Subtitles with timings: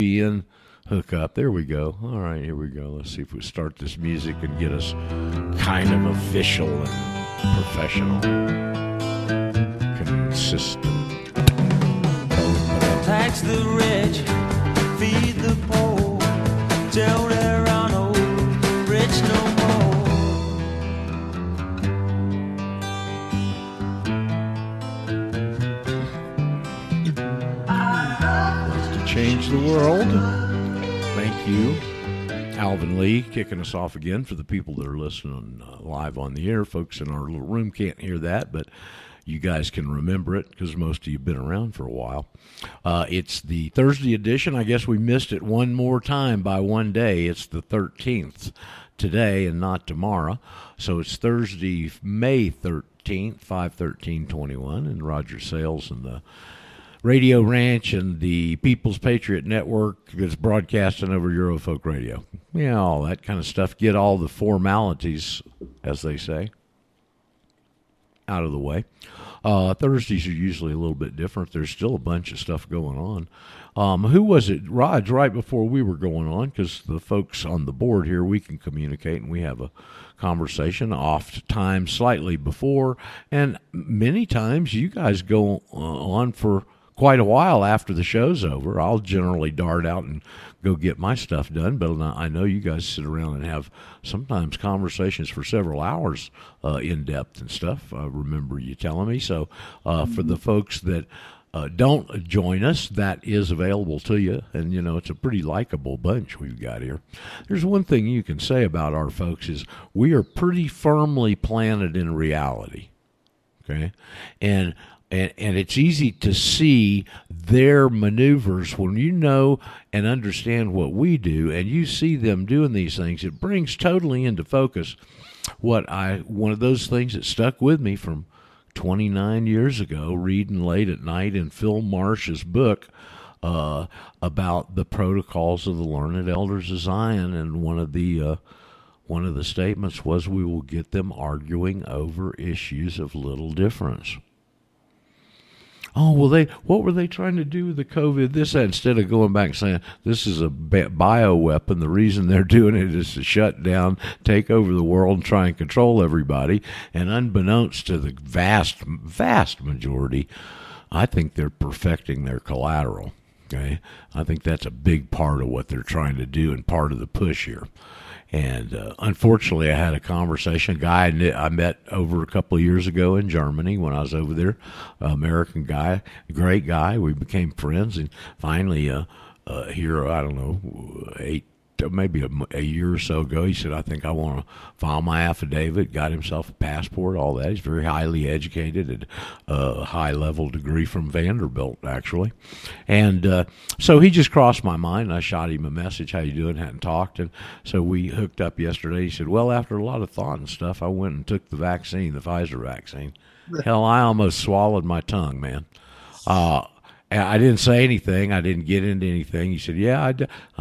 [0.00, 0.44] in
[0.88, 1.34] hook up.
[1.34, 1.96] There we go.
[2.02, 2.94] All right, here we go.
[2.96, 4.92] Let's see if we start this music and get us
[5.62, 8.20] kind of official and professional,
[9.96, 10.84] consistent.
[13.04, 14.18] Tax the rich,
[14.98, 16.18] feed the poor,
[29.54, 30.08] the world.
[31.14, 31.76] Thank you.
[32.58, 36.34] Alvin Lee kicking us off again for the people that are listening uh, live on
[36.34, 36.64] the air.
[36.64, 38.66] Folks in our little room can't hear that, but
[39.24, 42.26] you guys can remember it because most of you have been around for a while.
[42.84, 44.56] Uh, it's the Thursday edition.
[44.56, 47.26] I guess we missed it one more time by one day.
[47.26, 48.50] It's the 13th
[48.98, 50.40] today and not tomorrow.
[50.76, 56.22] So it's Thursday, May 13th, 51321, and Roger Sayles and the
[57.04, 62.24] Radio Ranch and the People's Patriot Network that's broadcasting over Eurofolk Radio.
[62.54, 63.76] Yeah, all that kind of stuff.
[63.76, 65.42] Get all the formalities,
[65.82, 66.50] as they say,
[68.26, 68.86] out of the way.
[69.44, 71.52] Uh, Thursdays are usually a little bit different.
[71.52, 73.28] There's still a bunch of stuff going on.
[73.76, 74.62] Um, who was it?
[74.66, 78.40] Raj, right before we were going on, because the folks on the board here, we
[78.40, 79.70] can communicate and we have a
[80.16, 82.96] conversation oft times slightly before.
[83.30, 86.64] And many times you guys go uh, on for
[86.96, 88.80] quite a while after the show's over.
[88.80, 90.22] I'll generally dart out and
[90.62, 93.70] go get my stuff done, but I know you guys sit around and have
[94.02, 96.30] sometimes conversations for several hours
[96.64, 97.92] uh, in depth and stuff.
[97.92, 99.18] I remember you telling me.
[99.18, 99.48] So
[99.84, 101.06] uh, for the folks that
[101.52, 104.42] uh, don't join us, that is available to you.
[104.52, 107.00] And, you know, it's a pretty likable bunch we've got here.
[107.46, 111.96] There's one thing you can say about our folks is we are pretty firmly planted
[111.96, 112.88] in reality.
[113.64, 113.92] Okay.
[114.40, 114.74] And
[115.14, 118.76] and, and it's easy to see their maneuvers.
[118.76, 119.60] When you know
[119.92, 124.24] and understand what we do and you see them doing these things it brings totally
[124.24, 124.96] into focus
[125.60, 128.26] what i one of those things that stuck with me from
[128.74, 132.88] 29 years ago reading late at night in phil marsh's book
[133.44, 133.86] uh,
[134.22, 137.34] about the protocols of the learned elders of zion.
[137.34, 138.36] And one of the uh,
[139.06, 144.16] one of the statements was we will get them arguing over issues of little difference
[145.96, 148.98] oh well they what were they trying to do with the covid this that instead
[148.98, 153.14] of going back saying this is a bio weapon the reason they're doing it is
[153.14, 156.62] to shut down take over the world and try and control everybody
[156.92, 160.28] and unbeknownst to the vast vast majority
[160.90, 163.12] i think they're perfecting their collateral
[163.52, 163.80] okay?
[164.14, 166.98] I think that's a big part of what they're trying to do and part of
[166.98, 167.68] the push here
[168.34, 170.74] and uh, unfortunately, I had a conversation.
[170.74, 171.06] A guy
[171.36, 174.56] I met over a couple of years ago in Germany when I was over there.
[175.00, 176.02] American guy,
[176.32, 176.98] great guy.
[176.98, 179.04] We became friends, and finally, uh,
[179.46, 181.46] uh, here I don't know, eight
[181.90, 185.02] maybe a, a, year or so ago, he said, "I think I want to file
[185.02, 187.50] my affidavit." Got himself a passport, all that.
[187.50, 189.06] He's very highly educated, at
[189.46, 192.32] a high level degree from Vanderbilt, actually,
[192.88, 193.44] and uh,
[193.78, 195.12] so he just crossed my mind.
[195.12, 197.30] I shot him a message, "How you doing?" Hadn't talked, and
[197.64, 199.04] so we hooked up yesterday.
[199.04, 201.56] He said, "Well, after a lot of thought and stuff, I went and took the
[201.56, 203.14] vaccine, the Pfizer vaccine.
[203.64, 205.66] Hell, I almost swallowed my tongue, man."
[206.26, 206.62] Uh,
[207.20, 208.32] I didn't say anything.
[208.32, 209.52] I didn't get into anything.
[209.52, 210.14] He said, "Yeah, I,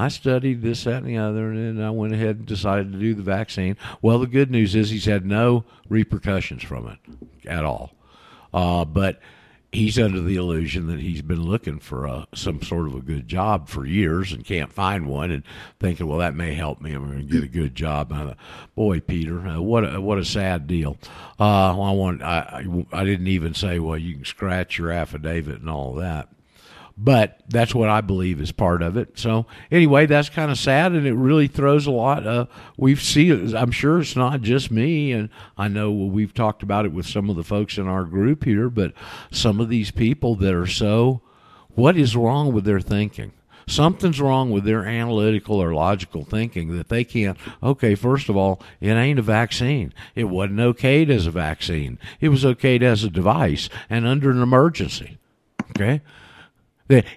[0.06, 3.00] I studied this, that, and the other, and then I went ahead and decided to
[3.00, 7.64] do the vaccine." Well, the good news is he's had no repercussions from it at
[7.64, 7.94] all.
[8.54, 9.20] Uh, but
[9.72, 13.28] he's under the illusion that he's been looking for a, some sort of a good
[13.28, 15.44] job for years and can't find one, and
[15.80, 16.92] thinking, "Well, that may help me.
[16.94, 18.38] I'm going to get a good job." Thought,
[18.76, 20.98] Boy, Peter, uh, what a, what a sad deal.
[21.40, 25.70] Uh, I want I, I didn't even say, "Well, you can scratch your affidavit and
[25.70, 26.30] all that."
[26.98, 29.18] But that's what I believe is part of it.
[29.18, 32.28] So anyway, that's kind of sad, and it really throws a lot.
[32.28, 32.46] Uh,
[32.78, 33.56] we've seen.
[33.56, 37.30] I'm sure it's not just me, and I know we've talked about it with some
[37.30, 38.70] of the folks in our group here.
[38.70, 38.94] But
[39.32, 41.22] some of these people that are so,
[41.70, 43.34] what is wrong with their thinking?
[43.66, 47.38] Something's wrong with their analytical or logical thinking that they can't.
[47.64, 49.94] Okay, first of all, it ain't a vaccine.
[50.16, 51.98] It wasn't okayed as a vaccine.
[52.20, 55.18] It was okayed as a device and under an emergency.
[55.72, 56.02] Okay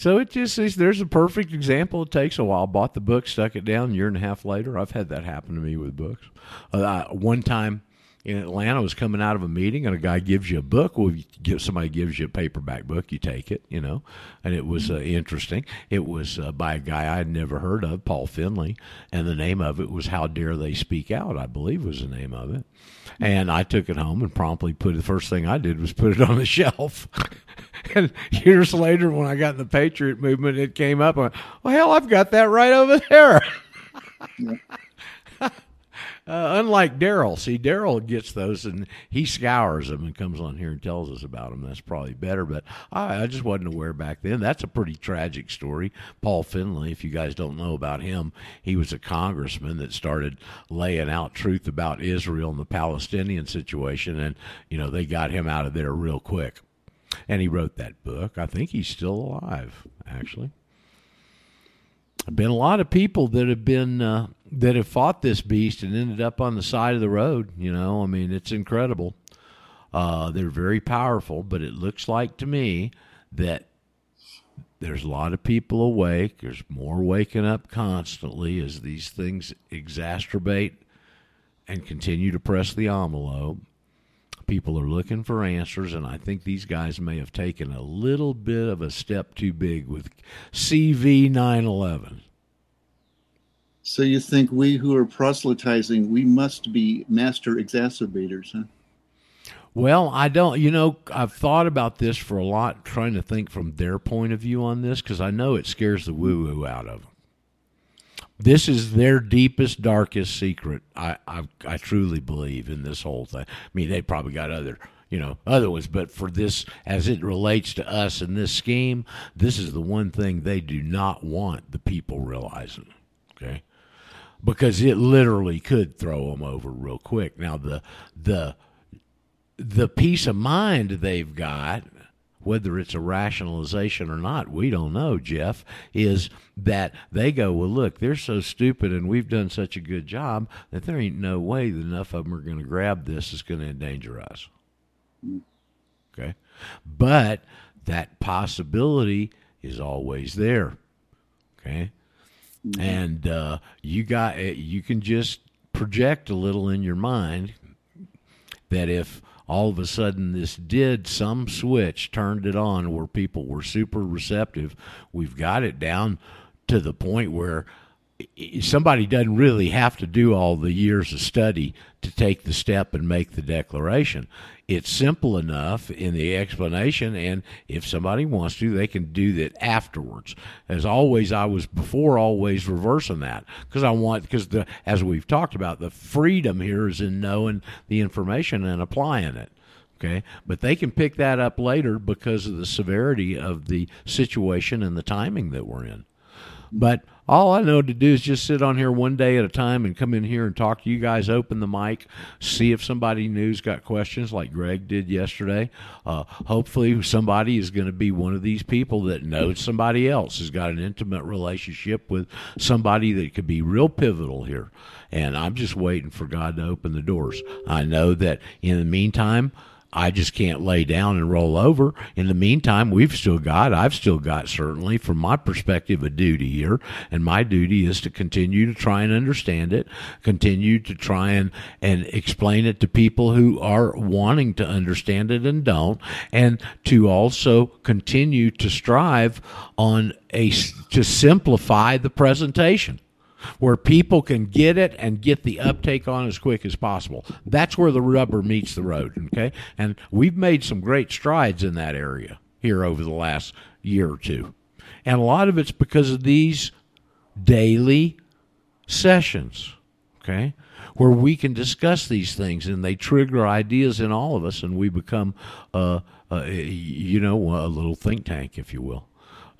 [0.00, 2.04] So it just is, there's a perfect example.
[2.04, 2.66] It takes a while.
[2.66, 3.90] Bought the book, stuck it down.
[3.90, 6.24] A year and a half later, I've had that happen to me with books.
[6.72, 7.82] Uh, one time,
[8.24, 10.98] in Atlanta, was coming out of a meeting, and a guy gives you a book.
[10.98, 14.02] Well, give, somebody gives you a paperback book, you take it, you know.
[14.44, 15.64] And it was uh, interesting.
[15.88, 18.76] It was uh, by a guy I had never heard of, Paul Findley,
[19.10, 22.08] and the name of it was "How Dare They Speak Out," I believe was the
[22.08, 22.64] name of it.
[23.18, 24.98] And I took it home and promptly put it.
[24.98, 27.08] The first thing I did was put it on the shelf.
[27.94, 31.16] and years later, when I got in the Patriot movement, it came up.
[31.16, 33.40] I went, "Well, hell, I've got that right over there."
[36.30, 40.70] Uh, unlike Daryl, see, Daryl gets those and he scours them and comes on here
[40.70, 41.62] and tells us about them.
[41.62, 44.38] That's probably better, but I, I just wasn't aware back then.
[44.38, 45.92] That's a pretty tragic story.
[46.22, 48.32] Paul Findley, if you guys don't know about him,
[48.62, 54.20] he was a congressman that started laying out truth about Israel and the Palestinian situation,
[54.20, 54.36] and
[54.68, 56.60] you know they got him out of there real quick.
[57.28, 58.38] And he wrote that book.
[58.38, 60.52] I think he's still alive, actually
[62.34, 65.94] been a lot of people that have been uh, that have fought this beast and
[65.94, 67.52] ended up on the side of the road.
[67.56, 69.14] You know, I mean, it's incredible.
[69.92, 72.90] Uh, they're very powerful, but it looks like to me
[73.32, 73.66] that
[74.80, 76.38] there's a lot of people awake.
[76.40, 80.74] There's more waking up constantly as these things exacerbate
[81.68, 83.58] and continue to press the envelope.
[84.46, 88.34] People are looking for answers, and I think these guys may have taken a little
[88.34, 90.10] bit of a step too big with
[90.52, 92.22] CV 911.
[93.90, 98.62] So you think we who are proselytizing, we must be master exacerbators, huh?
[99.74, 100.60] Well, I don't.
[100.60, 104.32] You know, I've thought about this for a lot, trying to think from their point
[104.32, 107.10] of view on this, because I know it scares the woo woo out of them.
[108.38, 110.82] This is their deepest, darkest secret.
[110.94, 113.42] I, I, I truly believe in this whole thing.
[113.42, 114.78] I mean, they probably got other,
[115.08, 119.04] you know, other ones, but for this, as it relates to us in this scheme,
[119.34, 122.94] this is the one thing they do not want the people realizing.
[123.42, 123.64] Okay,
[124.42, 127.38] because it literally could throw them over real quick.
[127.38, 127.82] Now the
[128.20, 128.56] the
[129.56, 131.84] the peace of mind they've got
[132.42, 137.68] whether it's a rationalization or not, we don't know, Jeff, is that they go, well,
[137.68, 141.38] look, they're so stupid and we've done such a good job that there ain't no
[141.38, 144.48] way that enough of them are going to grab this is going to endanger us.
[146.14, 146.34] Okay.
[146.86, 147.44] But
[147.84, 149.30] that possibility
[149.62, 150.78] is always there.
[151.60, 151.92] Okay.
[152.66, 152.80] Mm-hmm.
[152.80, 155.40] And uh, you got, you can just
[155.72, 157.54] project a little in your mind
[158.70, 163.46] that if all of a sudden this did some switch turned it on where people
[163.46, 164.76] were super receptive
[165.12, 166.18] we've got it down
[166.68, 167.66] to the point where
[168.60, 172.94] somebody doesn't really have to do all the years of study to take the step
[172.94, 174.26] and make the declaration.
[174.68, 179.56] It's simple enough in the explanation, and if somebody wants to, they can do that
[179.60, 180.36] afterwards.
[180.68, 185.26] As always, I was before always reversing that because I want because the as we've
[185.26, 189.50] talked about, the freedom here is in knowing the information and applying it.
[189.98, 194.82] Okay, but they can pick that up later because of the severity of the situation
[194.82, 196.06] and the timing that we're in.
[196.72, 199.48] But all I know to do is just sit on here one day at a
[199.48, 202.08] time and come in here and talk to you guys, open the mic,
[202.40, 205.70] see if somebody new's got questions like Greg did yesterday.
[206.04, 210.40] Uh, hopefully, somebody is going to be one of these people that knows somebody else,
[210.40, 212.26] has got an intimate relationship with
[212.58, 214.72] somebody that could be real pivotal here.
[215.12, 217.40] And I'm just waiting for God to open the doors.
[217.64, 219.52] I know that in the meantime,
[219.92, 221.94] I just can't lay down and roll over.
[222.14, 226.48] In the meantime, we've still got, I've still got certainly from my perspective, a duty
[226.50, 226.80] here.
[227.10, 229.88] And my duty is to continue to try and understand it,
[230.22, 231.50] continue to try and,
[231.82, 236.00] and explain it to people who are wanting to understand it and don't,
[236.32, 239.40] and to also continue to strive
[239.76, 240.50] on a,
[240.90, 243.00] to simplify the presentation
[243.58, 247.24] where people can get it and get the uptake on as quick as possible.
[247.46, 249.52] That's where the rubber meets the road, okay?
[249.78, 254.18] And we've made some great strides in that area here over the last year or
[254.18, 254.54] two.
[255.04, 256.72] And a lot of it's because of these
[257.42, 258.18] daily
[258.86, 259.74] sessions,
[260.22, 260.54] okay?
[260.94, 264.76] Where we can discuss these things and they trigger ideas in all of us and
[264.76, 265.34] we become,
[265.72, 269.06] uh, uh, you know, a little think tank, if you will.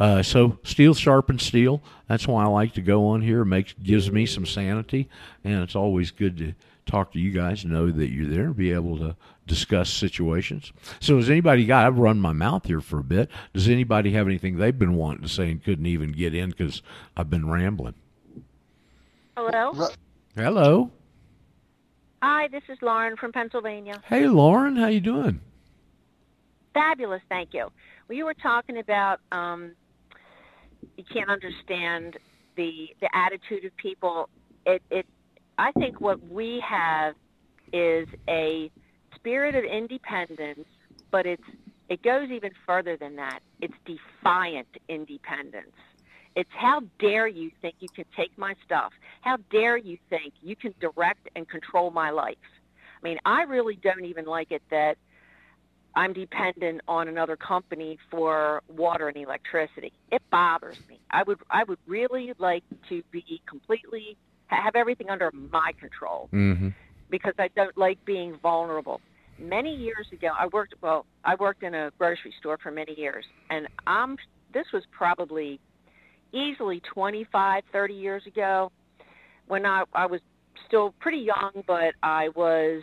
[0.00, 1.82] Uh, so steel sharpens steel.
[2.08, 3.42] That's why I like to go on here.
[3.42, 5.10] It makes gives me some sanity,
[5.44, 6.54] and it's always good to
[6.86, 9.14] talk to you guys, know that you're there, be able to
[9.46, 10.72] discuss situations.
[11.00, 11.86] So, has anybody got?
[11.86, 13.28] I've run my mouth here for a bit.
[13.52, 16.80] Does anybody have anything they've been wanting to say and couldn't even get in because
[17.14, 17.94] I've been rambling?
[19.36, 19.88] Hello.
[20.34, 20.90] Hello.
[22.22, 24.00] Hi, this is Lauren from Pennsylvania.
[24.06, 25.40] Hey, Lauren, how you doing?
[26.72, 27.70] Fabulous, thank you.
[28.08, 29.72] Well, you were talking about um,
[30.96, 32.18] you can't understand
[32.56, 34.28] the the attitude of people.
[34.66, 35.06] It it
[35.58, 37.14] I think what we have
[37.72, 38.70] is a
[39.14, 40.66] spirit of independence,
[41.10, 41.42] but it's
[41.88, 43.40] it goes even further than that.
[43.60, 45.76] It's defiant independence.
[46.36, 48.92] It's how dare you think you can take my stuff?
[49.20, 52.36] How dare you think you can direct and control my life?
[53.02, 54.96] I mean, I really don't even like it that
[55.94, 59.92] I'm dependent on another company for water and electricity.
[60.12, 61.00] It bothers me.
[61.10, 64.16] I would I would really like to be completely
[64.46, 66.68] have everything under my control mm-hmm.
[67.10, 69.00] because I don't like being vulnerable.
[69.38, 71.06] Many years ago, I worked well.
[71.24, 74.16] I worked in a grocery store for many years, and I'm
[74.52, 75.60] this was probably
[76.32, 78.70] easily 25, 30 years ago
[79.46, 80.20] when I I was
[80.66, 82.82] still pretty young, but I was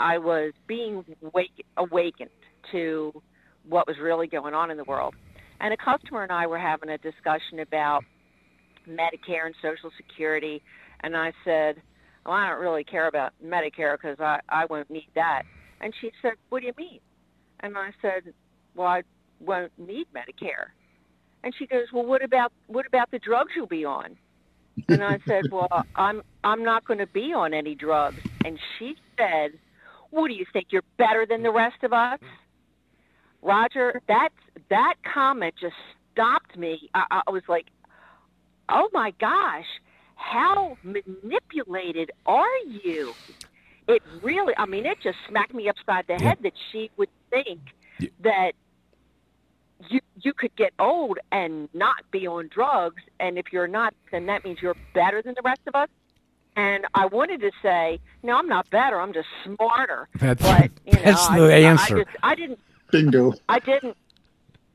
[0.00, 2.30] I was being wake, awakened
[2.72, 3.22] to
[3.68, 5.14] what was really going on in the world.
[5.60, 8.02] And a customer and I were having a discussion about
[8.88, 10.62] Medicare and Social Security,
[11.00, 11.82] and I said,
[12.24, 15.42] well, I don't really care about Medicare because I, I won't need that.
[15.82, 17.00] And she said, what do you mean?
[17.60, 18.32] And I said,
[18.74, 19.02] well, I
[19.38, 20.68] won't need Medicare.
[21.44, 24.16] And she goes, well, what about what about the drugs you'll be on?
[24.88, 28.18] And I said, well, I'm I'm not going to be on any drugs.
[28.44, 29.58] And she said,
[30.10, 30.68] what do you think?
[30.70, 32.18] You're better than the rest of us?
[33.42, 34.30] Roger, that
[34.68, 35.76] that comment just
[36.12, 36.90] stopped me.
[36.94, 37.66] I, I was like,
[38.68, 39.66] "Oh my gosh,
[40.14, 43.14] how manipulated are you?"
[43.88, 47.60] It really, I mean, it just smacked me upside the head that she would think
[48.20, 48.52] that
[49.88, 54.26] you you could get old and not be on drugs, and if you're not, then
[54.26, 55.88] that means you're better than the rest of us.
[56.60, 59.00] And I wanted to say, no, I'm not better.
[59.00, 60.08] I'm just smarter.
[60.16, 61.96] That's, but, you know, that's I, the I, answer.
[61.96, 62.58] I, just, I didn't.
[62.90, 63.34] Bingo.
[63.48, 63.96] I didn't.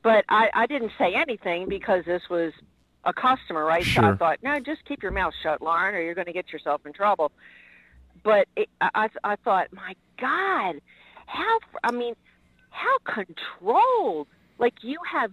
[0.02, 2.52] But I, I didn't say anything because this was
[3.04, 3.84] a customer, right?
[3.84, 4.02] Sure.
[4.02, 6.52] So I thought, no, just keep your mouth shut, Lauren, or you're going to get
[6.52, 7.30] yourself in trouble.
[8.24, 10.80] But it, I, I thought, my God,
[11.26, 11.58] how?
[11.84, 12.14] I mean,
[12.70, 14.26] how controlled?
[14.58, 15.30] Like you have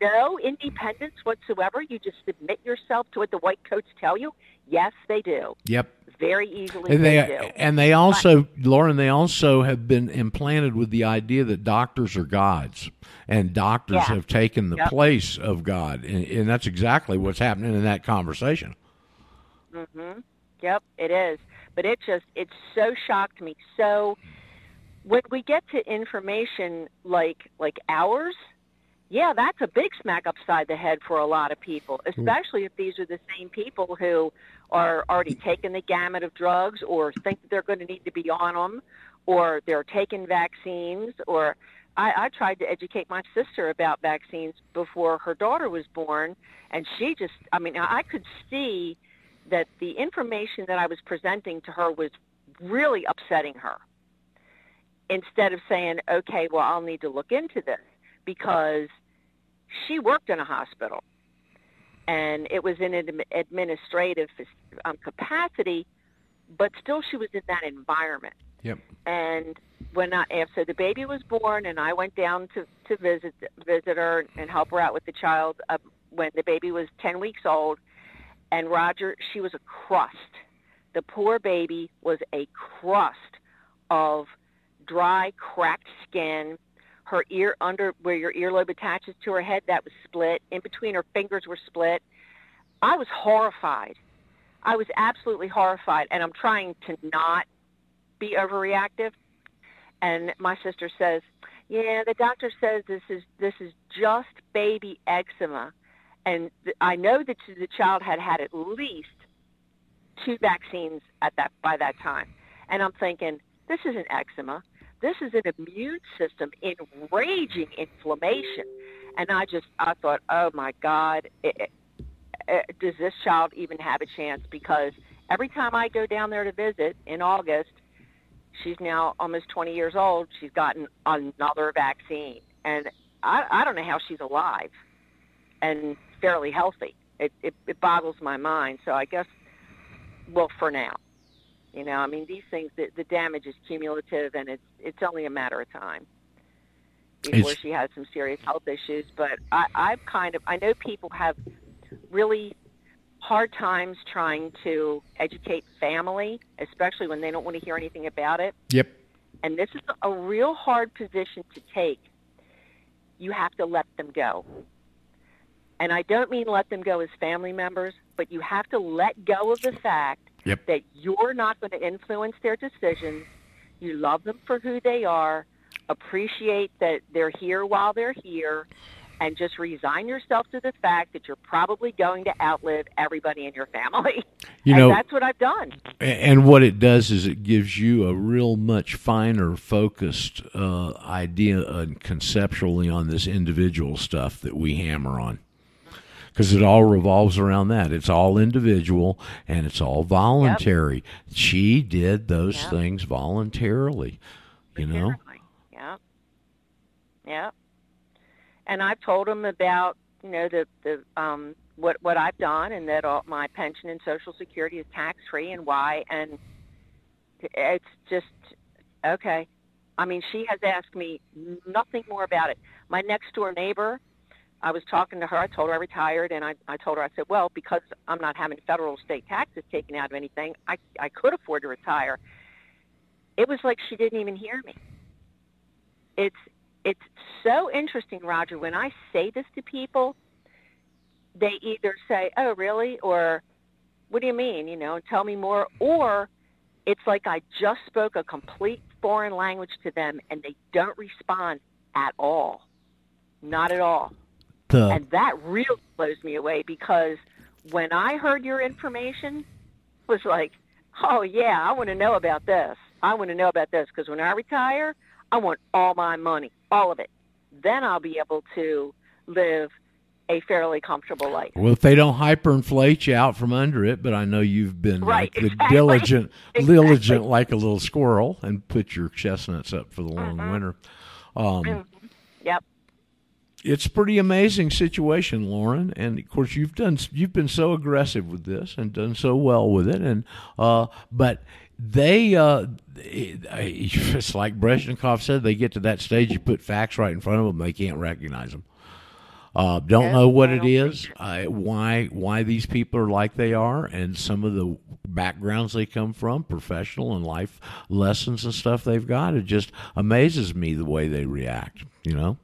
[0.00, 1.82] no independence whatsoever.
[1.88, 4.32] You just submit yourself to what the white coats tell you.
[4.66, 5.54] Yes, they do.
[5.66, 5.88] Yep.
[6.20, 7.50] Very easily And they, they do.
[7.56, 12.24] and they also, Lauren, they also have been implanted with the idea that doctors are
[12.24, 12.90] gods,
[13.28, 14.08] and doctors Yeah.
[14.08, 14.90] have taken the Yep.
[14.90, 18.74] place of God, and, and that's exactly what's happening in that conversation.
[19.72, 20.20] hmm
[20.62, 21.38] Yep, it is.
[21.76, 23.54] But it just it so shocked me.
[23.76, 24.16] So
[25.02, 28.34] when we get to information like like ours,
[29.08, 32.72] yeah, that's a big smack upside the head for a lot of people, especially if
[32.76, 34.32] these are the same people who
[34.70, 38.12] are already taking the gamut of drugs or think that they're going to need to
[38.12, 38.82] be on them
[39.26, 41.56] or they're taking vaccines or
[41.96, 46.34] I, I tried to educate my sister about vaccines before her daughter was born
[46.70, 48.96] and she just I mean I could see
[49.50, 52.10] that the information that I was presenting to her was
[52.60, 53.76] really upsetting her.
[55.08, 57.78] Instead of saying, okay, well, I'll need to look into this
[58.26, 58.88] because
[59.86, 61.02] she worked in a hospital
[62.08, 64.28] and it was in an administrative
[64.84, 65.86] um, capacity,
[66.58, 68.34] but still she was in that environment.
[68.62, 68.78] Yep.
[69.06, 69.56] And
[69.94, 73.34] when I, after the baby was born and I went down to, to visit,
[73.64, 75.78] visit her and help her out with the child uh,
[76.10, 77.78] when the baby was 10 weeks old,
[78.52, 80.14] and Roger, she was a crust.
[80.94, 82.46] The poor baby was a
[82.80, 83.16] crust
[83.90, 84.26] of
[84.86, 86.56] dry, cracked skin.
[87.06, 90.42] Her ear under where your earlobe attaches to her head that was split.
[90.50, 92.02] In between her fingers were split.
[92.82, 93.94] I was horrified.
[94.64, 97.46] I was absolutely horrified, and I'm trying to not
[98.18, 99.12] be overreactive.
[100.02, 101.22] And my sister says,
[101.68, 105.72] "Yeah, the doctor says this is this is just baby eczema."
[106.24, 109.06] And th- I know that the child had had at least
[110.24, 112.26] two vaccines at that by that time.
[112.68, 114.64] And I'm thinking, this isn't eczema.
[115.02, 118.64] This is an immune system enraging inflammation.
[119.18, 121.70] And I just, I thought, oh my God, it,
[122.48, 124.42] it, does this child even have a chance?
[124.50, 124.92] Because
[125.30, 127.70] every time I go down there to visit in August,
[128.62, 130.28] she's now almost 20 years old.
[130.40, 132.40] She's gotten another vaccine.
[132.64, 132.88] And
[133.22, 134.70] I, I don't know how she's alive
[135.62, 136.94] and fairly healthy.
[137.18, 138.78] It, it, it boggles my mind.
[138.84, 139.26] So I guess,
[140.32, 140.94] well, for now.
[141.76, 145.26] You know, I mean, these things, the, the damage is cumulative, and it's it's only
[145.26, 146.06] a matter of time
[147.22, 149.04] before it's, she has some serious health issues.
[149.14, 151.36] But I, I've kind of, I know people have
[152.10, 152.56] really
[153.18, 158.40] hard times trying to educate family, especially when they don't want to hear anything about
[158.40, 158.54] it.
[158.70, 158.88] Yep.
[159.42, 162.00] And this is a real hard position to take.
[163.18, 164.46] You have to let them go.
[165.78, 169.26] And I don't mean let them go as family members, but you have to let
[169.26, 170.66] go of the fact yep.
[170.66, 173.24] that you're not going to influence their decisions.
[173.80, 175.44] You love them for who they are,
[175.88, 178.66] appreciate that they're here while they're here,
[179.20, 183.54] and just resign yourself to the fact that you're probably going to outlive everybody in
[183.54, 184.24] your family.
[184.64, 185.74] You and know, that's what I've done.
[186.00, 191.64] And what it does is it gives you a real much finer focused uh, idea
[191.64, 195.38] and conceptually on this individual stuff that we hammer on
[196.36, 197.90] because it all revolves around that.
[197.92, 199.18] It's all individual
[199.48, 200.96] and it's all voluntary.
[200.96, 201.34] Yep.
[201.34, 202.70] She did those yep.
[202.70, 204.20] things voluntarily,
[204.76, 205.14] you know.
[205.72, 205.96] Yeah,
[207.26, 207.50] yeah.
[208.66, 212.86] And I've told them about you know the the um what what I've done and
[212.90, 216.38] that all, my pension and Social Security is tax free and why and
[217.40, 218.26] it's just
[219.06, 219.48] okay.
[219.96, 221.22] I mean, she has asked me
[221.66, 222.58] nothing more about it.
[222.90, 224.00] My next door neighbor
[224.62, 225.36] I was talking to her.
[225.36, 228.20] I told her I retired, and I, I told her, I said, well, because I'm
[228.20, 232.18] not having federal state taxes taken out of anything, I, I could afford to retire.
[233.36, 234.74] It was like she didn't even hear me.
[236.16, 236.36] It's
[236.84, 237.00] it's
[237.42, 238.58] so interesting, Roger.
[238.58, 240.16] When I say this to people,
[241.38, 243.42] they either say, "Oh, really?" or
[244.08, 245.66] "What do you mean?" You know, tell me more.
[245.80, 246.30] Or
[246.86, 251.60] it's like I just spoke a complete foreign language to them, and they don't respond
[251.94, 252.62] at all.
[253.42, 254.12] Not at all.
[254.68, 257.16] The, and that really blows me away because
[257.70, 259.44] when I heard your information,
[260.06, 260.52] was like,
[261.02, 262.76] oh yeah, I want to know about this.
[263.02, 264.94] I want to know about this because when I retire,
[265.32, 267.10] I want all my money, all of it.
[267.62, 268.94] Then I'll be able to
[269.26, 269.70] live
[270.28, 271.52] a fairly comfortable life.
[271.54, 275.04] Well, if they don't hyperinflate you out from under it, but I know you've been
[275.04, 275.76] right, like exactly.
[275.76, 276.74] diligent, exactly.
[276.74, 280.50] diligent like a little squirrel, and put your chestnuts up for the long mm-hmm.
[280.50, 280.76] winter.
[281.36, 281.64] Um.
[281.64, 281.86] Yep
[283.66, 285.92] it's a pretty amazing situation, Lauren.
[285.96, 289.68] And of course, you've done you've been so aggressive with this and done so well
[289.68, 290.00] with it.
[290.00, 290.24] And
[290.58, 291.42] uh, but
[291.78, 297.12] they uh, it's like Bezmenov said, they get to that stage, you put facts right
[297.12, 298.64] in front of them, they can't recognize them.
[299.54, 303.86] Uh, don't know what it is, uh, why why these people are like they are,
[303.86, 304.76] and some of the
[305.08, 309.34] backgrounds they come from, professional and life lessons and stuff they've got.
[309.34, 311.84] It just amazes me the way they react.
[312.04, 312.36] You know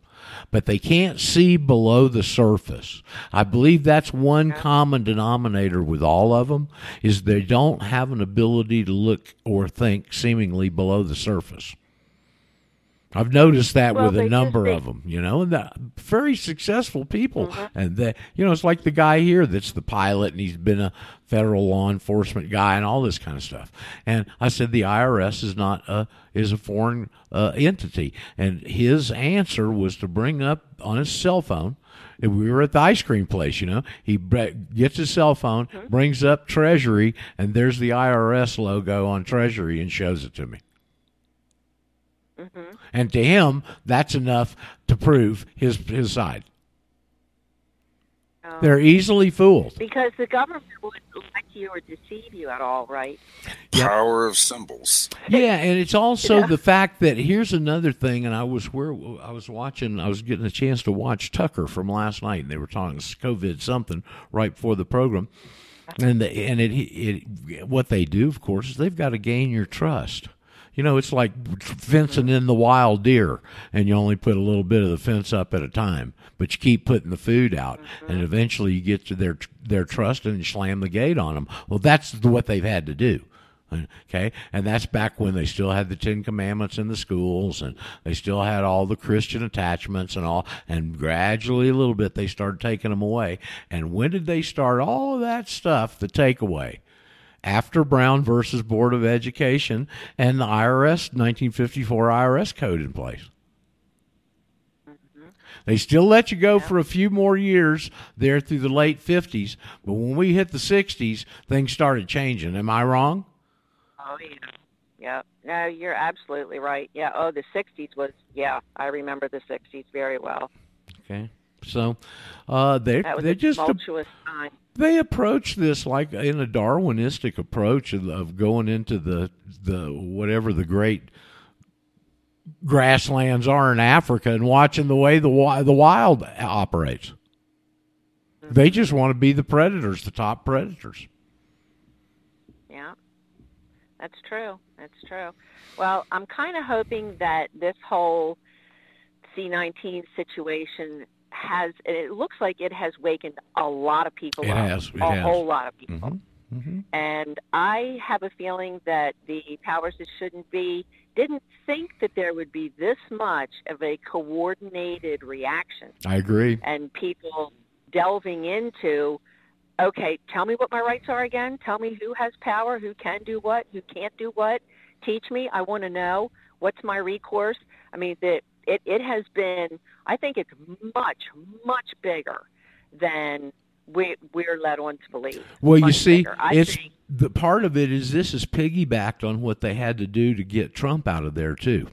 [0.51, 3.03] but they can't see below the surface.
[3.33, 6.69] I believe that's one common denominator with all of them
[7.03, 11.75] is they don't have an ability to look or think seemingly below the surface.
[13.15, 17.49] I've noticed that well, with a number of them, you know, and very successful people.
[17.49, 17.79] Mm-hmm.
[17.79, 20.81] And that, you know, it's like the guy here that's the pilot and he's been
[20.81, 20.93] a
[21.33, 23.73] federal law enforcement guy and all this kind of stuff.
[24.05, 29.11] And I said the IRS is not a is a foreign uh, entity, and his
[29.11, 31.77] answer was to bring up on his cell phone.
[32.21, 33.83] We were at the ice cream place, you know.
[34.03, 35.89] He gets his cell phone, mm-hmm.
[35.89, 40.61] brings up Treasury, and there's the IRS logo on Treasury, and shows it to me.
[42.39, 42.72] Mm-hmm.
[42.93, 44.55] And to him, that's enough
[44.87, 46.45] to prove his his side.
[48.45, 48.59] Oh.
[48.61, 52.87] They're easily fooled because the government would lie to you or deceive you at all,
[52.87, 53.19] right?
[53.71, 55.09] Power of symbols.
[55.29, 56.47] Yeah, and it's also yeah.
[56.47, 58.27] the fact that here's another thing.
[58.27, 58.91] And I was where
[59.23, 60.01] I was watching.
[60.01, 62.99] I was getting a chance to watch Tucker from last night, and they were talking
[62.99, 64.03] COVID something
[64.33, 65.29] right before the program.
[66.01, 69.51] And the, and it, it what they do, of course, is they've got to gain
[69.51, 70.29] your trust
[70.75, 71.33] You know, it's like
[71.63, 73.41] fencing in the wild deer,
[73.73, 76.53] and you only put a little bit of the fence up at a time, but
[76.55, 78.11] you keep putting the food out, Mm-hmm.
[78.13, 81.49] and eventually you get to their their trust and you slam the gate on them.
[81.69, 83.21] Well, that's what they've had to do.
[84.07, 87.75] Okay, and that's back when they still had the Ten Commandments in the schools, and
[88.05, 90.47] they still had all the Christian attachments and all.
[90.69, 93.39] And gradually, a little bit, they started taking them away.
[93.71, 95.99] And when did they start all of that stuff?
[95.99, 96.81] The takeaway
[97.45, 103.29] after Brown versus Board of Education and the IRS 1954 IRS code in place.
[105.65, 109.57] They still let you go for a few more years there through the late 50s,
[109.85, 112.57] but when we hit the 60s, things started changing.
[112.57, 113.25] Am I wrong?
[114.01, 114.51] Oh yeah.
[114.99, 115.23] Yeah.
[115.45, 116.91] No, you're absolutely right.
[116.95, 117.11] Yeah.
[117.15, 118.11] Oh, the '60s was.
[118.35, 120.51] Yeah, I remember the '60s very well.
[121.05, 121.31] Okay.
[121.65, 121.97] So
[122.49, 124.51] uh, they're, That was they're a just a, tumultuous time.
[124.75, 129.31] They approach this like in a Darwinistic approach of, of going into the
[129.63, 131.11] the whatever the great
[132.65, 137.13] grasslands are in Africa and watching the way the the wild operates.
[138.43, 141.07] They just want to be the predators, the top predators.
[142.69, 142.95] Yeah,
[144.01, 144.59] that's true.
[144.77, 145.31] That's true.
[145.79, 148.37] Well, I'm kind of hoping that this whole
[149.37, 151.73] C19 situation has.
[151.85, 154.57] It looks like it has wakened a lot of people It up.
[154.69, 155.23] has, it a has.
[155.23, 155.97] whole lot of people.
[156.11, 156.21] Mhm.
[156.55, 156.81] Mm-hmm.
[156.93, 160.85] And I have a feeling that the powers that shouldn't be
[161.17, 166.59] didn't think that there would be this much of a coordinated reaction I agree.
[166.63, 167.53] and people
[167.93, 169.21] delving into
[169.81, 173.21] okay tell me what my rights are again tell me who has power who can
[173.25, 174.61] do what who can't do what
[175.05, 177.57] teach me i want to know what's my recourse
[177.93, 180.51] i mean that it, it has been i think it's
[180.95, 181.19] much
[181.65, 182.43] much bigger
[183.01, 183.53] than
[183.93, 186.25] we, we're led on to believe Well, you see.
[186.39, 189.99] I it's think, the part of it is this is piggybacked on what they had
[189.99, 191.89] to do to get Trump out of there too.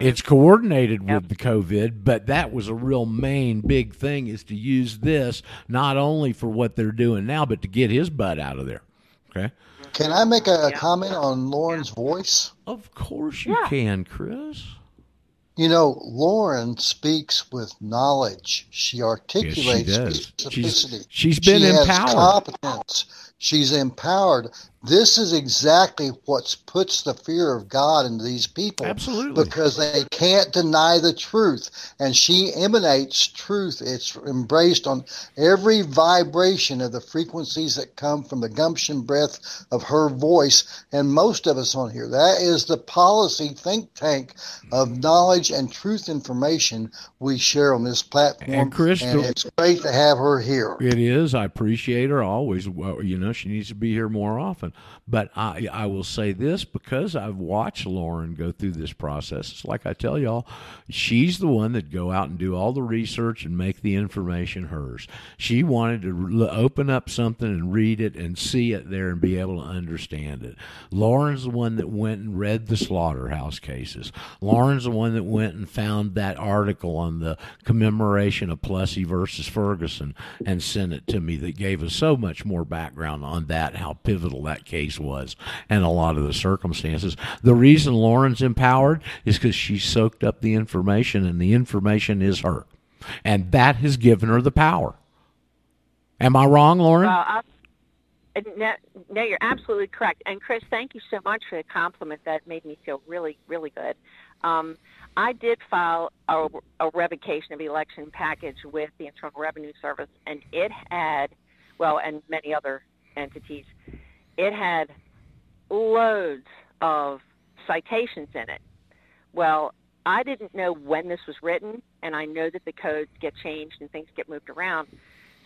[0.00, 1.08] It's coordinated Mm-hmm.
[1.10, 1.22] Yep.
[1.22, 5.42] with the COVID, but that was a real main big thing is to use this
[5.68, 8.82] not only for what they're doing now, but to get his butt out of there.
[9.30, 9.52] Okay.
[9.92, 10.78] Can I make a Yeah.
[10.78, 12.52] comment on Lauren's voice?
[12.66, 13.68] Of course you Yeah.
[13.68, 14.62] can, Chris.
[15.56, 18.66] You know, Lauren speaks with knowledge.
[18.70, 20.26] She articulates does.
[20.32, 20.90] specificity.
[20.90, 21.86] She's- she's been she empowered.
[22.08, 23.04] Has competence.
[23.38, 24.48] She's empowered.
[24.82, 28.86] This is exactly what puts the fear of God into these people.
[28.86, 29.42] Absolutely.
[29.44, 31.94] Because they can't deny the truth.
[31.98, 33.82] And she emanates truth.
[33.84, 35.04] It's embraced on
[35.36, 40.84] every vibration of the frequencies that come from the gumption breath of her voice.
[40.92, 44.34] And most of us on here, that is the policy think tank
[44.70, 48.52] of knowledge and truth information we share on this platform.
[48.52, 50.76] And Crystal- and it's great to have her here.
[50.80, 51.34] It is.
[51.34, 52.68] I appreciate her always.
[52.68, 54.72] Well, you know, she needs to be here more often.
[55.06, 59.52] But I, I will say this because I've watched Lauren go through this process.
[59.52, 60.46] It's like I tell y'all,
[60.88, 64.64] she's the one that go out and do all the research and make the information
[64.64, 65.06] hers.
[65.36, 69.38] She wanted to open up something and read it and see it there and be
[69.38, 70.56] able to understand it.
[70.90, 74.12] Lauren's the one that went and read the slaughterhouse cases.
[74.40, 79.46] Lauren's the one that went and found that article on the commemoration of Plessy versus
[79.46, 83.76] Ferguson and sent it to me that gave us so much more background on that,
[83.76, 85.36] how pivotal that case was,
[85.68, 87.16] and a lot of the circumstances.
[87.42, 92.40] The reason Lauren's empowered is because she soaked up the information, and the information is
[92.40, 92.66] her.
[93.24, 94.94] And that has given her the power.
[96.20, 97.06] Am I wrong, Lauren?
[97.06, 97.42] Well,
[98.56, 98.72] no,
[99.10, 100.22] no, you're absolutely correct.
[100.26, 102.20] And Chris, thank you so much for the compliment.
[102.24, 103.96] That made me feel really, really good.
[104.44, 104.76] Um,
[105.16, 106.48] I did file a,
[106.80, 111.28] a revocation of election package with the Internal Revenue Service, and it had,
[111.78, 112.82] well, and many other
[113.16, 113.64] entities,
[114.36, 114.88] it had
[115.70, 116.46] loads
[116.80, 117.20] of
[117.66, 118.60] citations in it.
[119.32, 119.72] Well,
[120.04, 123.76] I didn't know when this was written, and I know that the codes get changed
[123.80, 124.88] and things get moved around.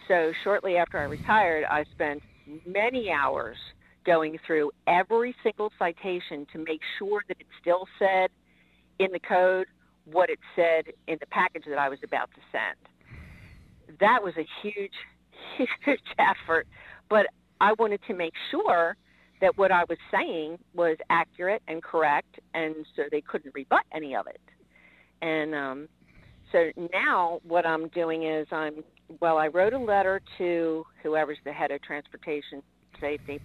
[0.07, 2.23] So shortly after I retired, I spent
[2.67, 3.57] many hours
[4.05, 8.31] going through every single citation to make sure that it still said
[8.99, 9.67] in the code
[10.05, 13.99] what it said in the package that I was about to send.
[13.99, 14.93] That was a huge,
[15.85, 16.67] huge effort,
[17.09, 17.27] but
[17.61, 18.97] I wanted to make sure
[19.41, 24.15] that what I was saying was accurate and correct, and so they couldn't rebut any
[24.15, 24.41] of it.
[25.23, 25.89] And um,
[26.53, 28.85] so now what I'm doing is I'm
[29.21, 32.63] well, I wrote a letter to whoever's the head of transportation
[33.01, 33.41] safety,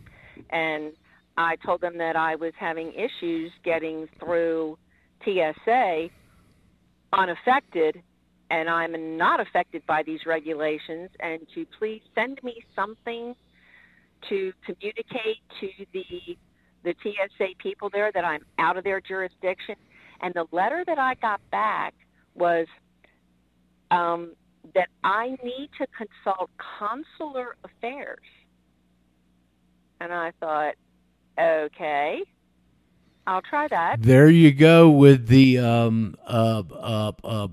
[0.52, 0.94] and
[1.38, 4.78] I told them that I was having issues getting through
[5.24, 6.10] TSA
[7.14, 8.02] unaffected,
[8.52, 13.34] and I'm not affected by these regulations, and to please send me something
[14.30, 16.38] to communicate to the
[16.84, 19.76] the TSA people there that I'm out of their jurisdiction.
[20.22, 21.96] And the letter that I got back
[22.36, 22.68] was
[23.92, 24.34] um,
[24.74, 26.50] that I need to consult
[26.80, 28.20] consular affairs.
[30.00, 30.76] And I thought,
[31.40, 32.22] okay,
[33.28, 34.02] I'll try that.
[34.02, 37.48] There you go with the um, uh, uh, uh,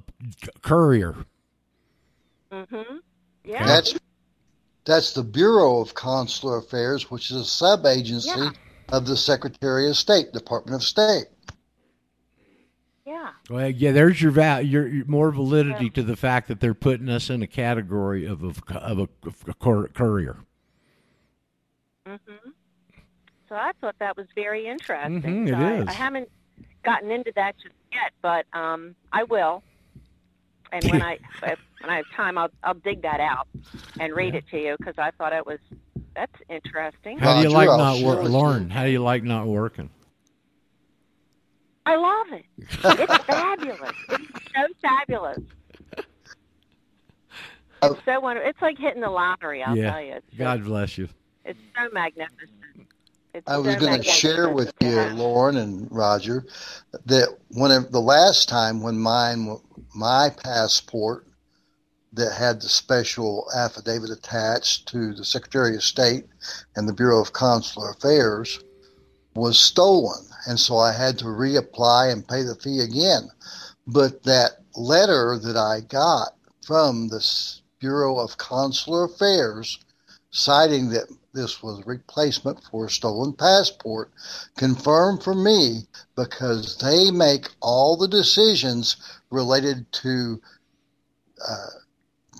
[0.61, 1.16] courier.
[2.53, 2.96] Mm-hmm.
[3.44, 3.66] Yeah.
[3.66, 3.94] That's
[4.85, 8.51] that's the Bureau of Consular Affairs, which is a sub agency Yeah.
[8.90, 11.27] of the Secretary of State, Department of State.
[13.07, 13.31] yeah.
[13.51, 17.09] Well, yeah, there's your val- your, your more validity to the fact that they're putting
[17.09, 20.37] us in a category of a, of a, of a cour- courier.
[22.07, 22.51] Mm-hmm.
[23.49, 25.23] So I thought that was very interesting.
[25.23, 25.88] Mhm, So it I, is.
[25.88, 26.31] I haven't
[26.85, 29.62] gotten into that just yet, but um, I will.
[30.73, 33.49] And when I if, when I have time, I'll I'll dig that out
[34.01, 35.59] and read it to you because I thought it was
[36.14, 37.18] that's interesting.
[37.18, 38.71] How do you Roger, like not share working, Lauren?
[38.71, 39.90] How do you like not working?
[41.85, 42.45] I love it.
[42.59, 43.92] It's fabulous.
[44.11, 45.38] It's so fabulous.
[47.85, 47.92] Oh.
[47.95, 48.49] It's so wonderful.
[48.49, 49.62] It's like hitting the lottery.
[49.62, 49.90] I'll Yeah.
[49.90, 50.12] tell you.
[50.14, 51.09] It's just- God bless you.
[51.45, 52.51] It's so magnificent.
[53.35, 55.14] It's I was so going to share with you, have.
[55.14, 56.45] Lauren and Roger,
[57.07, 59.57] that when the last time when mine,
[59.95, 61.27] my passport
[62.12, 66.27] that had the special affidavit attached to the Secretary of State
[66.77, 68.61] and the Bureau of Consular Affairs
[69.35, 73.31] was stolen, and so I had to reapply and pay the fee again.
[73.87, 77.27] But that letter that I got from the
[77.81, 79.79] Bureau of Consular Affairs
[80.31, 84.11] citing that this was replacement for a stolen passport
[84.57, 88.96] confirmed for me because they make all the decisions
[89.31, 90.40] related to
[91.46, 91.66] uh,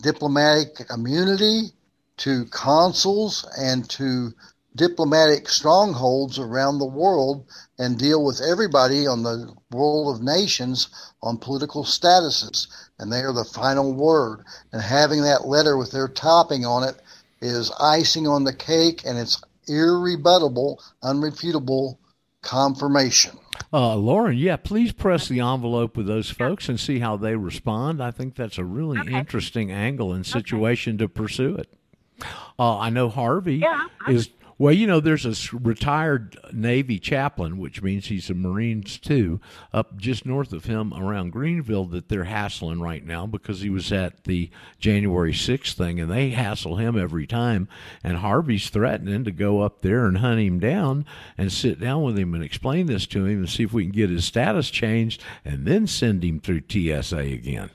[0.03, 1.71] diplomatic immunity,
[2.19, 4.33] to consuls, and to
[4.75, 7.47] diplomatic strongholds around the world
[7.79, 10.89] and deal with everybody on the world of nations
[11.23, 12.67] on political statuses.
[12.99, 14.45] And they are the final word.
[14.73, 17.01] And having that letter with their topping on it
[17.41, 21.99] is icing on the cake and it's irrebuttable, unrefutable
[22.43, 23.39] confirmation.
[23.73, 28.03] Uh, Lauren, yeah, please press the envelope with those folks and see how they respond.
[28.03, 29.15] I think that's a really Okay.
[29.15, 31.73] interesting angle and situation to pursue it.
[32.59, 34.29] Uh, I know Harvey Yeah, is
[34.63, 34.73] well.
[34.73, 39.41] You know, there's a retired Navy chaplain, which means he's a Marines too,
[39.73, 43.91] up just north of him around Greenville that they're hassling right now because he was
[43.91, 47.67] at the January 6th thing, and they hassle him every time.
[48.05, 52.19] And Harvey's threatening to go up there and hunt him down and sit down with
[52.19, 55.23] him and explain this to him and see if we can get his status changed
[55.45, 57.71] and then send him through TSA again.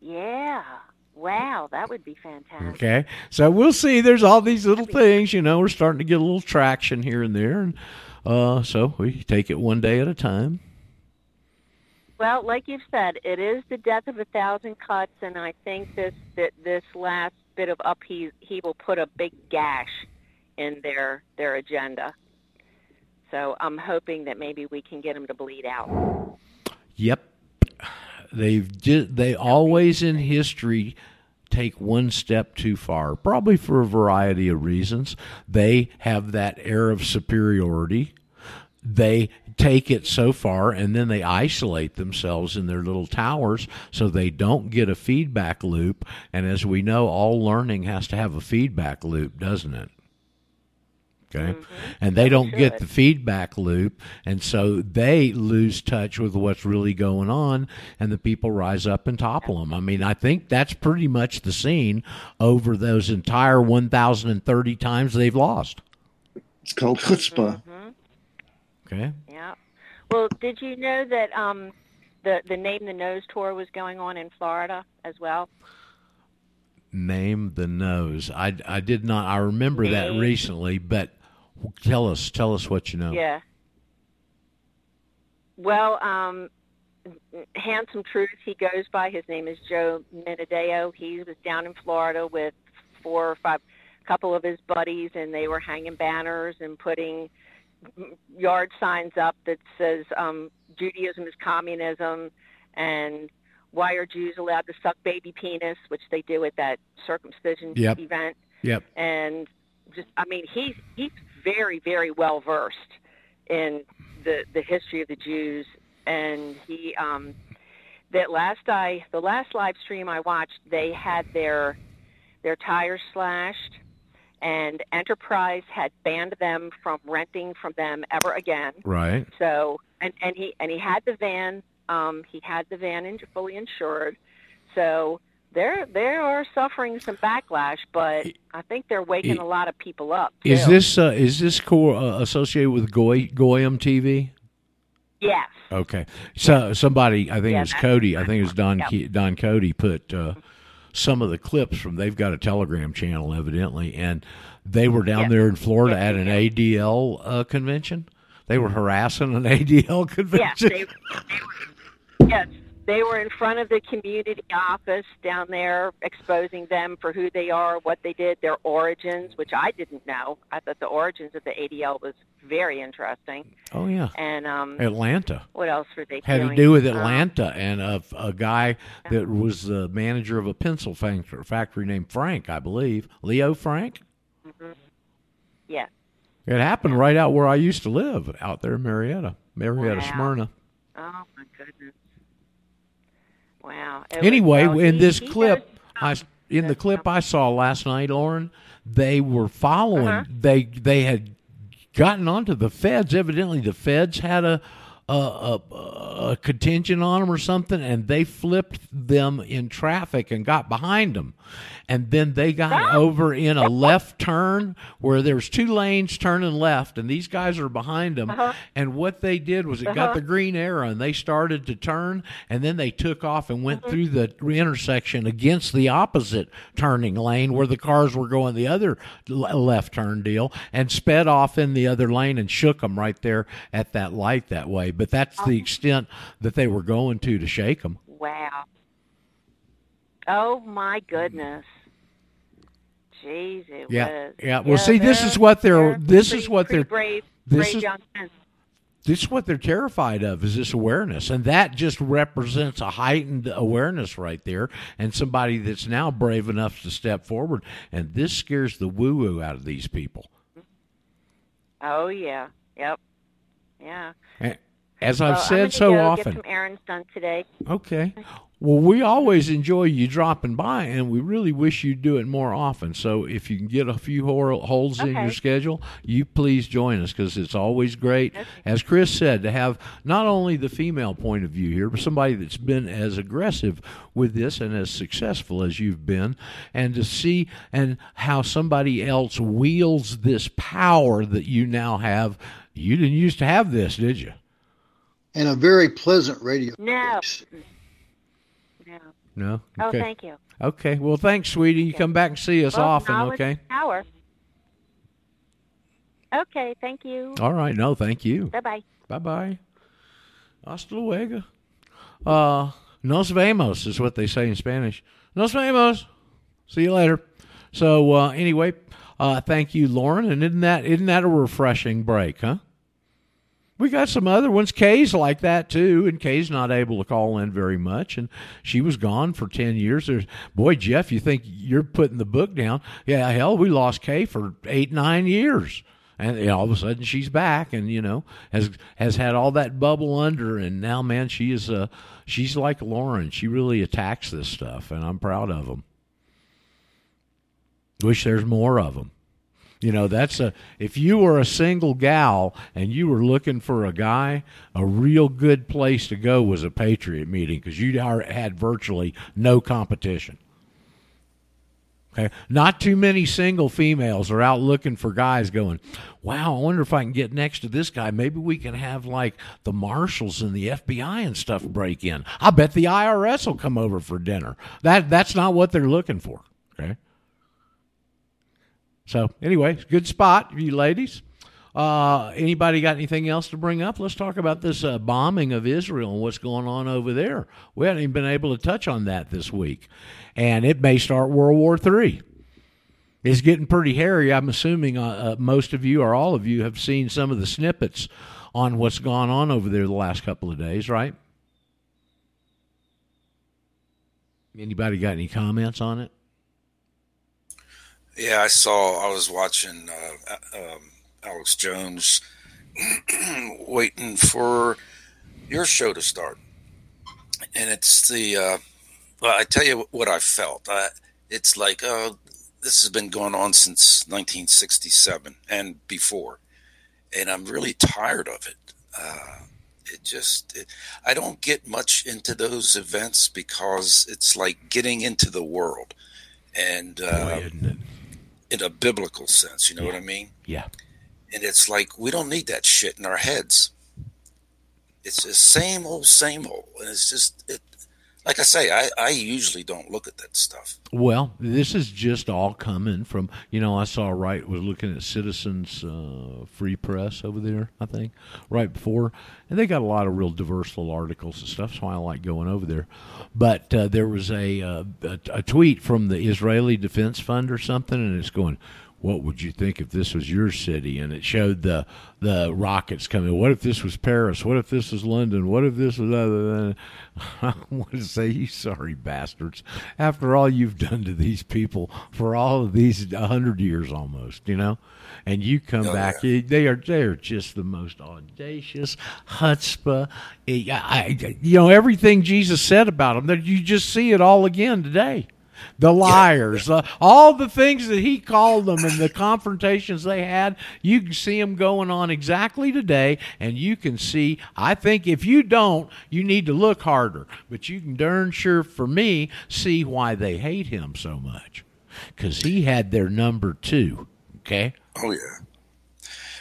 [0.00, 0.79] Yeah.
[1.20, 2.82] Wow, that would be fantastic.
[2.82, 4.00] Okay, so we'll see.
[4.00, 5.58] There's all these little things, you know.
[5.58, 7.74] We're starting to get a little traction here and there, and
[8.24, 10.60] uh, so we take it one day at a time.
[12.18, 15.94] Well, like you've said, it is the death of a thousand cuts, and I think
[15.94, 20.06] this that this last bit of upheaval put a big gash
[20.56, 22.14] in their their agenda.
[23.30, 26.38] So I'm hoping that maybe we can get them to bleed out.
[26.96, 27.20] Yep,
[28.32, 30.96] they've ju- they always in history
[31.50, 35.16] take one step too far, probably for a variety of reasons.
[35.48, 38.14] They have that air of superiority.
[38.82, 44.08] They take it so far and then they isolate themselves in their little towers so
[44.08, 46.06] they don't get a feedback loop.
[46.32, 49.90] And as we know, all learning has to have a feedback loop, doesn't it?
[51.32, 51.56] Okay.
[52.00, 54.00] And they don't get the feedback loop.
[54.26, 57.68] And so they lose touch with what's really going on,
[58.00, 59.72] and the people rise up and topple them.
[59.72, 62.02] I mean, I think that's pretty much the scene
[62.40, 65.82] over those entire 1,030 times they've lost.
[66.62, 67.62] It's called chutzpah.
[68.86, 69.12] Okay.
[69.28, 69.54] Yeah.
[70.10, 71.70] Well, did you know that um,
[72.24, 75.48] the the name the nose tour was going on in Florida as well?
[76.92, 78.32] Name the nose.
[78.34, 81.10] I, I did not, I remember that recently, but
[81.82, 83.12] tell us, tell us what you know.
[83.12, 83.40] Yeah.
[85.56, 86.48] Well, um,
[87.56, 89.10] Handsome Truth, he goes by.
[89.10, 90.92] His name is Joe Minadeo.
[90.94, 92.54] He was down in Florida with
[93.02, 93.60] four or five,
[94.06, 97.28] couple of his buddies, and they were hanging banners and putting
[98.36, 102.30] yard signs up that says um, Judaism is communism,
[102.74, 103.30] and
[103.72, 107.98] why are Jews allowed to suck baby penis, which they do at that circumcision Yep.
[108.00, 108.82] event Yep.
[108.96, 109.46] and
[109.94, 111.10] just I mean he's he's
[111.42, 112.76] very very well versed
[113.48, 113.82] in
[114.24, 115.66] the the history of the Jews
[116.06, 117.34] and he um
[118.12, 121.78] that last I the last live stream I watched they had their
[122.42, 123.80] their tires slashed
[124.42, 128.72] and Enterprise had banned them from renting from them ever again.
[128.84, 129.26] Right.
[129.38, 131.62] So, and and he and he had the van.
[131.88, 134.16] Um, he had the van in, fully insured.
[134.74, 135.20] So
[135.52, 140.12] they're they are suffering some backlash, but I think they're waking a lot of people
[140.12, 140.32] up.
[140.44, 144.30] Is this uh, is this core uh, associated with Goy Goyim TV?
[145.20, 145.48] Yes.
[145.72, 146.06] Okay.
[146.36, 148.16] So somebody, I think Yeah, it was Cody.
[148.16, 148.80] I think it was Don.
[148.80, 150.34] Ke- Don Cody put uh,
[150.92, 151.96] some of the clips from.
[151.96, 154.24] They've got a Telegram channel, evidently, and
[154.64, 155.30] they were down Yes.
[155.30, 156.26] there in Florida Yes, at an.
[156.28, 158.08] ADL uh, convention.
[158.46, 160.68] They were harassing an ADL Yes, convention.
[160.70, 160.86] they, they
[162.20, 162.46] were, yes,
[162.90, 167.48] they were in front of the community office down there, exposing them for who they
[167.50, 170.38] are, what they did, their origins, which I didn't know.
[170.50, 172.14] I thought the origins of the ADL was
[172.46, 173.44] very interesting.
[173.72, 175.42] oh yeah, And um, Atlanta.
[175.52, 176.50] what else were they had doing?
[176.50, 178.76] to do with Um, Atlanta and a, a guy
[179.10, 184.00] that was the manager of a pencil factory, factory named Frank, I believe, Leo Frank.
[185.68, 185.86] yeah.
[186.46, 190.12] It happened right out where I used to live, out there in Marietta, Marietta, Wow.
[190.14, 190.50] Smyrna.
[190.96, 191.94] Oh my goodness.
[193.62, 194.04] Wow.
[194.10, 196.16] It was- Anyway, well, in this clip, I
[196.48, 198.50] in the clip I saw last night, Lauren,
[198.84, 200.08] they were following.
[200.08, 200.24] Uh-huh.
[200.28, 201.34] They they had
[201.94, 203.14] gotten onto the feds.
[203.14, 204.60] Evidently, the feds had a
[205.10, 210.44] a, a, a contingent on them or something, and they flipped them in traffic and
[210.44, 211.34] got behind them.
[211.88, 216.98] And then they got over in a left turn where there's two lanes turning left,
[216.98, 218.30] and these guys are behind them.
[218.30, 218.52] Uh-huh.
[218.76, 222.22] And what they did was it got the green arrow, and they started to turn,
[222.48, 227.52] and then they took off and went through the intersection against the opposite turning lane
[227.52, 228.96] where the cars were going the other
[229.28, 233.48] left turn deal, and sped off in the other lane and shook them right there
[233.72, 234.92] at that light that way.
[235.00, 235.50] But that's the uh-huh.
[235.52, 236.08] extent
[236.40, 237.98] that they were going to to shake them.
[238.06, 238.64] Wow.
[240.28, 241.64] Oh my goodness.
[243.24, 244.34] Jeez, it Yeah, was.
[244.42, 244.60] yeah.
[244.60, 247.24] Well, see, this is what they're- this pretty- is what they're- brave.
[247.46, 247.84] this brave
[248.22, 248.30] is-
[249.04, 253.50] this is what they're terrified of is this awareness and that just represents a heightened
[253.52, 258.76] awareness right there and somebody that's now brave enough to step forward and this scares
[258.76, 260.30] the woo woo out of these people
[261.82, 262.48] Oh yeah.
[262.76, 263.00] Yep.
[263.82, 264.12] Yeah.
[264.42, 264.58] A-
[265.02, 266.34] as i've Well, said so go often.
[266.34, 267.44] Get some errands done today.
[267.68, 268.14] okay.
[268.62, 272.52] Well we always enjoy you dropping by and we really wish you'd do it more
[272.52, 272.92] often.
[272.92, 277.10] So if you can get a few holes in your schedule you please join us
[277.12, 278.34] because it's always great.
[278.66, 282.34] As chris said to have not only the female point of view here but somebody
[282.34, 283.80] that's been as aggressive
[284.14, 286.36] with this and as successful as you've been
[286.74, 292.36] and to see and how somebody else wields this power that you now have.
[292.74, 294.34] You didn't used to have this did you
[295.34, 296.74] and a very pleasant radio.
[296.78, 297.14] No.
[297.14, 297.44] voice.
[298.86, 298.98] No.
[299.36, 300.34] no Oh, thank you.
[300.60, 304.04] okay well thanks sweetie you come back and see us Well, often okay is Power.
[306.32, 307.34] Okay, thank you.
[307.40, 307.74] All right.
[307.74, 308.46] No, thank you.
[308.46, 308.82] Bye bye.
[309.08, 309.58] Bye bye.
[310.64, 311.42] Hasta luego.
[312.24, 312.70] Uh,
[313.02, 315.02] nos vemos is what they say in Spanish.
[315.34, 316.06] Nos vemos.
[316.68, 317.20] See you later.
[317.72, 318.74] So uh, anyway,
[319.18, 320.30] uh, thank you, Lauren.
[320.30, 322.56] And isn't that isn't that a refreshing break, huh?
[323.80, 324.72] We got some other ones.
[324.72, 328.28] Kay's like that too, and Kay's not able to call in very much, and
[328.62, 330.06] she was gone for ten years.
[330.06, 332.82] There's boy, Jeff, you think you're putting the book down?
[333.06, 335.82] Yeah, hell, we lost Kay for eight, nine years,
[336.18, 338.22] and you know, all of a sudden she's back, and you know
[338.52, 341.86] has has had all that bubble under, and now man, she is uh
[342.26, 343.30] she's like Lauren.
[343.30, 345.84] She really attacks this stuff, and I'm proud of them.
[348.02, 349.10] Wish there's more of them.
[349.80, 353.86] You know, that's a if you were a single gal and you were looking for
[353.86, 358.58] a guy, a real good place to go was a patriot meeting because you had
[358.58, 360.36] virtually no competition.
[362.12, 365.78] Okay, not too many single females are out looking for guys going,
[366.22, 368.10] "Wow, I wonder if I can get next to this guy.
[368.10, 372.24] Maybe we can have like the marshals and the FBI and stuff break in.
[372.40, 376.18] I bet the IRS will come over for dinner." That that's not what they're looking
[376.18, 376.40] for.
[376.78, 376.96] Okay.
[379.10, 381.22] So anyway, good spot, you ladies.
[381.74, 383.98] Uh, anybody got anything else to bring up?
[383.98, 387.48] Let's talk about this uh, bombing of Israel and what's going on over there.
[387.74, 389.88] We haven't even been able to touch on that this week,
[390.36, 392.22] and it may start World War Three.
[393.24, 394.32] It's getting pretty hairy.
[394.32, 395.02] I'm assuming uh,
[395.32, 398.06] uh, most of you or all of you have seen some of the snippets
[398.54, 401.16] on what's gone on over there the last couple of days, right?
[404.56, 406.12] Anybody got any comments on it?
[408.20, 409.02] Yeah, I saw.
[409.02, 410.90] I was watching uh, um,
[411.22, 412.20] Alex Jones,
[413.66, 414.76] waiting for
[415.48, 416.36] your show to start,
[417.54, 418.36] and it's the.
[418.36, 418.58] Uh,
[419.22, 420.68] well, I tell you what I felt.
[420.68, 420.88] I,
[421.30, 422.10] it's like uh,
[422.60, 426.40] this has been going on since 1967 and before,
[427.16, 428.74] and I'm really tired of it.
[429.00, 429.44] Uh,
[429.86, 430.66] it just, it,
[431.06, 435.94] I don't get much into those events because it's like getting into the world,
[436.54, 437.76] and uh, Boy,
[438.50, 439.88] in a biblical sense, you know Yeah.
[439.88, 440.30] what I mean.
[440.46, 440.66] Yeah.
[441.32, 443.70] And it's like we don't need that shit in our heads.
[445.04, 447.60] It's the same old, same old, and it's just it.
[448.26, 450.76] Like I say, I, I usually don't look at that stuff.
[450.92, 455.02] Well, this is just all coming from you know I saw right was looking at
[455.02, 458.12] Citizens uh, Free Press over there I think
[458.50, 459.12] right before
[459.48, 462.22] and they got a lot of real diverse little articles and stuff so I like
[462.22, 462.86] going over there,
[463.34, 467.58] but uh, there was a, uh, a a tweet from the Israeli Defense Fund or
[467.58, 468.58] something and it's going.
[469.00, 470.98] What would you think if this was your city?
[470.98, 471.86] And it showed the
[472.20, 473.38] the rockets coming.
[473.40, 474.44] What if this was Paris?
[474.44, 475.48] What if this was London?
[475.48, 476.52] What if this was other?
[476.52, 476.76] Than?
[477.42, 479.62] I want to say, you sorry bastards.
[479.98, 484.46] After all you've done to these people for all of these a hundred years almost,
[484.46, 484.76] you know,
[485.24, 488.98] and you come Oh, back, they are they are just the most audacious
[489.28, 490.08] chutzpah.
[490.46, 493.26] Eh, I, I- you know everything Jesus said about them.
[493.28, 495.26] That you just see it all again today.
[495.78, 500.56] The liars, uh, all the things that he called them and the confrontations they had,
[500.82, 503.18] you can see them going on exactly today.
[503.38, 507.26] And you can see, I think if you don't, you need to look harder.
[507.48, 511.64] But you can darn sure, for me, see why they hate him so much.
[512.14, 514.06] Because he had their number too.
[514.40, 514.74] Okay?
[514.96, 515.38] Oh yeah.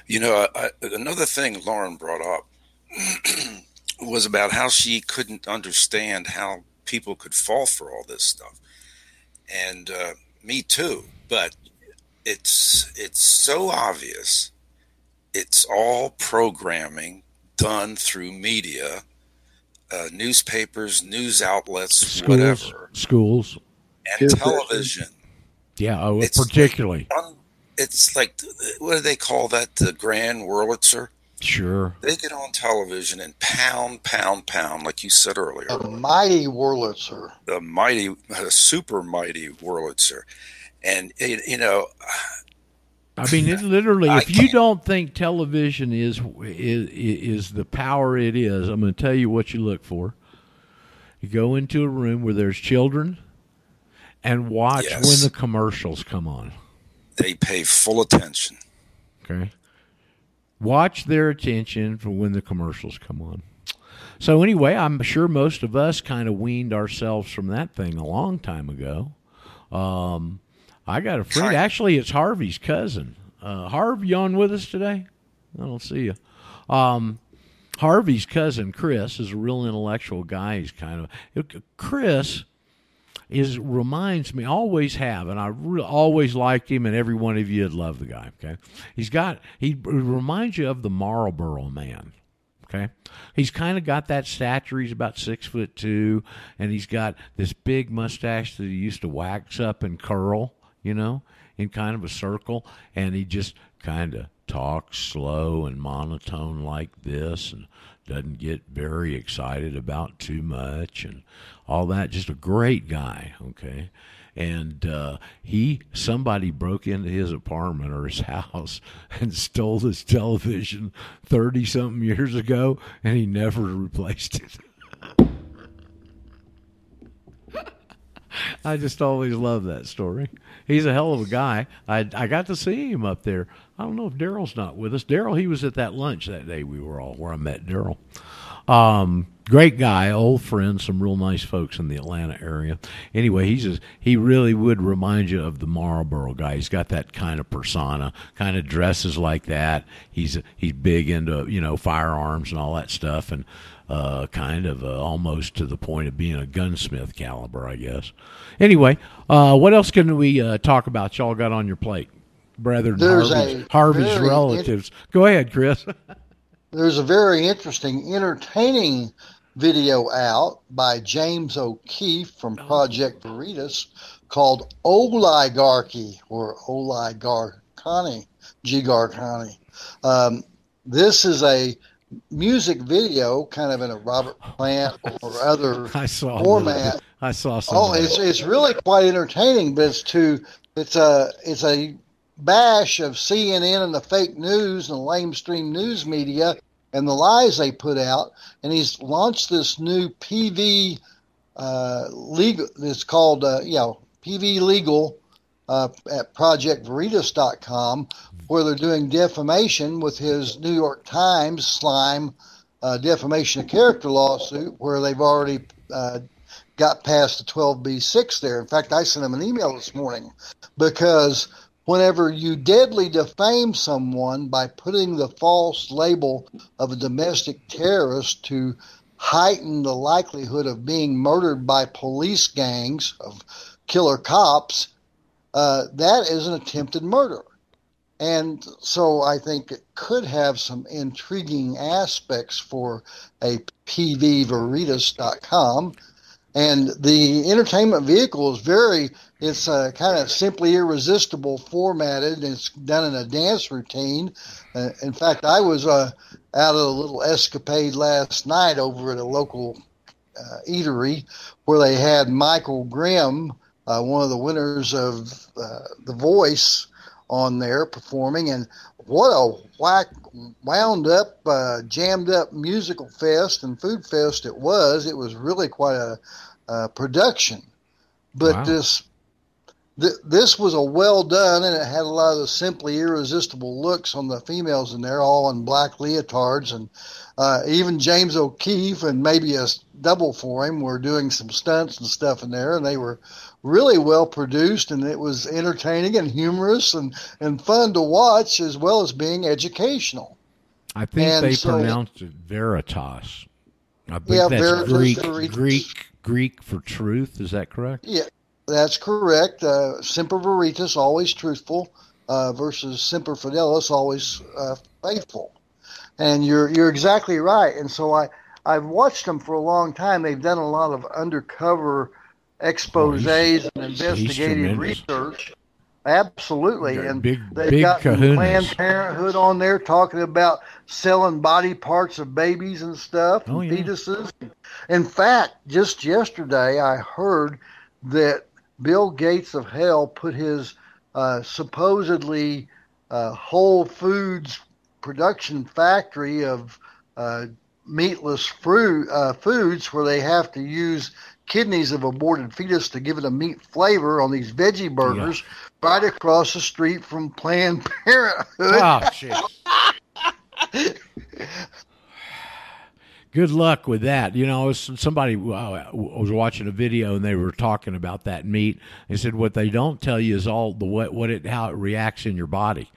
[0.08, 2.48] You know, I, another thing Lauren brought up
[4.02, 8.60] was about how she couldn't understand how people could fall for all this stuff,
[9.54, 11.06] and uh, me too.
[11.28, 11.56] But
[12.26, 14.52] it's it's so obvious.
[15.34, 17.24] It's all programming
[17.58, 19.04] done through media,
[19.92, 22.28] uh, newspapers, news outlets, Schools.
[22.30, 23.58] whatever, Schools.
[24.20, 25.08] and television.
[25.78, 27.08] Yeah, oh, It's particularly.
[27.18, 27.36] Un-
[27.78, 28.42] It's like
[28.80, 29.76] what do they call that?
[29.78, 31.10] The Grand Wurlitzer.
[31.42, 31.96] Sure.
[32.02, 35.68] They get on television and pound, pound, pound, like you said earlier.
[35.70, 37.32] A mighty Wurlitzer.
[37.46, 40.22] The mighty, the super mighty Wurlitzer,
[40.84, 41.88] and it, you know,
[43.18, 44.08] I mean, it literally.
[44.10, 48.80] I If you can't- don't think television is is is the power it is, I'm
[48.82, 50.16] going to tell you what you look for.
[51.22, 53.18] You go into a room where there's children,
[54.24, 55.06] and watch Yes.
[55.06, 56.54] when the commercials come on.
[57.18, 58.58] they pay full attention.
[59.26, 59.52] Okay,
[60.60, 63.42] watch their attention for when the commercials come on.
[64.20, 68.06] So anyway, I'm sure most of us kind of weaned ourselves from that thing a
[68.06, 69.14] long time ago.
[69.72, 70.42] Um,
[70.86, 71.56] I got a friend.
[71.56, 73.16] Actually, it's Harvey's cousin.
[73.42, 75.08] Uh, Harv, you on with us today?
[75.58, 76.16] I don't see you.
[76.70, 77.20] Um,
[77.78, 80.60] Harvey's cousin Chris is a real intellectual guy.
[80.60, 81.46] He's kind of
[81.78, 82.44] Chris
[83.30, 87.50] is reminds me always have, and I re- always liked him, and every one of
[87.50, 88.32] you would love the guy.
[88.44, 88.58] Okay,
[88.96, 92.14] he's got he reminds you of the Marlboro Man.
[92.66, 92.90] Okay,
[93.36, 94.80] he's kind of got that stature.
[94.80, 96.24] He's about six foot two,
[96.58, 100.56] and he's got this big mustache that he used to wax up and curl.
[100.82, 101.24] You know,
[101.58, 102.66] in kind of a circle,
[102.96, 103.54] and he just
[103.84, 107.68] kind of talks slow and monotone like this, and
[108.10, 111.24] doesn't get very excited about too much, and
[111.68, 112.10] all that.
[112.10, 113.34] Just a great guy.
[113.42, 113.90] Okay
[114.40, 118.82] and uh, he somebody broke into his apartment or his house
[119.20, 120.94] and stole his television
[121.26, 124.58] 30 something years ago and he never replaced it
[128.64, 130.30] i just always love that story
[130.70, 131.68] he's a hell of a guy.
[131.88, 133.48] I, I got to see him up there.
[133.78, 135.04] I don't know if daryl's not with us.
[135.04, 137.98] Daryl he was at that lunch that day we were all where i met daryl.
[138.70, 142.78] Um, great guy, old friend, some real nice folks in the Atlanta area.
[143.14, 146.56] Anyway, he's just, he really would remind you of the Marlboro guy.
[146.56, 149.86] He's got that kind of persona, kind of dresses like that.
[150.10, 153.44] He's he's big into you know firearms and all that stuff, and
[153.90, 158.12] uh, kind of uh, almost to the point of being a gunsmith caliber, I guess.
[158.60, 158.98] Anyway,
[159.30, 161.18] uh, what else can we uh, talk about?
[161.18, 162.10] Y'all got on your plate,
[162.60, 164.92] brethren, There's Harvey's, Harvey's relatives.
[165.12, 165.86] Go ahead, Chris.
[166.72, 169.12] There's a very interesting, entertaining
[169.56, 173.88] video out by James O'Keefe from Project Veritas
[174.28, 178.26] called Oligarchy or Oligarchani,
[178.66, 179.58] Gigarchani.
[180.04, 180.44] Um,
[180.86, 181.76] this is a
[182.32, 186.96] music video, kind of in a Robert Plant or other I saw format.
[186.96, 187.02] that.
[187.22, 187.78] I saw some.
[187.78, 190.40] Oh, it's it's really quite entertaining, but it's to
[190.76, 191.96] it's a it's a
[192.38, 196.56] bash of CNN and the fake news and the lamestream news media
[196.94, 198.32] and the lies they put out.
[198.64, 201.00] And he's launched this new PV
[201.56, 202.68] uh, legal.
[202.82, 205.18] It's called uh, you know PV legal
[205.68, 208.10] uh, at ProjectVeritas.com,
[208.48, 212.34] where they're doing defamation with his New York Times slime
[212.82, 215.60] uh, defamation of character lawsuit, where they've already
[215.94, 216.20] uh,
[216.78, 218.60] got past the 12B6 there.
[218.60, 220.32] In fact, I sent him an email this morning
[220.78, 221.50] because
[221.90, 228.76] whenever you deadly defame someone by putting the false label of a domestic terrorist to
[229.16, 233.44] heighten the likelihood of being murdered by police gangs of
[233.88, 234.90] killer cops,
[235.56, 237.42] uh, that is an attempted murder.
[238.20, 243.02] And so I think it could have some intriguing aspects for
[243.42, 245.94] a pvveritas.com.
[246.54, 249.10] And the entertainment vehicle is very,
[249.40, 252.44] it's uh, kind of simply irresistible formatted.
[252.44, 254.34] It's done in a dance routine.
[254.76, 256.12] Uh, in fact, I was uh,
[256.56, 259.78] out of a little escapade last night over at a local
[260.38, 261.26] uh, eatery
[261.66, 263.54] where they had Michael Grimm,
[263.88, 266.88] uh, one of the winners of uh, The Voice,
[267.30, 268.68] on there performing, and
[268.98, 270.08] what a whack,
[270.64, 275.06] wound up, uh, jammed up musical fest and food fest it was.
[275.06, 276.20] It was really quite a,
[276.68, 277.62] a production.
[278.34, 278.64] But Wow.
[278.64, 279.04] this
[280.00, 283.82] th- this was a well done, and it had a lot of the simply irresistible
[283.82, 286.90] looks on the females in there, all in black leotards, and
[287.38, 289.66] uh, even James O'Keefe and maybe a
[290.02, 293.20] double for him were doing some stunts and stuff in there, and they were
[293.64, 298.78] really well produced, and it was entertaining and humorous and and fun to watch, as
[298.78, 300.38] well as being educational.
[300.96, 303.46] I think And they so- pronounced it Veritas.
[304.12, 305.56] I think Yeah, that's Veritas, Greek, Veritas.
[305.56, 307.40] Greek, Greek for truth.
[307.40, 308.06] Is that correct?
[308.08, 308.24] Yeah,
[308.70, 309.64] that's correct.
[309.64, 311.92] Uh, Semper Veritas, always truthful,
[312.28, 315.52] uh, versus Semper Fidelis, always uh, faithful.
[316.18, 317.76] And you're you're exactly right.
[317.76, 318.30] And so I
[318.66, 320.22] I've watched them for a long time.
[320.22, 322.12] They've done a lot of undercover
[322.62, 325.54] exposés and investigative research.
[326.06, 328.36] Absolutely, and big- they've big got kahunas.
[328.36, 333.70] Planned Parenthood on there talking about selling body parts of babies and stuff, Oh, and
[333.72, 333.84] yeah.
[333.84, 334.32] fetuses.
[334.88, 337.60] In fact, just yesterday I heard
[338.04, 338.46] that
[338.82, 340.76] Bill Gates of hell put his
[341.16, 342.68] uh, supposedly
[343.10, 344.60] uh, Whole Foods
[345.02, 346.80] production factory of
[347.18, 347.48] uh,
[347.86, 351.12] meatless fruit uh, foods, where they have to use
[351.48, 355.44] kidneys of aborted fetus to give it a meat flavor on these veggie burgers,
[355.82, 358.46] right across the street from Planned Parenthood.
[358.60, 359.36] Oh, shit.
[363.32, 364.36] Good luck with that.
[364.36, 368.80] You know, somebody uh, was watching a video and they were talking about that meat.
[369.08, 371.76] They said what they don't tell you is all the what, what it how it
[371.76, 372.90] reacts in your body,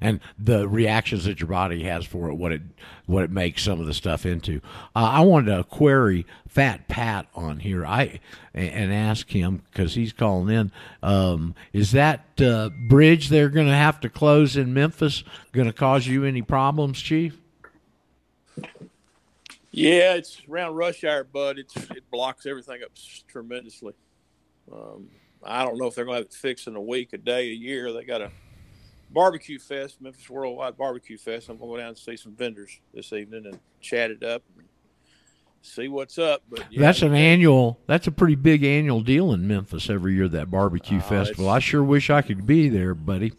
[0.00, 2.34] and the reactions that your body has for it.
[2.34, 2.62] What it
[3.04, 4.62] what it makes some of the stuff into.
[4.96, 7.84] Uh, I wanted to query Fat Pat on here.
[7.84, 8.20] I
[8.54, 10.72] and ask him because he's calling in.
[11.02, 15.74] Um, is that uh, bridge they're going to have to close in Memphis going to
[15.74, 17.38] cause you any problems, Chief?
[19.76, 21.58] Yeah, it's around rush hour, bud.
[21.58, 22.92] It's it blocks everything up
[23.26, 23.92] tremendously.
[24.72, 25.08] Um,
[25.42, 27.50] I don't know if they're going to have it fixed in a week, a day,
[27.50, 27.92] a year.
[27.92, 28.30] They got a
[29.10, 31.48] barbecue fest, Memphis Worldwide Barbecue Fest.
[31.48, 34.44] I'm going to go down and see some vendors this evening and chat it up
[34.56, 34.64] and
[35.60, 36.42] see what's up.
[36.48, 37.80] But yeah, that's an annual.
[37.88, 40.28] That's a pretty big annual deal in Memphis every year.
[40.28, 41.48] That barbecue Oh, festival.
[41.48, 43.32] I sure wish I could be there, buddy.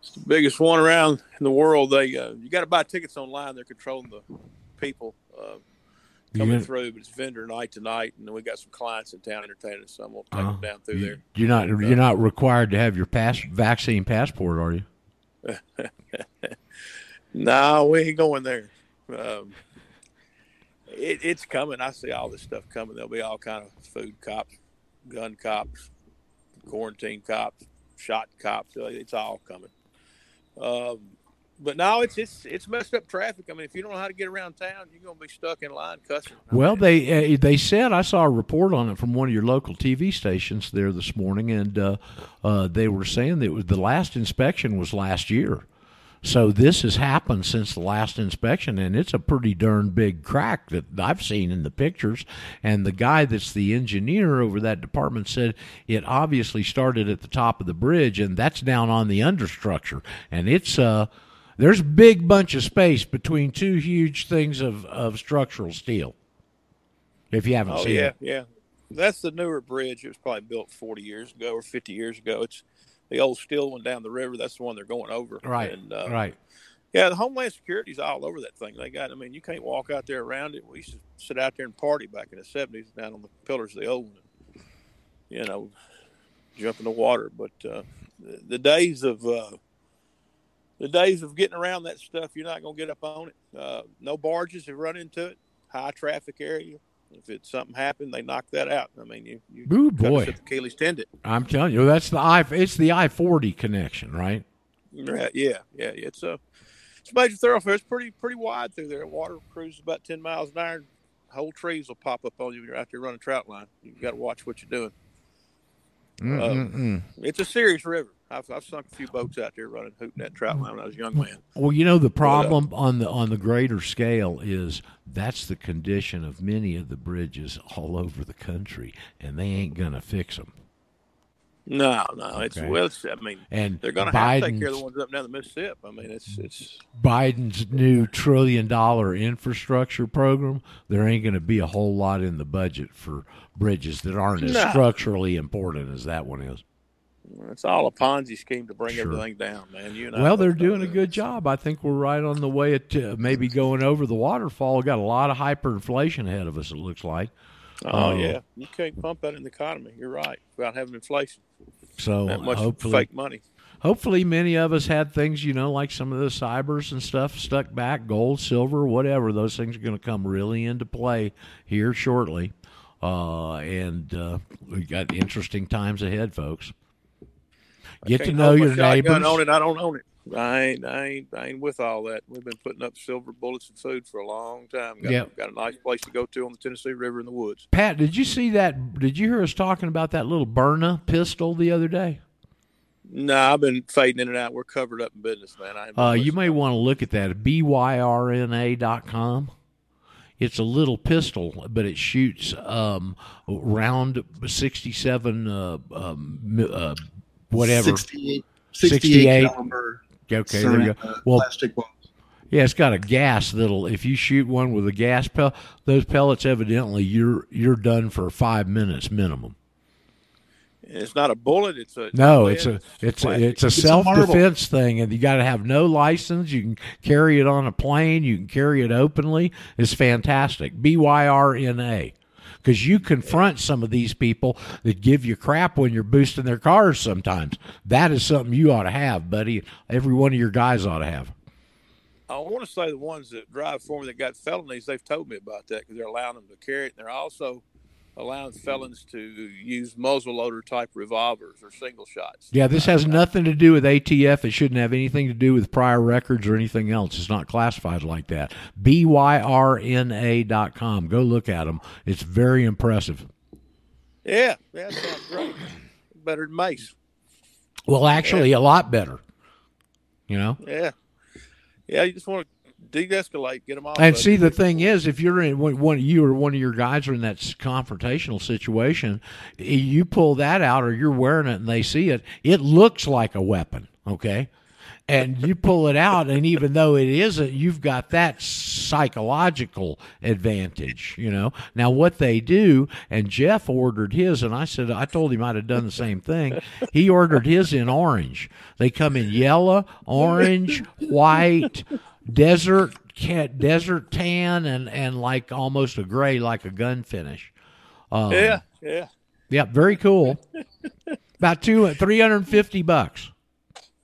[0.00, 1.90] It's the biggest one around in the world.
[1.90, 3.54] They uh, you got to buy tickets online.
[3.54, 4.20] They're controlling the
[4.78, 5.56] people uh,
[6.36, 9.20] coming You- through, but it's vendor night tonight, and then we got some clients in
[9.20, 9.84] town entertaining.
[9.84, 11.22] us, So I'm gonna take Oh, them down through you- there.
[11.36, 11.68] You're not.
[11.68, 14.82] You're not required to have your pass vaccine passport, are you?
[17.36, 18.70] No, we ain't going there.
[19.08, 19.52] Um,
[20.86, 21.80] it, it's coming.
[21.80, 22.94] I see all this stuff coming.
[22.94, 24.54] There'll be all kind of food cops,
[25.08, 25.90] gun cops,
[26.68, 27.64] quarantine cops,
[27.96, 28.76] shot cops.
[28.76, 29.70] It's all coming.
[30.60, 31.00] Um,
[31.58, 33.46] but no, it's it's it's messed up traffic.
[33.50, 35.62] I mean, if you don't know how to get around town, you're gonna be stuck
[35.62, 36.36] in line cussing.
[36.50, 39.28] I Well, mean, they uh, they said I saw a report on it from one
[39.28, 41.96] of your local TV stations there this morning, and uh,
[42.42, 45.64] uh, they were saying that was the last inspection was last year.
[46.22, 50.70] So this has happened since the last inspection, and it's a pretty darn big crack
[50.70, 52.24] that I've seen in the pictures.
[52.62, 55.54] And the guy that's the engineer over that department said
[55.86, 60.02] it obviously started at the top of the bridge, and that's down on the understructure,
[60.30, 61.06] and it's uh
[61.56, 66.14] there's a big bunch of space between two huge things of, of structural steel.
[67.30, 68.34] If you haven't Oh seen yeah, it, yeah.
[68.34, 68.42] Yeah.
[68.90, 70.04] That's the newer bridge.
[70.04, 72.42] It was probably built 40 years ago or 50 years ago.
[72.42, 72.62] It's
[73.08, 74.36] the old steel one down the river.
[74.36, 75.40] That's the one they're going over.
[75.44, 76.34] right, And, uh, right.
[76.92, 78.76] Yeah, the Homeland Security's all over that thing.
[78.76, 79.10] They got.
[79.10, 80.64] I mean, you can't walk out there around it.
[80.64, 83.28] We used to sit out there and party back in the 70s down on the
[83.44, 84.64] pillars of the old one.
[85.28, 85.70] You know,
[86.56, 87.32] jump in the water.
[87.36, 87.82] But uh,
[88.20, 89.50] the, the days of uh,
[90.84, 93.58] the days of getting around that stuff, you're not going to get up on it.
[93.58, 95.38] Uh, no barges have run into it.
[95.68, 96.76] High traffic area.
[97.10, 98.90] If it's something happened, they knock that out.
[99.00, 100.26] I mean, you, you Ooh, boy.
[100.26, 101.06] the Achilles tendon.
[101.24, 102.44] I'm telling you, that's the I.
[102.50, 104.44] It's the I forty connection, right?
[104.92, 105.90] Yeah, yeah, yeah.
[105.94, 106.38] It's a
[106.98, 107.74] it's a major thoroughfare.
[107.74, 109.06] It's pretty pretty wide through there.
[109.06, 110.84] Water cruises about ten miles an hour.
[111.28, 113.68] Whole trees will pop up on you when you're out there running trout line.
[113.82, 114.92] You got to watch what you're doing.
[116.18, 117.02] Mm-mm-mm.
[117.22, 118.13] It's a serious river.
[118.30, 120.86] I've, I've sunk a few boats out there running hooting that trout line when I
[120.86, 121.38] was a young man.
[121.54, 125.56] Well, you know the uh, problem on the on the greater scale is that's the
[125.56, 130.36] condition of many of the bridges all over the country, and they ain't gonna fix
[130.36, 130.52] them.
[131.66, 132.68] No, no, it's Okay.
[132.68, 132.86] well.
[132.86, 135.10] It's, I mean, And they're going to have to take care of the ones up
[135.10, 135.78] down the Mississippi.
[135.82, 141.60] I mean, it's it's Biden's new trillion dollar infrastructure program, there ain't going to be
[141.60, 143.24] a whole lot in the budget for
[143.56, 144.68] bridges that aren't as No.
[144.68, 146.62] structurally important as that one is.
[147.50, 149.04] It's all a Ponzi scheme to bring Sure.
[149.04, 149.94] everything down, man.
[149.94, 151.46] You and I Well, they're doing a good job.
[151.46, 154.82] I think we're right on the way to maybe going over the waterfall.
[154.82, 156.70] Got a lot of hyperinflation ahead of us.
[156.70, 157.30] It looks like.
[157.84, 159.90] Oh Um, yeah, you can't pump that in the economy.
[159.98, 161.42] You're right without having inflation.
[161.98, 163.40] So that much hopefully, fake money.
[163.80, 167.36] hopefully, many of us had things, you know, like some of the cybers and stuff
[167.38, 169.32] stuck back, gold, silver, whatever.
[169.32, 171.32] Those things are going to come really into play
[171.66, 172.52] here shortly.
[173.02, 176.72] Uh, and uh, we got interesting times ahead, folks.
[178.06, 179.24] Get to know your neighbors.
[179.24, 180.02] On it, I don't own it.
[180.34, 182.22] I ain't, I ain't, I ain't with all that.
[182.28, 185.02] We've been putting up silver bullets and food for a long time.
[185.02, 185.36] Got, Yep.
[185.36, 187.68] got a nice place to go to on the Tennessee River in the woods.
[187.70, 188.98] Pat, did you see that?
[188.98, 192.20] Did you hear us talking about that little Byrna pistol the other day?
[193.12, 194.54] No, I've been fading in and out.
[194.54, 195.74] We're covered up in business, man.
[195.76, 197.42] I Uh, you may want to look at that.
[197.42, 199.50] byrna.com.
[200.40, 203.14] It's a little pistol, but it shoots um,
[203.46, 206.94] round 67, uh, um, uh,
[207.54, 207.96] whatever.
[207.96, 209.02] 68, 68.
[209.02, 210.02] 68 caliber
[210.32, 211.08] Okay, there you go.
[211.08, 211.88] uh, Well, plastic balls.
[212.50, 213.86] yeah, it's got a gas that'll.
[213.86, 218.28] If you shoot one with a gas pellet, those pellets evidently you're you're done for
[218.30, 219.54] five minutes minimum.
[220.86, 221.78] It's not a bullet.
[221.78, 224.26] It's a No, it's a it's a, it's a a self marble.
[224.26, 226.50] defense thing, and you got to have no license.
[226.52, 228.22] You can carry it on a plane.
[228.22, 229.50] You can carry it openly.
[229.78, 230.80] It's fantastic.
[230.80, 232.12] B Y R N A,
[232.64, 236.58] because you confront some of these people that give you crap when you're boosting their
[236.58, 236.98] cars.
[236.98, 239.62] Sometimes that is something you ought to have, buddy.
[239.90, 241.30] Every one of your guys ought to have.
[242.26, 245.28] I want to say the ones that drive for me that got felonies, they've told
[245.28, 246.94] me about that because they're allowing them to carry it.
[246.96, 247.62] And they're also
[248.16, 252.48] allowing felons to use muzzleloader type revolvers or single shots.
[252.52, 254.44] Yeah, this has nothing to do with ATF.
[254.44, 257.18] It shouldn't have anything to do with prior records or anything else.
[257.18, 258.52] It's not classified like that.
[258.80, 261.08] BYRNA dot com.
[261.08, 261.80] Go look at them.
[262.06, 263.26] It's very impressive.
[264.24, 265.54] Yeah, yeah, that sounds great.
[266.24, 266.94] Better than mace.
[267.86, 269.18] Well, actually, a lot better.
[270.26, 270.56] You know?
[270.66, 270.92] Yeah,
[271.86, 272.04] yeah.
[272.04, 272.53] You just want to
[272.94, 273.98] de-escalate, get them off.
[273.98, 276.72] And see, the thing is, if you're in one, one you or one of your
[276.72, 279.20] guys are in that confrontational situation,
[279.58, 283.34] you pull that out, or you're wearing it, and they see it, it looks like
[283.34, 283.88] a weapon.
[284.06, 284.48] Okay,
[285.08, 291.14] and you pull it out, and even though it isn't, you've got that psychological advantage.
[291.18, 291.52] You know.
[291.74, 295.56] Now, what they do, and Jeff ordered his, and I said, I told him I'd
[295.56, 296.60] have done the same thing.
[296.92, 298.50] He ordered his in orange.
[298.76, 301.84] They come in yellow, orange, white
[302.32, 307.52] desert cat desert tan and and like almost a gray like a gun finish
[308.10, 309.08] um, yeah, yeah.
[309.50, 310.38] yeah very cool
[311.38, 313.30] about two 350 bucks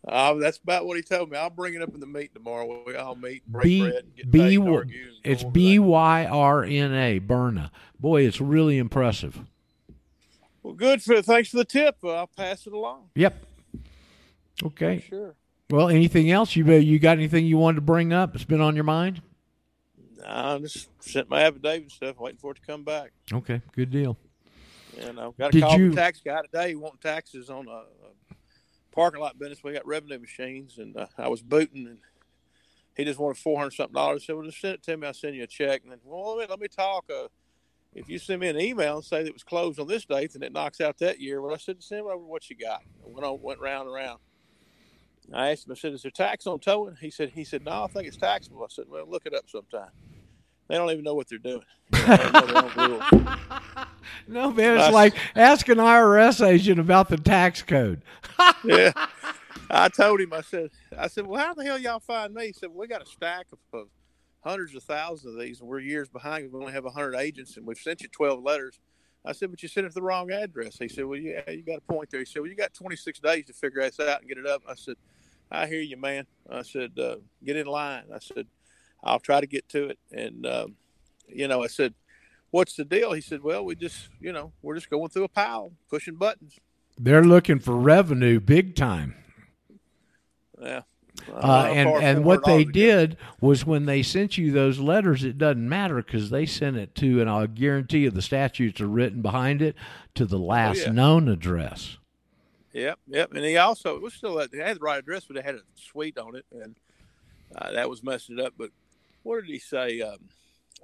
[0.07, 1.37] Uh, that's about what he told me.
[1.37, 2.83] I'll bring it up in the meet tomorrow.
[2.87, 5.79] We all meet, break B bread, and get B argue it's B.
[5.79, 9.41] Y R N A Byrna boy it's really impressive
[10.62, 11.97] Well, good for thanks for the tip.
[12.03, 13.11] Uh, I'll pass it along.
[13.14, 13.45] yep
[14.64, 15.35] okay Sure.
[15.71, 18.75] Well anything else you you got anything you wanted to bring up it's been on
[18.75, 19.23] your mind
[20.27, 23.12] I just sent my affidavit and stuff, waiting for it to come back.
[23.33, 24.16] okay good deal
[24.99, 28.35] And I've got a call you- the tax guy today wanting taxes on a, a
[28.93, 29.62] parking lot business.
[29.64, 31.99] We got revenue machines, and uh, I was booting, and
[32.97, 34.27] he just wanted four hundred something dollars.
[34.27, 35.07] So well, just send it to me.
[35.07, 35.83] I'll send you a check.
[35.85, 37.05] And then, well, let me, let me talk.
[37.09, 37.29] Uh,
[37.95, 40.33] if you send me an email and say that it was closed on this date,
[40.33, 41.41] then it knocks out that year.
[41.41, 42.83] Well, I said, send over what you got.
[43.05, 44.18] I went on, went round and round.
[45.33, 45.72] I asked him.
[45.72, 48.16] I said, "Is there tax on towing?" He said, "He said, no, I think it's
[48.16, 49.91] taxable." I said, "Well, look it up sometime."
[50.68, 51.64] They don't even know what they're doing.
[51.93, 53.87] They don't know their own rules.
[54.28, 54.93] no man it's Us.
[54.95, 58.03] like ask an IRS agent about the tax code
[58.64, 58.93] yeah.
[59.68, 62.47] I told him, I said, I said, well, how the hell y'all find me?
[62.47, 63.89] He said, well, we got a stack of, of
[64.43, 66.53] hundreds of thousands of these, and we're years behind.
[66.53, 68.81] We only have hundred agents, and we've sent you twelve letters.
[69.24, 70.78] I said, but you sent it to the wrong address.
[70.78, 72.20] He said, well, yeah, you got a point there.
[72.20, 74.62] He said, well, you got 26 days to figure this out and get it up.
[74.66, 74.95] I said,
[75.51, 76.26] I hear you, man.
[76.48, 78.05] I said, uh, get in line.
[78.14, 78.46] I said,
[79.03, 79.98] I'll try to get to it.
[80.12, 80.76] And, um,
[81.28, 81.94] you know, I said,
[82.51, 83.12] what's the deal?
[83.12, 86.59] He said, well, we just, you know, we're just going through a pile, pushing buttons.
[86.98, 89.14] They're looking for revenue big time.
[90.61, 90.82] Yeah.
[91.32, 95.68] Uh, and and what they did was when they sent you those letters, it doesn't
[95.68, 99.61] matter because they sent it to, and I'll guarantee you the statutes are written behind
[99.61, 99.74] it
[100.14, 100.92] to the last Oh, yeah.
[100.92, 101.98] known address.
[102.73, 103.33] Yep, yep.
[103.33, 105.61] And he also it was still they had the right address, but it had a
[105.75, 106.77] suite on it, and
[107.57, 108.55] uh, that was messing it up.
[108.57, 108.71] But
[109.23, 110.01] what did he say?
[110.01, 110.18] Um,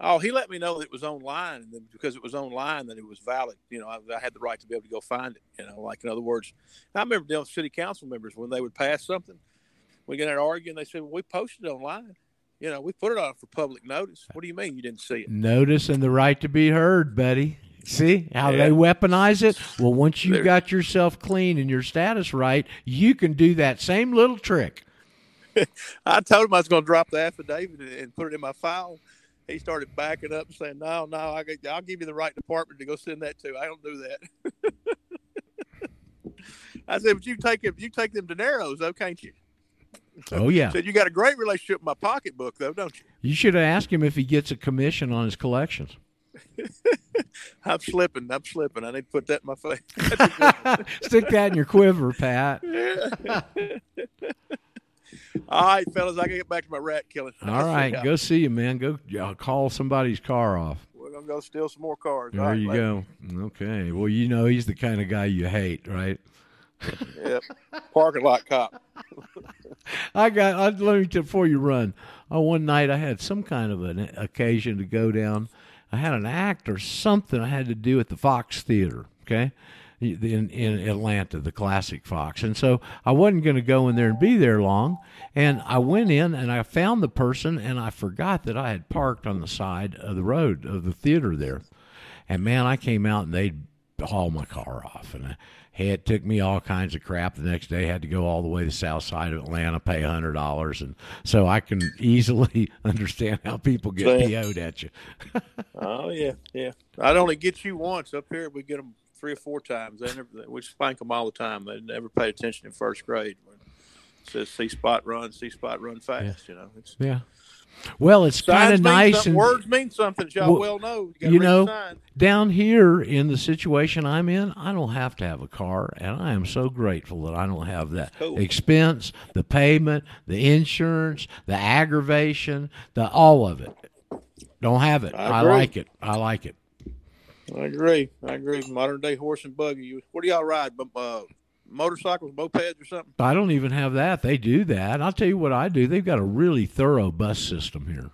[0.00, 2.86] oh, he let me know that it was online, and then because it was online,
[2.88, 3.56] that it was valid.
[3.70, 5.42] You know, I, I had the right to be able to go find it.
[5.58, 6.52] You know, like in other words,
[6.94, 9.38] I remember dealing with city council members when they would pass something,
[10.06, 10.76] we get in arguing.
[10.76, 12.14] They said, "Well, we posted it online.
[12.58, 14.26] You know, we put it on for public notice.
[14.32, 17.14] What do you mean you didn't see it?" Notice and the right to be heard,
[17.14, 17.58] Betty.
[17.88, 18.64] See how Yeah.
[18.64, 19.56] they weaponize it?
[19.78, 23.80] Well, once you They're- got yourself clean and your status right, you can do that
[23.80, 24.84] same little trick.
[26.06, 28.52] I told him I was going to drop the affidavit and- put it in my
[28.52, 28.98] file.
[29.46, 32.34] He started backing up and saying, "No, no, I, got- I'll give you the right
[32.34, 33.56] department to go send that to.
[33.56, 34.72] I don't do that."
[36.88, 39.32] I said, "But you take it, you take them dineros, though, can't you?"
[40.32, 40.70] Oh yeah.
[40.70, 43.04] Said you got a great relationship with my pocketbook, though, don't you?
[43.20, 45.96] You should have asked him if he gets a commission on his collections.
[47.64, 48.28] I'm slipping.
[48.30, 48.84] I'm slipping.
[48.84, 49.80] I need to put that in my face.
[51.02, 52.62] Stick that in your quiver, Pat.
[55.48, 57.32] All right, fellas, I got to get back to my rat killing.
[57.42, 58.78] All right, go see him, man.
[58.78, 60.86] Go uh, call somebody's car off.
[60.94, 62.32] We're gonna go steal some more cars.
[62.32, 63.04] There right, you later.
[63.30, 63.44] go.
[63.44, 63.92] Okay.
[63.92, 66.18] Well, you know he's the kind of guy you hate, right?
[67.24, 67.42] Yep.
[67.92, 68.82] Parking lot cop.
[70.14, 70.54] I got.
[70.54, 71.94] I, let me tell before you run.
[72.30, 75.48] Oh, one night I had some kind of an occasion to go down.
[75.92, 79.06] I had an act or something I had to do at the Fox Theater.
[79.22, 79.52] Okay,
[80.00, 84.10] in in Atlanta, the classic Fox, and so I wasn't going to go in there
[84.10, 84.98] and be there long.
[85.34, 88.88] And I went in and I found the person, and I forgot that I had
[88.88, 91.62] parked on the side of the road of the theater there.
[92.28, 93.62] And man, I came out and they'd
[94.00, 95.36] haul my car off, and I,
[95.76, 97.34] hey, it took me all kinds of crap.
[97.34, 99.42] The next day, I had to go all the way to the south side of
[99.44, 104.30] Atlanta, pay a hundred dollars, and so I can easily understand how people get Same.
[104.42, 104.90] PO'd at you.
[105.78, 106.70] Oh yeah, yeah.
[106.98, 108.48] I'd only get you once up here.
[108.48, 110.00] We get them three or four times.
[110.00, 111.66] They never, we spank them all the time.
[111.66, 113.36] They never paid attention in first grade.
[114.24, 116.48] It says C spot run, C spot run fast.
[116.48, 117.20] You know, Yeah.
[117.98, 120.28] Well, it's kind of nice and Words mean something.
[120.32, 121.12] Y'all Well, well know.
[121.20, 125.40] You, you know, down here in the situation I'm in, I don't have to have
[125.42, 128.38] a car, and I am so grateful that I don't have that Cool.
[128.38, 133.74] expense, the payment, the insurance, the aggravation, the all of it.
[134.60, 135.14] Don't have it.
[135.14, 135.86] I I, like it.
[136.00, 136.56] I like it.
[137.54, 138.10] I agree.
[138.26, 138.62] I agree.
[138.68, 140.00] Modern day horse and buggy.
[140.12, 140.72] What do y'all ride?
[140.94, 141.20] Uh,
[141.70, 143.12] motorcycles, mopeds, or something?
[143.18, 144.22] I don't even have that.
[144.22, 145.02] They do that.
[145.02, 145.86] I'll tell you what I do.
[145.86, 148.10] They've got a really thorough bus system here.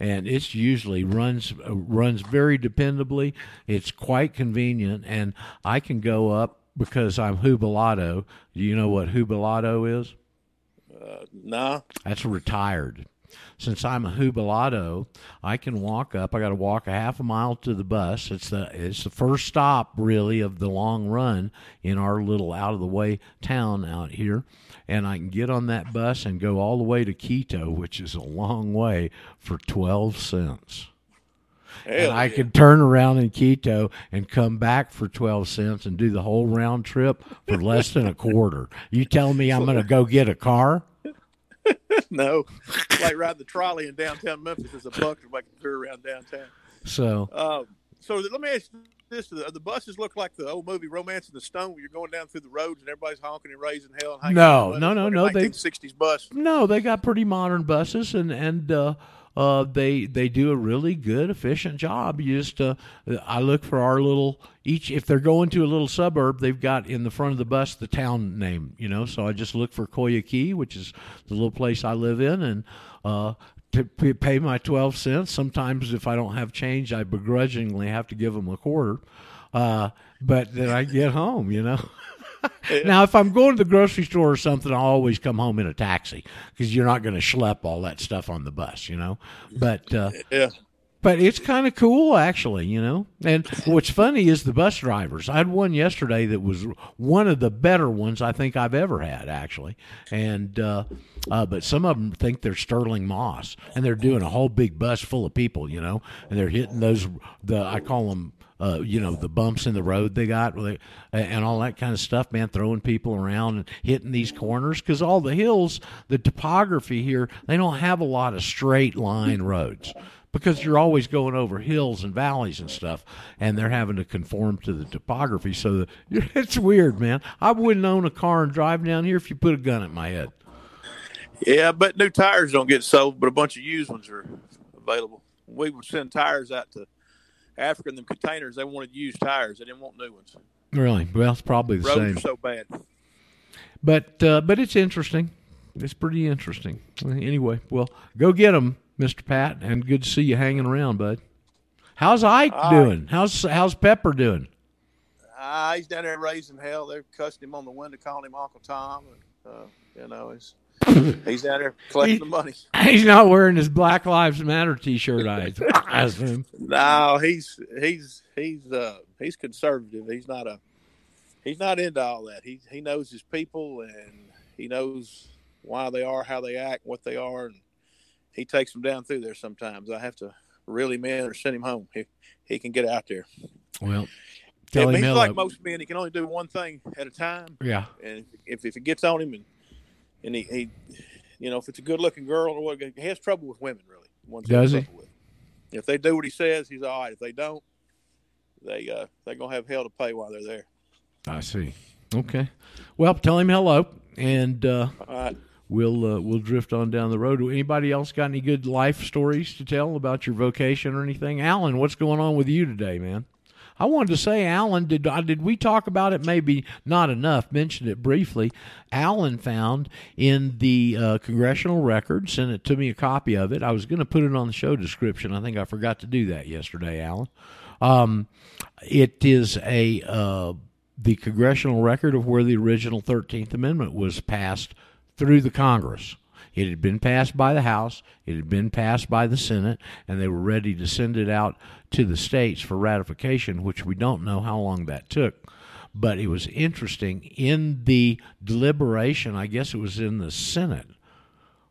[0.00, 3.32] And it's usually runs uh, runs very dependably.
[3.66, 5.34] It's quite convenient, and
[5.64, 8.24] I can go up because I'm jubilado.
[8.54, 10.14] Do you know what jubilado is?
[11.00, 11.80] Uh, nah.
[12.04, 13.06] That's retired.
[13.58, 15.06] Since I'm a jubilado,
[15.42, 16.34] I can walk up.
[16.34, 18.30] I got to walk a half a mile to the bus.
[18.30, 21.50] It's the it's the first stop really of the long run
[21.82, 24.44] in our little out of the way town out here,
[24.88, 28.00] and I can get on that bus and go all the way to Quito, which
[28.00, 30.88] is a long way, for twelve cents.
[31.84, 32.36] Hell and I yeah.
[32.36, 36.46] could turn around in Quito and come back for 12 cents and do the whole
[36.46, 38.68] round trip for less than a quarter.
[38.90, 40.82] You tell me I'm going to go get a car?
[42.24, 42.44] no.
[43.00, 46.02] Like riding the trolley in downtown Memphis is a buck to make a tour around
[46.02, 46.46] downtown.
[46.84, 47.66] So, Um,
[48.00, 51.32] so let me ask you this: the, the buses look like the old movie *Romancing
[51.34, 54.18] the Stone*, where you're going down through the roads and everybody's honking and raising hell.
[54.22, 56.28] And No, no, no, no, a they- 1960s bus.
[56.32, 58.94] no, they got pretty modern buses and and uh
[59.36, 62.20] uh, they they do a really good, efficient job.
[62.20, 62.74] You just, uh,
[63.26, 64.90] I look for our little each.
[64.90, 67.74] If they're going to a little suburb, they've got in the front of the bus
[67.74, 68.74] the town name.
[68.78, 70.92] You know, so I just look for Coyaqui, which is
[71.26, 72.64] the little place I live in, and
[73.04, 73.34] uh,
[73.72, 75.32] to pay my twelve cents.
[75.32, 79.00] Sometimes if I don't have change, I begrudgingly have to give them a quarter.
[79.52, 81.78] Uh, but then I get home, you know.
[82.84, 85.66] Now, if I'm going to the grocery store or something, I'll always come home in
[85.66, 88.96] a taxi because you're not going to schlep all that stuff on the bus, you
[88.96, 89.18] know.
[89.56, 90.48] But uh, Yeah.
[91.02, 93.06] but it's kind of cool, actually, you know.
[93.24, 95.28] And what's funny is the bus drivers.
[95.28, 96.66] I had one yesterday that was
[96.96, 99.76] one of the better ones I think I've ever had, actually.
[100.10, 100.84] And uh,
[101.30, 104.78] uh, but some of them think they're Stirling Moss, and they're doing a whole big
[104.78, 107.06] bus full of people, you know, and they're hitting those
[107.42, 110.56] the I call them uh, you know, the bumps in the road they got,
[111.12, 115.02] and all that kind of stuff, man, throwing people around and hitting these corners because
[115.02, 119.92] all the hills, the topography here, they don't have a lot of straight line roads
[120.34, 123.04] because you're always going over hills and valleys and stuff,
[123.38, 125.52] and they're having to conform to the topography.
[125.52, 125.88] So the,
[126.34, 127.22] it's weird, man.
[127.40, 129.92] I wouldn't own a car and drive down here if you put a gun at
[129.92, 130.30] my head.
[131.46, 134.26] Yeah, but new tires don't get sold, but a bunch of used ones are
[134.76, 135.22] available.
[135.46, 136.86] We would send tires out to
[137.56, 138.56] Africa in the containers.
[138.56, 139.58] They wanted used tires.
[139.58, 140.34] They didn't want new ones.
[140.72, 141.06] Really?
[141.14, 142.16] Well, it's probably the Roads same.
[142.16, 142.66] are so bad.
[143.82, 145.30] But uh, but it's interesting.
[145.76, 146.80] It's pretty interesting.
[147.04, 151.20] Anyway, well, go get them, Mister Pat, and good to see you hanging around, bud.
[151.96, 152.70] How's Ike right.
[152.70, 153.06] doing?
[153.08, 154.48] How's how's Pepper doing?
[155.38, 156.86] Ah, he's down there raising hell.
[156.86, 159.04] They're cussing him on the window, calling him Uncle Tom.
[159.44, 159.66] And, uh,
[160.00, 160.54] you know, he's
[161.24, 162.52] he's down there collecting the money.
[162.82, 165.26] He's not wearing his Black Lives Matter T-shirt.
[165.26, 165.52] I
[165.86, 166.44] I assume.
[166.58, 170.04] No, he's he's he's uh he's conservative.
[170.08, 170.60] He's not a
[171.42, 172.42] he's not into all that.
[172.44, 175.28] He he knows his people and he knows
[175.62, 177.54] why they are, how they act, what they are, and
[178.32, 179.90] he takes them down through there sometimes.
[179.90, 180.34] I have to
[180.66, 181.88] really in or send him home.
[181.94, 182.06] He
[182.44, 183.24] he can get out there.
[183.80, 184.06] Well, Yeah,
[184.70, 185.80] tell but him he's like most men.
[185.80, 187.56] He can only do one thing at a time.
[187.62, 189.44] yeah, And if if it gets on him and
[190.24, 190.70] and he, he
[191.38, 193.82] you know if it's a good looking girl or what, he has trouble with women
[193.88, 194.08] really.
[194.26, 194.86] Ones Does he?
[194.92, 195.08] with.
[195.70, 197.12] If they do what he says, he's all right.
[197.12, 197.62] If they don't,
[198.62, 200.64] they uh they're gonna have hell to pay while they're there.
[201.26, 201.74] I see.
[202.14, 202.48] Okay.
[202.96, 205.36] Well, tell him hello, and uh, right.
[205.68, 207.40] we'll uh, we'll drift on down the road.
[207.42, 211.40] Anybody else got any good life stories to tell about your vocation or anything?
[211.40, 213.24] Alan, what's going on with you today, man?
[213.78, 216.24] I wanted to say, Alan, did uh, did we talk about it?
[216.24, 217.50] Maybe not enough.
[217.50, 218.52] Mentioned it briefly.
[218.92, 223.62] Alan found in the uh, congressional record, sent it to me a copy of it.
[223.62, 225.34] I was going to put it on the show description.
[225.34, 227.28] I think I forgot to do that yesterday, Alan.
[227.80, 228.28] Um,
[228.88, 230.52] it is a uh,
[230.96, 234.74] the congressional record of where the original Thirteenth Amendment was passed
[235.16, 236.16] through the Congress.
[236.54, 240.20] It had been passed by the House, it had been passed by the Senate, and
[240.20, 241.56] they were ready to send it out
[241.90, 245.34] to the states for ratification, which we don't know how long that took.
[245.94, 250.88] But it was interesting in the deliberation, I guess it was in the Senate.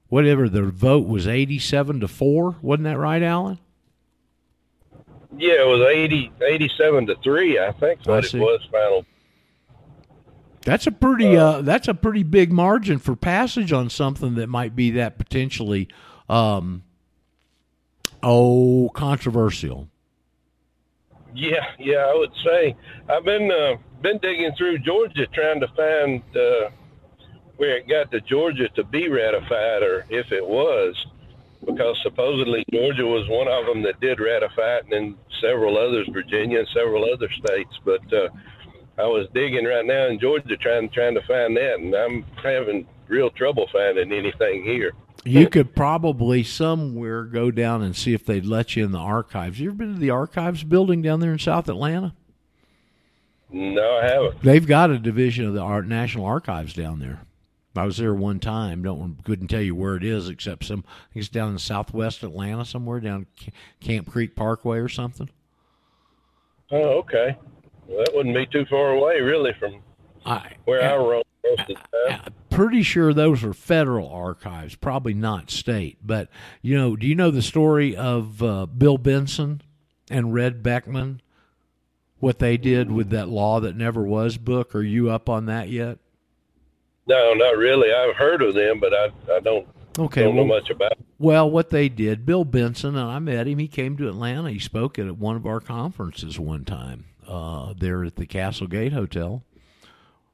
[0.07, 3.59] Whatever the vote was 87 to 4, wasn't that right, Alan?
[5.37, 8.01] Yeah, it was 80, 87 to three, I think.
[8.05, 9.05] What it was final.
[10.65, 14.75] That's a pretty uh, that's a pretty big margin for passage on something that might
[14.75, 15.89] be that potentially
[16.29, 16.83] um,
[18.21, 19.89] oh controversial.
[21.35, 22.75] Yeah, yeah, I would say
[23.09, 26.69] I've been uh, been digging through Georgia trying to find uh,
[27.57, 31.07] where it got to Georgia to be ratified, or if it was,
[31.65, 36.07] because supposedly Georgia was one of them that did ratify it, and then several others,
[36.13, 37.77] Virginia and several other states.
[37.83, 38.29] But uh,
[38.97, 42.87] I was digging right now in Georgia trying trying to find that, and I'm having
[43.07, 44.93] real trouble finding anything here.
[45.25, 49.59] You could probably somewhere go down and see if they'd let you in the archives.
[49.59, 52.13] You ever been to the archives building down there in South Atlanta?
[53.49, 54.41] No, I haven't.
[54.41, 57.21] They've got a division of the Art National Archives down there.
[57.75, 58.83] I was there one time.
[58.83, 60.83] Don't couldn't tell you where it is, except some.
[60.87, 63.25] I think it's down in Southwest Atlanta somewhere, down
[63.79, 65.29] Camp Creek Parkway or something.
[66.71, 67.37] Oh, okay.
[67.93, 69.81] Well, that wouldn't be too far away, really, from
[70.25, 72.21] I where I roam most of the time.
[72.25, 75.99] I'm pretty sure those are federal archives, probably not state.
[76.01, 76.29] But
[76.63, 79.61] you know, do you know the story of uh, Bill Benson
[80.09, 81.21] and Red Beckman?
[82.17, 84.73] What they did with that law that never was book?
[84.73, 85.99] Are you up on that yet?
[87.05, 87.93] No, not really.
[87.93, 89.67] I've heard of them, but I I don't
[89.99, 90.93] Okay, don't know well, much about.
[90.93, 91.05] It.
[91.19, 93.59] Well, what they did, Bill Benson, and I met him.
[93.59, 94.49] He came to Atlanta.
[94.49, 98.93] He spoke at one of our conferences one time uh, there at the Castle Gate
[98.93, 99.43] Hotel.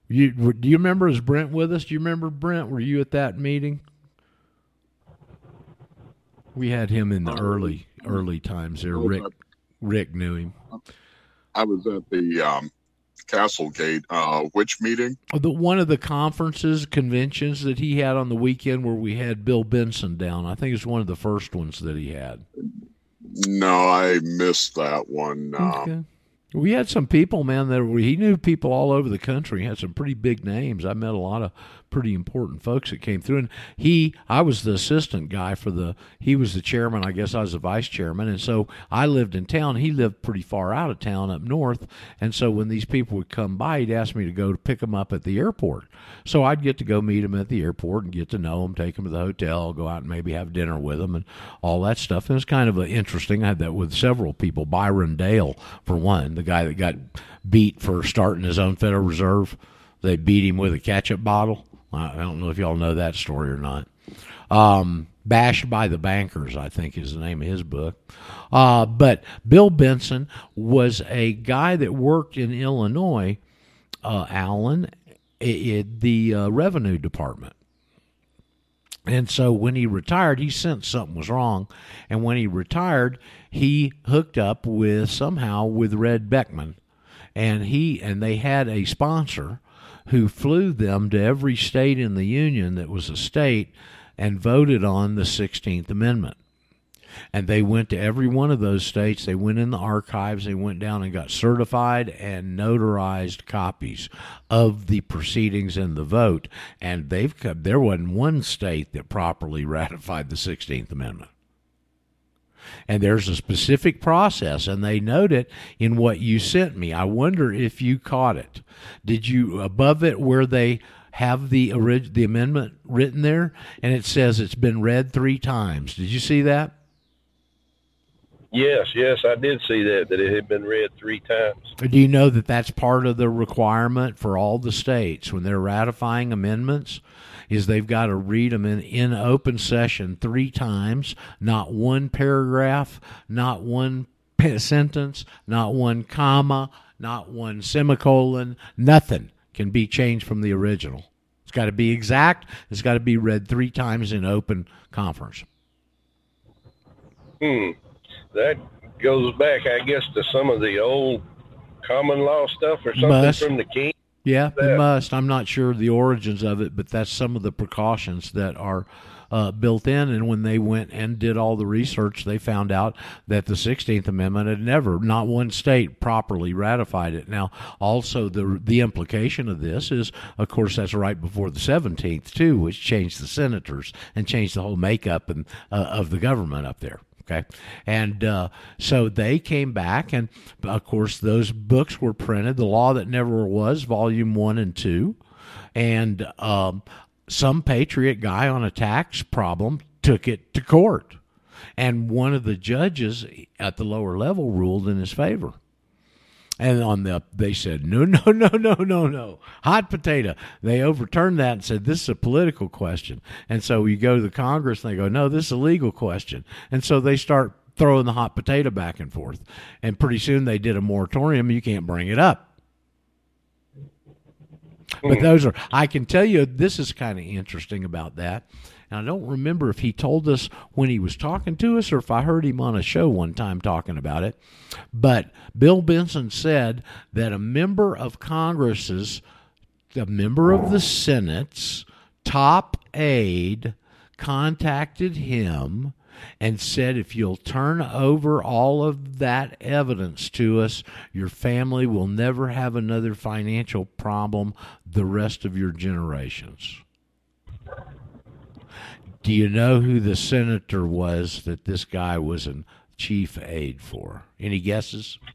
[0.07, 1.07] You do you remember?
[1.07, 1.85] Is Brent with us?
[1.85, 2.69] Do you remember Brent?
[2.69, 3.81] Were you at that meeting?
[6.55, 8.97] We had him in the early early times there.
[8.97, 9.23] Rick
[9.81, 10.53] Rick knew him.
[11.53, 12.71] I was at the um,
[13.27, 14.03] Castlegate.
[14.09, 15.17] Uh, which meeting?
[15.33, 19.45] The one of the conferences, conventions that he had on the weekend where we had
[19.45, 20.45] Bill Benson down.
[20.45, 22.43] I think it's one of the first ones that he had.
[23.45, 25.53] No, I missed that one.
[25.55, 26.03] Um, Okay.
[26.53, 29.63] We had some people, man, that were, he knew people all over the country.
[29.63, 30.83] Had some pretty big names.
[30.83, 31.51] I met a lot of
[31.89, 33.37] pretty important folks that came through.
[33.37, 35.95] And he, I was the assistant guy for the.
[36.19, 37.05] He was the chairman.
[37.05, 38.27] I guess I was the vice chairman.
[38.27, 39.77] And so I lived in town.
[39.77, 41.87] He lived pretty far out of town up north.
[42.19, 44.79] And so when these people would come by, he'd ask me to go to pick
[44.79, 45.85] them up at the airport.
[46.25, 48.75] So I'd get to go meet them at the airport and get to know them,
[48.75, 51.25] take them to the hotel, go out and maybe have dinner with them, and
[51.61, 52.25] all that stuff.
[52.25, 53.43] And it was kind of interesting.
[53.43, 54.65] I had that with several people.
[54.65, 56.95] Byron Dale, for one, the guy that got
[57.47, 59.57] beat for starting his own Federal Reserve.
[60.01, 61.65] They beat him with a ketchup bottle.
[61.91, 63.87] I don't know if y'all know that story or not.
[64.51, 68.11] Um, Bashed by the Bankers, I think is the name of his book.
[68.51, 73.37] Uh, but Bill Benson was a guy that worked in Illinois,
[74.03, 74.89] uh, Allen,
[75.39, 77.53] at the uh, Revenue Department.
[79.05, 81.67] And so when he retired, he sensed something was wrong.
[82.09, 83.17] And when he retired,
[83.49, 86.75] he hooked up with somehow with Red Beckman.
[87.35, 89.61] And he and they had a sponsor
[90.09, 93.73] who flew them to every state in the union that was a state
[94.17, 96.35] and voted on the 16th Amendment.
[97.33, 99.25] And they went to every one of those states.
[99.25, 100.45] They went in the archives.
[100.45, 104.09] They went down and got certified and notarized copies
[104.49, 106.47] of the proceedings and the vote.
[106.79, 107.33] And they've
[107.63, 111.31] there wasn't one state that properly ratified the 16th Amendment
[112.87, 116.93] and there's a specific process and they note it in what you sent me.
[116.93, 118.61] I wonder if you caught it.
[119.05, 120.79] Did you above it where they
[121.13, 123.53] have the orig- the amendment written there
[123.83, 125.95] and it says it's been read 3 times?
[125.95, 126.73] Did you see that?
[128.51, 131.75] Yes, yes, I did see that that it had been read three times.
[131.77, 135.59] do you know that that's part of the requirement for all the states when they're
[135.59, 136.99] ratifying amendments
[137.49, 143.01] is they've got to read them in, in open session three times, not one paragraph,
[143.27, 144.07] not one
[144.57, 146.69] sentence, not one comma,
[146.99, 151.05] not one semicolon, nothing can be changed from the original.
[151.43, 152.45] It's got to be exact.
[152.69, 155.43] It's got to be read three times in open conference.
[157.41, 157.71] Hmm.
[158.33, 158.57] That
[158.99, 161.23] goes back, I guess, to some of the old
[161.85, 163.43] common law stuff or something Must.
[163.43, 163.93] from the king.
[164.29, 164.73] Yeah, that.
[164.73, 165.13] it must.
[165.13, 168.85] I'm not sure the origins of it, but that's some of the precautions that are
[169.31, 170.09] uh, built in.
[170.09, 172.95] And when they went and did all the research, they found out
[173.27, 177.27] that the 16th Amendment had never, not one state, properly ratified it.
[177.27, 182.31] Now, also the the implication of this is, of course, that's right before the 17th
[182.31, 186.65] too, which changed the senators and changed the whole makeup and uh, of the government
[186.65, 186.99] up there.
[187.29, 187.45] Okay.
[187.85, 188.49] And uh,
[188.79, 190.29] so they came back, and
[190.63, 195.15] of course, those books were printed The Law That Never Was, Volume 1 and 2.
[195.75, 196.81] And um,
[197.27, 201.17] some patriot guy on a tax problem took it to court.
[201.77, 203.25] And one of the judges
[203.59, 205.53] at the lower level ruled in his favor.
[206.59, 210.35] And on the they said no no no no no no hot potato.
[210.61, 213.21] They overturned that and said this is a political question.
[213.47, 215.91] And so you go to the Congress and they go no this is a legal
[215.91, 216.43] question.
[216.69, 219.41] And so they start throwing the hot potato back and forth.
[219.81, 221.49] And pretty soon they did a moratorium.
[221.49, 222.49] You can't bring it up.
[225.01, 225.23] But hmm.
[225.23, 228.43] those are I can tell you this is kind of interesting about that.
[228.89, 231.97] And I don't remember if he told us when he was talking to us or
[231.97, 234.35] if I heard him on a show one time talking about it.
[234.93, 236.83] But Bill Benson said
[237.13, 239.21] that a member of Congress's,
[239.95, 241.85] a member of the Senate's
[242.23, 243.75] top aide
[244.17, 245.93] contacted him
[246.39, 250.83] and said, if you'll turn over all of that evidence to us,
[251.13, 254.53] your family will never have another financial problem
[254.85, 256.81] the rest of your generations.
[259.21, 262.63] Do you know who the senator was that this guy was a
[262.97, 264.23] chief aide for?
[264.39, 265.19] Any guesses?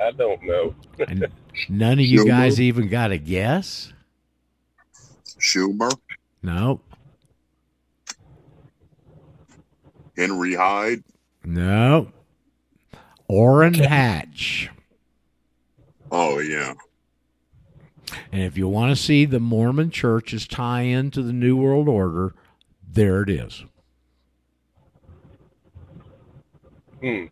[0.00, 0.74] I don't know.
[1.08, 1.26] And
[1.68, 2.28] none of you Schumer?
[2.28, 3.92] guys even got a guess?
[5.40, 5.90] Schumer,
[6.42, 6.80] No.
[10.16, 11.02] Henry Hyde.
[11.44, 12.08] No.
[13.28, 14.70] Orrin Hatch.
[16.10, 16.74] Oh yeah.
[18.32, 22.34] And if you want to see the Mormon church's tie into the New World Order,
[22.86, 23.64] there it is.
[27.00, 27.24] Hmm.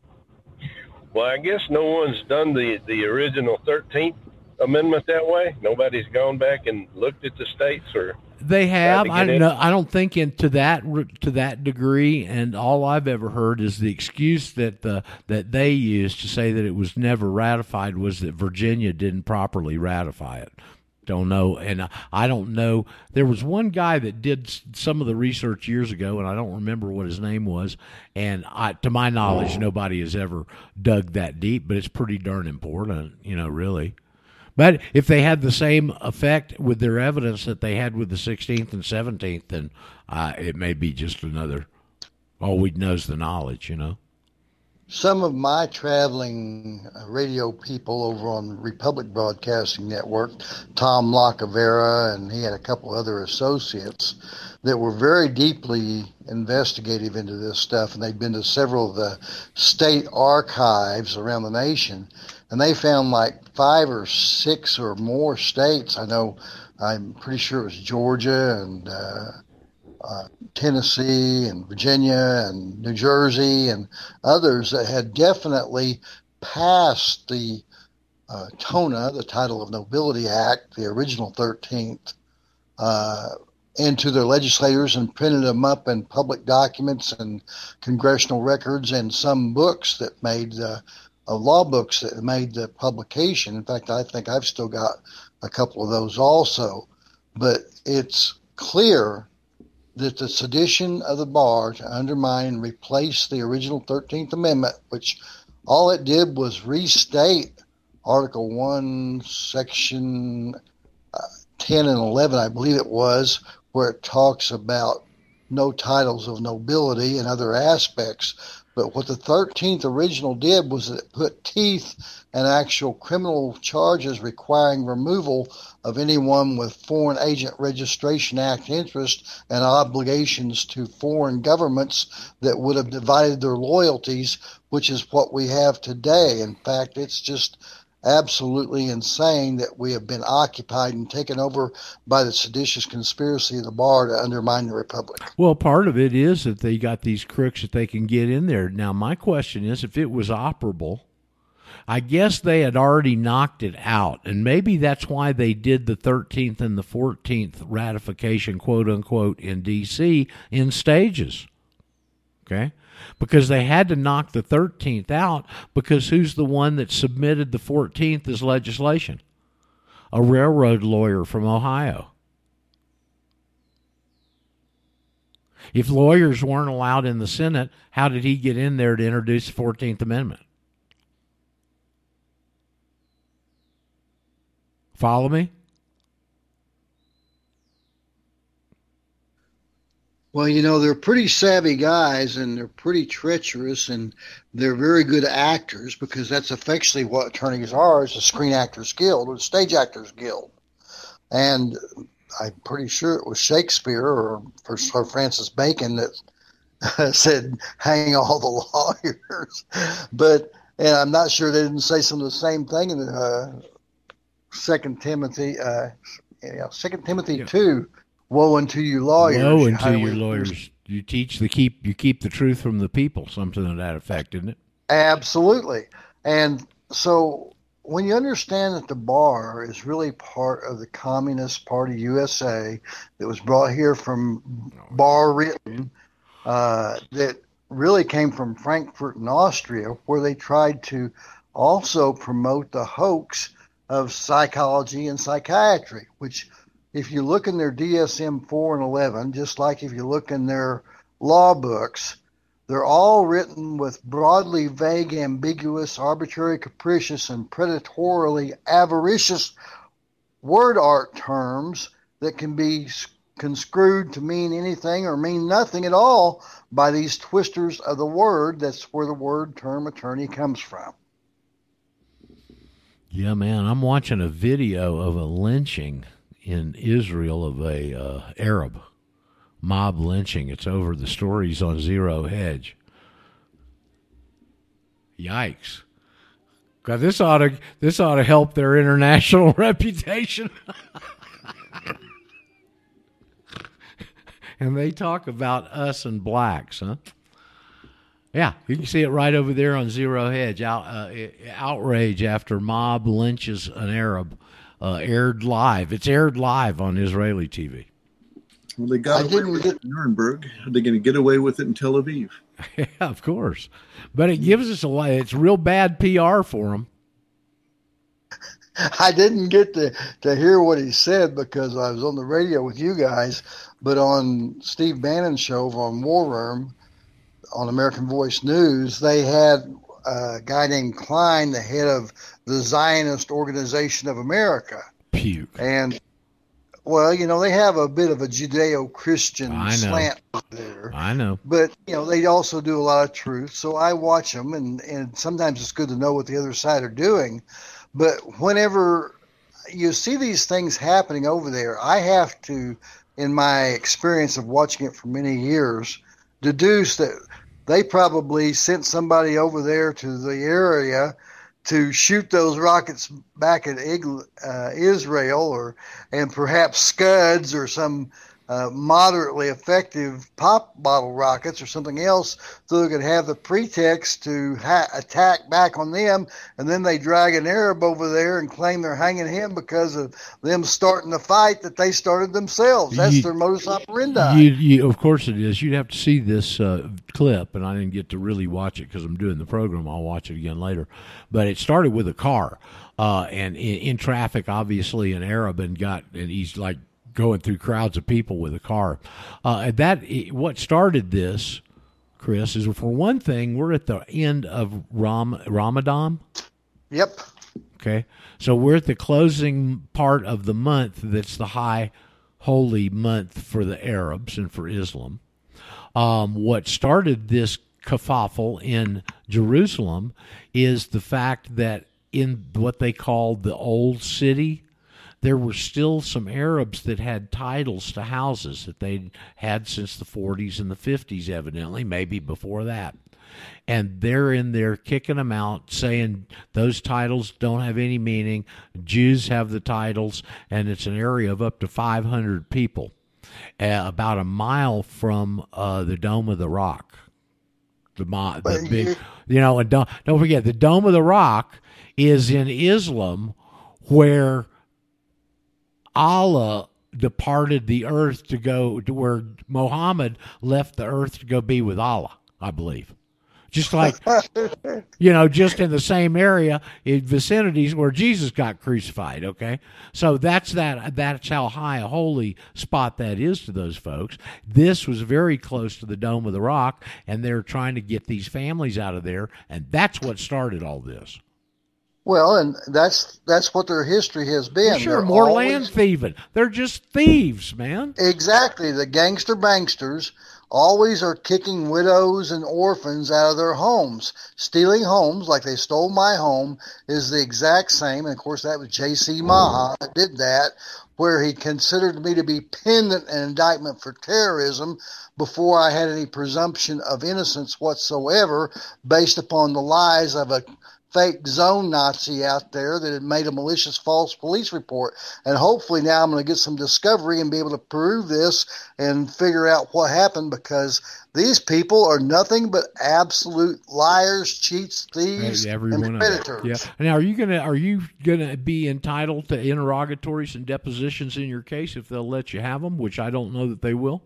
[1.12, 4.16] Well, I guess no one's done the the original Thirteenth
[4.60, 5.54] Amendment that way.
[5.62, 8.14] Nobody's gone back and looked at the states, or
[8.46, 9.08] They have.
[9.08, 9.40] I get don't in.
[9.40, 9.56] know.
[9.58, 10.82] I don't think in to that
[11.22, 12.24] to that degree.
[12.26, 16.52] And all I've ever heard is the excuse that the that they used to say
[16.52, 20.52] that it was never ratified was that Virginia didn't properly ratify it.
[21.06, 22.86] Don't know, and I- I don't know.
[23.12, 26.54] There was one guy that did some of the research years ago, and I don't
[26.54, 27.76] remember what his name was.
[28.16, 30.46] And I, to my knowledge, nobody has ever
[30.80, 33.94] dug that deep, but it's pretty darn important, you know, really.
[34.56, 38.16] But if they had the same effect with their evidence that they had with the
[38.16, 39.70] 16th and 17th, then
[40.08, 41.66] uh, it may be just another.
[42.40, 43.98] All we know is the knowledge, you know.
[44.86, 50.30] Some of my traveling radio people over on Republic Broadcasting Network,
[50.76, 54.14] Tom Lacavera, and he had a couple other associates
[54.62, 59.18] that were very deeply investigative into this stuff, and they'd been to several of the
[59.54, 62.06] state archives around the nation,
[62.50, 65.98] and they found like five or six or more states.
[65.98, 66.36] I know,
[66.80, 69.30] I'm pretty sure it was Georgia and uh,
[70.02, 73.88] uh, Tennessee and Virginia and New Jersey and
[74.22, 76.00] others that had definitely
[76.40, 77.62] passed the
[78.28, 82.14] uh, TONA, the Title of Nobility Act, the original 13th,
[82.78, 83.30] uh,
[83.76, 87.42] into their legislators and printed them up in public documents and
[87.80, 90.54] congressional records and some books that made
[91.26, 93.56] uh, law books that made the publication.
[93.56, 94.96] In fact, I think I've still got
[95.42, 96.88] a couple of those also.
[97.36, 99.28] But it's clear
[99.96, 105.18] that the sedition of the bar to undermine and replace the original 13th Amendment, which
[105.66, 107.52] all it did was restate
[108.04, 110.54] Article 1, Section
[111.14, 111.18] uh,
[111.58, 113.40] 10 and 11, I believe it was,
[113.72, 115.04] where it talks about
[115.48, 118.34] no titles of nobility and other aspects.
[118.76, 121.94] But what the 13th original did was it put teeth
[122.32, 125.46] and actual criminal charges requiring removal
[125.84, 132.06] of anyone with Foreign Agent Registration Act interest and obligations to foreign governments
[132.40, 134.38] that would have divided their loyalties,
[134.70, 136.40] which is what we have today.
[136.40, 137.56] In fact, it's just
[138.04, 141.72] absolutely insane that we have been occupied and taken over
[142.06, 145.20] by the seditious conspiracy of the bar to undermine the republic.
[145.36, 148.46] Well, part of it is that they got these crooks that they can get in
[148.46, 148.68] there.
[148.68, 151.00] Now, my question is if it was operable,
[151.86, 155.96] I guess they had already knocked it out, and maybe that's why they did the
[155.96, 160.26] 13th and the 14th ratification, quote unquote, in D.C.
[160.50, 161.46] in stages.
[162.46, 162.72] Okay?
[163.18, 167.58] Because they had to knock the 13th out because who's the one that submitted the
[167.58, 169.20] 14th as legislation?
[170.12, 172.10] A railroad lawyer from Ohio.
[175.72, 179.46] If lawyers weren't allowed in the Senate, how did he get in there to introduce
[179.46, 180.40] the 14th Amendment?
[184.94, 185.50] Follow me?
[190.34, 194.12] Well, you know, they're pretty savvy guys and they're pretty treacherous and
[194.52, 199.28] they're very good actors because that's effectively what attorneys are is a screen actors guild
[199.28, 200.50] or the stage actors guild.
[201.30, 201.78] And
[202.40, 204.42] I'm pretty sure it was Shakespeare or,
[204.76, 209.64] Sir Francis Bacon that said, hang all the lawyers.
[210.12, 210.50] But,
[210.80, 213.60] and I'm not sure they didn't say some of the same thing in the uh,
[214.50, 215.90] Second Timothy, uh,
[216.72, 217.44] Second Timothy yeah.
[217.44, 217.88] 2
[218.34, 219.44] Woe unto you lawyers!
[219.44, 220.70] Woe unto you lawyers!
[220.86, 223.28] You teach the keep you keep the truth from the people.
[223.28, 224.58] Something to that effect, isn't it?
[224.90, 225.84] Absolutely.
[226.24, 232.00] And so when you understand that the bar is really part of the Communist Party
[232.00, 232.80] USA
[233.18, 235.88] that was brought here from Bar Written,
[236.44, 237.36] uh, that
[237.68, 241.08] really came from Frankfurt in Austria, where they tried to
[241.54, 243.50] also promote the hoax
[243.88, 246.48] of psychology and psychiatry, which
[246.94, 250.46] if you look in their DSM 4 and 11, just like if you look in
[250.46, 250.84] their
[251.18, 252.16] law books,
[252.68, 259.52] they're all written with broadly vague, ambiguous, arbitrary, capricious, and predatorily avaricious
[260.40, 261.90] word art terms
[262.20, 262.88] that can be
[263.38, 268.60] construed to mean anything or mean nothing at all by these twisters of the word.
[268.60, 270.94] That's where the word term attorney comes from.
[273.10, 276.04] Yeah, man, I'm watching a video of a lynching
[276.44, 278.80] in Israel of a uh, Arab
[279.60, 280.48] mob lynching.
[280.48, 282.76] It's over the stories on Zero Hedge.
[285.18, 285.82] Yikes!
[286.82, 290.50] God, this ought to this ought to help their international reputation.
[294.60, 296.96] and they talk about us and blacks, huh?
[298.34, 300.60] Yeah, you can see it right over there on Zero Hedge.
[300.60, 301.14] Out, uh,
[301.54, 304.36] outrage after mob lynches an Arab
[304.84, 305.94] uh, aired live.
[305.94, 307.86] It's aired live on Israeli TV.
[308.76, 309.76] Well, they got I away with get...
[309.76, 310.46] it in Nuremberg.
[310.66, 312.28] Are they going to get away with it in Tel Aviv?
[312.76, 313.70] yeah, of course.
[314.14, 315.10] But it gives us a lot.
[315.10, 316.86] It's real bad PR for them.
[319.00, 322.62] I didn't get to, to hear what he said because I was on the radio
[322.62, 323.42] with you guys,
[323.80, 326.74] but on Steve Bannon's show on War Room
[327.54, 329.74] on American Voice News, they had
[330.06, 332.12] a guy named Klein, the head of
[332.44, 334.82] the Zionist Organization of America.
[335.12, 335.56] Puke.
[335.58, 335.98] And
[336.84, 340.20] well, you know, they have a bit of a Judeo-Christian slant
[340.50, 340.90] there.
[340.94, 341.38] I know.
[341.44, 343.54] But you know, they also do a lot of truth.
[343.54, 346.82] So I watch them, and and sometimes it's good to know what the other side
[346.82, 347.40] are doing.
[347.94, 349.14] But whenever
[349.72, 352.76] you see these things happening over there, I have to,
[353.16, 355.98] in my experience of watching it for many years,
[356.42, 357.18] deduce that
[357.66, 361.16] they probably sent somebody over there to the area
[361.64, 365.76] to shoot those rockets back at uh, Israel, or
[366.12, 368.10] and perhaps Scuds or some
[368.48, 374.22] uh, moderately effective pop bottle rockets or something else, so they could have the pretext
[374.22, 376.26] to ha- attack back on them,
[376.58, 380.14] and then they drag an Arab over there and claim they're hanging him because of
[380.42, 382.96] them starting the fight that they started themselves.
[382.96, 384.34] That's You- their modus operandi.
[384.40, 385.62] You, you, of course it is.
[385.62, 388.88] You'd have to see this uh, clip, and I didn't get to really watch it
[388.88, 389.88] because I'm doing the program.
[389.88, 390.86] I'll watch it again later.
[391.30, 392.58] But it started with a car,
[392.98, 396.76] uh, and in, in traffic, obviously, an Arab, and got and he's like
[397.14, 398.98] going through crowds of people with a car.
[399.44, 401.60] Uh, that what started this,
[402.18, 406.20] Chris, is for one thing, we're at the end of Ram, Ramadan.
[406.90, 407.18] Yep.
[407.80, 408.06] Okay.
[408.38, 411.90] So we're at the closing part of the month that's the high
[412.38, 415.20] holy month for the Arabs and for Islam.
[415.94, 420.12] Um, what started this kerfuffle in Jerusalem
[420.52, 424.63] is the fact that in what they called the old city,
[425.24, 430.04] there were still some Arabs that had titles to houses that they'd had since the
[430.04, 432.94] 40s and the 50s, evidently, maybe before that.
[433.66, 438.44] And they're in there kicking them out, saying those titles don't have any meaning.
[438.84, 442.92] Jews have the titles, and it's an area of up to 500 people,
[443.58, 446.98] uh, about a mile from uh, the Dome of the Rock.
[447.96, 448.96] The, mo- the big, you-
[449.26, 451.60] you know, and don't, don't forget the Dome of the Rock
[451.96, 453.32] is in Islam,
[453.88, 454.44] where
[455.94, 461.60] Allah departed the earth to go to where Muhammad left the earth to go be
[461.60, 462.94] with Allah, I believe.
[463.50, 463.94] Just like
[464.98, 469.60] you know, just in the same area in vicinities where Jesus got crucified, okay?
[469.92, 474.18] So that's that that's how high a holy spot that is to those folks.
[474.44, 478.08] This was very close to the Dome of the Rock, and they're trying to get
[478.08, 481.20] these families out of there, and that's what started all this.
[482.06, 484.78] Well, and that's that's what their history has been.
[484.78, 486.14] sure, They're more always- land thieving.
[486.34, 487.94] They're just thieves, man.
[487.96, 488.72] Exactly.
[488.72, 490.10] The gangster banksters
[490.50, 494.12] always are kicking widows and orphans out of their homes.
[494.36, 496.58] Stealing homes, like they stole my home,
[496.88, 498.04] is the exact same.
[498.04, 499.22] And of course, that was J.C.
[499.22, 500.52] Maha that did that,
[500.96, 504.78] where he considered me to be pendant an indictment for terrorism
[505.16, 508.50] before I had any presumption of innocence whatsoever
[508.86, 510.44] based upon the lies of a
[510.94, 514.94] fake zone Nazi out there that had made a malicious false police report.
[515.26, 518.46] And hopefully now I'm going to get some discovery and be able to prove this
[518.78, 520.80] and figure out what happened because
[521.14, 526.44] these people are nothing but absolute liars, cheats, thieves, and predators.
[526.44, 526.56] Yeah.
[526.78, 531.42] Now, are you gonna are you gonna be entitled to interrogatories and depositions in your
[531.42, 532.78] case if they'll let you have them?
[532.78, 534.02] Which I don't know that they will.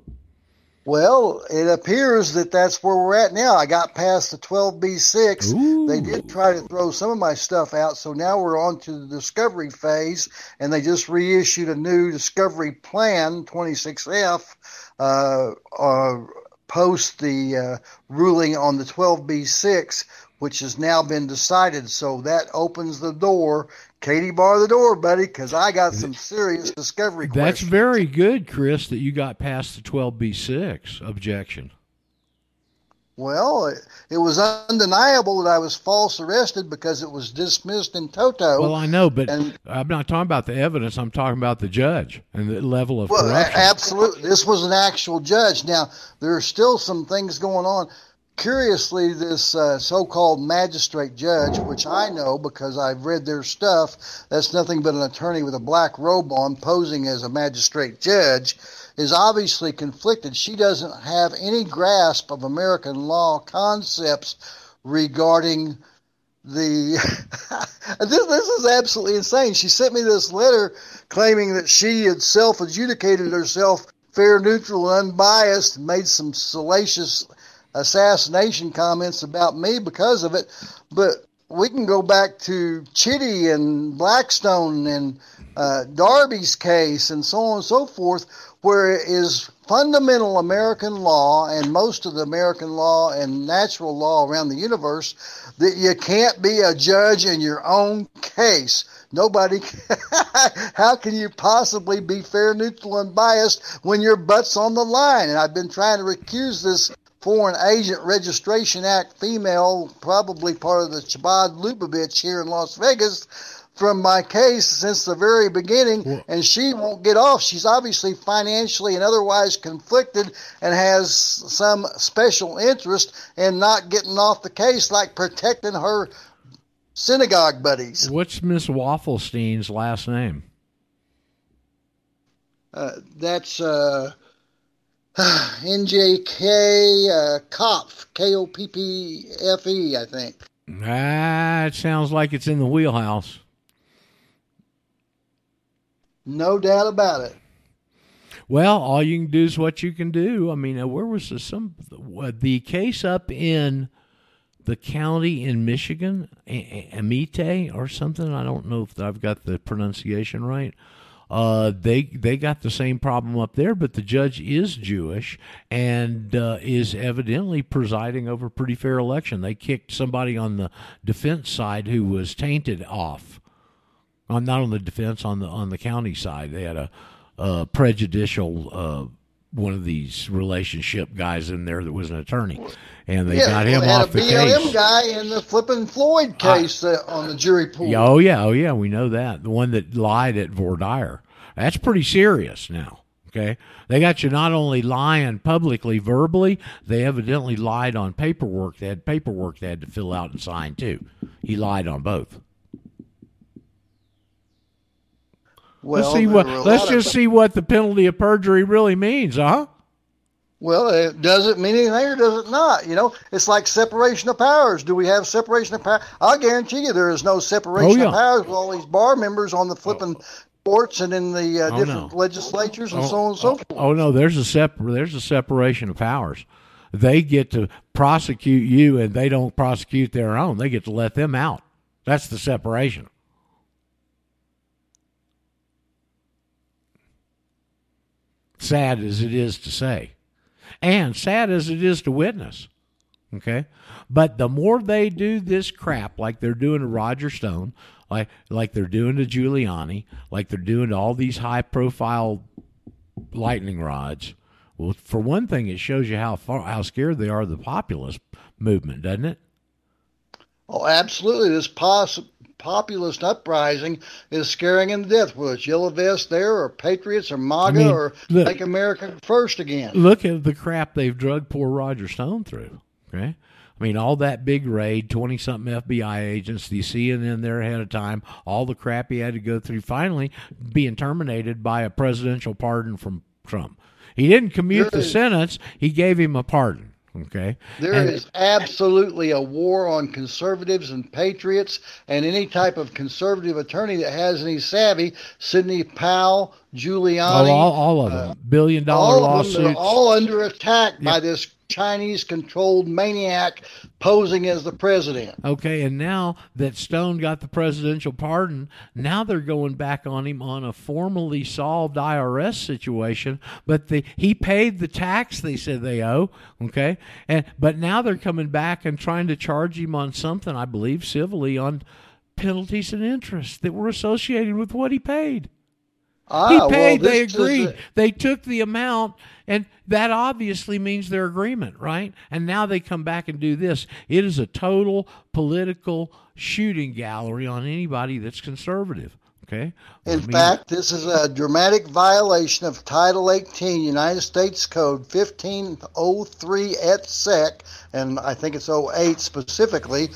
[0.89, 3.56] Well, it appears that that's where we're at now.
[3.56, 5.52] I got past the 12B6.
[5.52, 5.86] Ooh.
[5.86, 9.01] They did try to throw some of my stuff out, so now we're on to
[9.01, 14.43] the discovery phase, and they just reissued a new discovery plan, 26F,
[14.98, 16.27] uh, uh,
[16.69, 17.77] post the uh,
[18.09, 20.06] ruling on the 12B6,
[20.39, 21.90] which has now been decided.
[21.90, 23.69] So that opens the door.
[24.01, 27.70] Katie, bar the door, buddy, because I got some serious discovery That's questions.
[27.70, 31.73] very good, Chris, that you got past the twelve B six objection.
[33.16, 33.79] Well, it,
[34.11, 38.61] it was undeniable that I was false arrested because it was dismissed in toto.
[38.62, 40.97] Well, I know, but and- I'm not talking about the evidence.
[40.97, 43.61] I'm talking about the judge and the level of Well, corruption.
[43.61, 44.23] absolutely.
[44.23, 45.65] This was an actual judge.
[45.65, 47.89] Now, there are still some things going on.
[48.39, 53.97] Curiously, this uh, so called magistrate judge, which I know because I've read their stuff,
[54.28, 58.56] that's nothing but an attorney with a black robe on posing as a magistrate judge,
[58.97, 60.36] is obviously conflicted.
[60.36, 64.36] She doesn't have any grasp of American law concepts
[64.85, 65.77] regarding
[66.44, 66.93] the
[67.98, 69.55] this, this is absolutely insane.
[69.55, 70.74] She sent me this letter
[71.09, 77.27] claiming that she had self adjudicated herself fair, neutral, unbiased, made some salacious
[77.81, 80.47] assassination comments about me because of it.
[80.91, 85.19] But we can go back to Chitty and Blackstone and
[85.57, 88.27] uh, Darby's case and so on and so forth,
[88.61, 94.27] where it is fundamental American law and most of the American law and natural law
[94.27, 95.15] around the universe
[95.59, 98.85] that you can't be a judge in your own case.
[99.13, 99.61] Nobody,
[100.75, 105.29] how can you possibly be fair, neutral, and biased when your butt's on the line?
[105.31, 110.93] And I've been trying to recuse this Foreign Agent Registration Act female, probably part of
[110.93, 113.27] the Chabad Lubavitch here in Las Vegas,
[113.74, 117.40] from my case since the very beginning, and she won't get off.
[117.43, 124.43] She's obviously financially and otherwise conflicted and has some special interest in not getting off
[124.43, 126.09] the case, like protecting her
[126.95, 128.11] synagogue buddies.
[128.11, 130.43] What's Miss Wafflestein's last name?
[132.74, 134.12] Uh, that's uh,
[135.65, 136.40] NJK
[137.11, 140.36] uh, Kopf, K O P P F E, I think.
[140.85, 143.40] Ah, it sounds like it's in the wheelhouse.
[146.24, 147.36] No doubt about it.
[148.49, 150.53] Well, all you can do is what you can do.
[150.53, 151.74] I mean, uh, where was the, some
[152.40, 153.89] the case up in
[154.62, 158.32] the county in Michigan, Amite or something?
[158.32, 160.74] I don't know if I've got the pronunciation right.
[161.31, 165.39] Uh, they they got the same problem up there, but the judge is Jewish
[165.71, 169.43] and uh, is evidently presiding over a pretty fair election.
[169.43, 170.71] They kicked somebody on the
[171.05, 173.41] defense side who was tainted off.
[174.31, 176.51] On not on the defense on the on the county side.
[176.51, 176.91] They had a,
[177.37, 179.18] a prejudicial uh,
[179.59, 182.64] one of these relationship guys in there that was an attorney,
[183.06, 184.72] and they yeah, got him off the BLM case.
[184.72, 187.89] guy in the flipping Floyd case uh, on the jury pool.
[187.89, 189.43] Yeah, Oh yeah, oh yeah, we know that.
[189.43, 191.22] The one that lied at voir dire.
[191.56, 193.01] That's pretty serious now.
[193.28, 193.59] Okay.
[193.89, 198.78] They got you not only lying publicly, verbally, they evidently lied on paperwork.
[198.78, 201.05] They had paperwork they had to fill out and sign too.
[201.43, 202.40] He lied on both.
[205.89, 209.66] Well, let's see what let's just see what the penalty of perjury really means, huh?
[210.60, 212.86] Well, it does it mean anything or does it not?
[212.86, 214.82] You know, it's like separation of powers.
[214.82, 216.01] Do we have separation of power?
[216.20, 218.09] I'll guarantee you there is no separation Oh, yeah.
[218.09, 220.16] of powers with all these bar members on the flipping
[220.65, 222.19] courts and in the uh, Oh, different no.
[222.19, 223.66] legislatures and Oh, so on and so oh, forth.
[223.70, 226.44] Oh no, there's a sep- there's a separation of powers.
[226.93, 230.56] They get to prosecute you, and they don't prosecute their own.
[230.59, 231.62] They get to let them out.
[232.05, 233.09] That's the separation.
[238.59, 240.12] Sad as it is to say,
[240.82, 242.68] and sad as it is to witness.
[243.35, 243.66] Okay,
[244.09, 247.72] but the more they do this crap, like they're doing to Roger Stone,
[248.10, 252.43] like like they're doing to Giuliani, like they're doing to all these high profile
[253.32, 254.35] lightning rods.
[254.76, 257.56] Well, for one thing, it shows you how far how scared they are of the
[257.56, 258.20] populist
[258.59, 259.39] movement, doesn't it?
[260.68, 261.51] Oh, absolutely.
[261.51, 262.20] This pos-
[262.59, 267.39] populist uprising is scaring them to death, whether it's Yellow Vest there or Patriots or
[267.39, 269.93] MAGA mean, or look- Make America First again.
[269.94, 272.80] Look at the crap they've drug poor Roger Stone through.
[273.14, 273.36] Okay.
[273.80, 277.89] I mean, all that big raid, 20 something FBI agents, the CNN there ahead of
[277.89, 280.32] time, all the crap he had to go through, finally
[280.72, 283.80] being terminated by a presidential pardon from Trump.
[284.16, 286.88] He didn't commute the sentence, he gave him a pardon.
[287.27, 287.57] Okay.
[287.81, 293.57] There And- is absolutely a war on conservatives and patriots, and any type of conservative
[293.57, 295.15] attorney that has any savvy.
[295.39, 298.31] Sidney Powell, Giuliani, Oh, all, all of them.
[298.31, 299.78] Uh, Billion dollar all of them, lawsuits.
[299.78, 303.62] all under attack by this Chinese-controlled maniac
[303.99, 305.35] posing as the president.
[305.45, 310.40] Okay, and now that Stone got the presidential pardon, now they're going back on him
[310.40, 313.39] on a formally solved IRS situation.
[313.66, 316.31] But the, he paid the tax they said they owe.
[316.62, 316.97] Okay,
[317.28, 321.05] and but now they're coming back and trying to charge him on something I believe
[321.05, 321.82] civilly on
[322.36, 325.51] penalties and interest that were associated with what he paid.
[326.31, 327.01] Ah, he well, paid.
[327.01, 327.69] they agreed.
[327.69, 329.15] a- they took the amount,
[329.47, 332.13] and that obviously means their agreement, right?
[332.31, 333.87] And now they come back and do this.
[334.09, 339.17] It is a total political shooting gallery on anybody that's conservative.
[339.51, 339.73] Okay.
[340.05, 345.01] In I mean, fact, this is a dramatic violation of Title 18 United States Code
[345.11, 347.65] 1503 et seq,
[347.95, 350.11] and I think it's 08 specifically,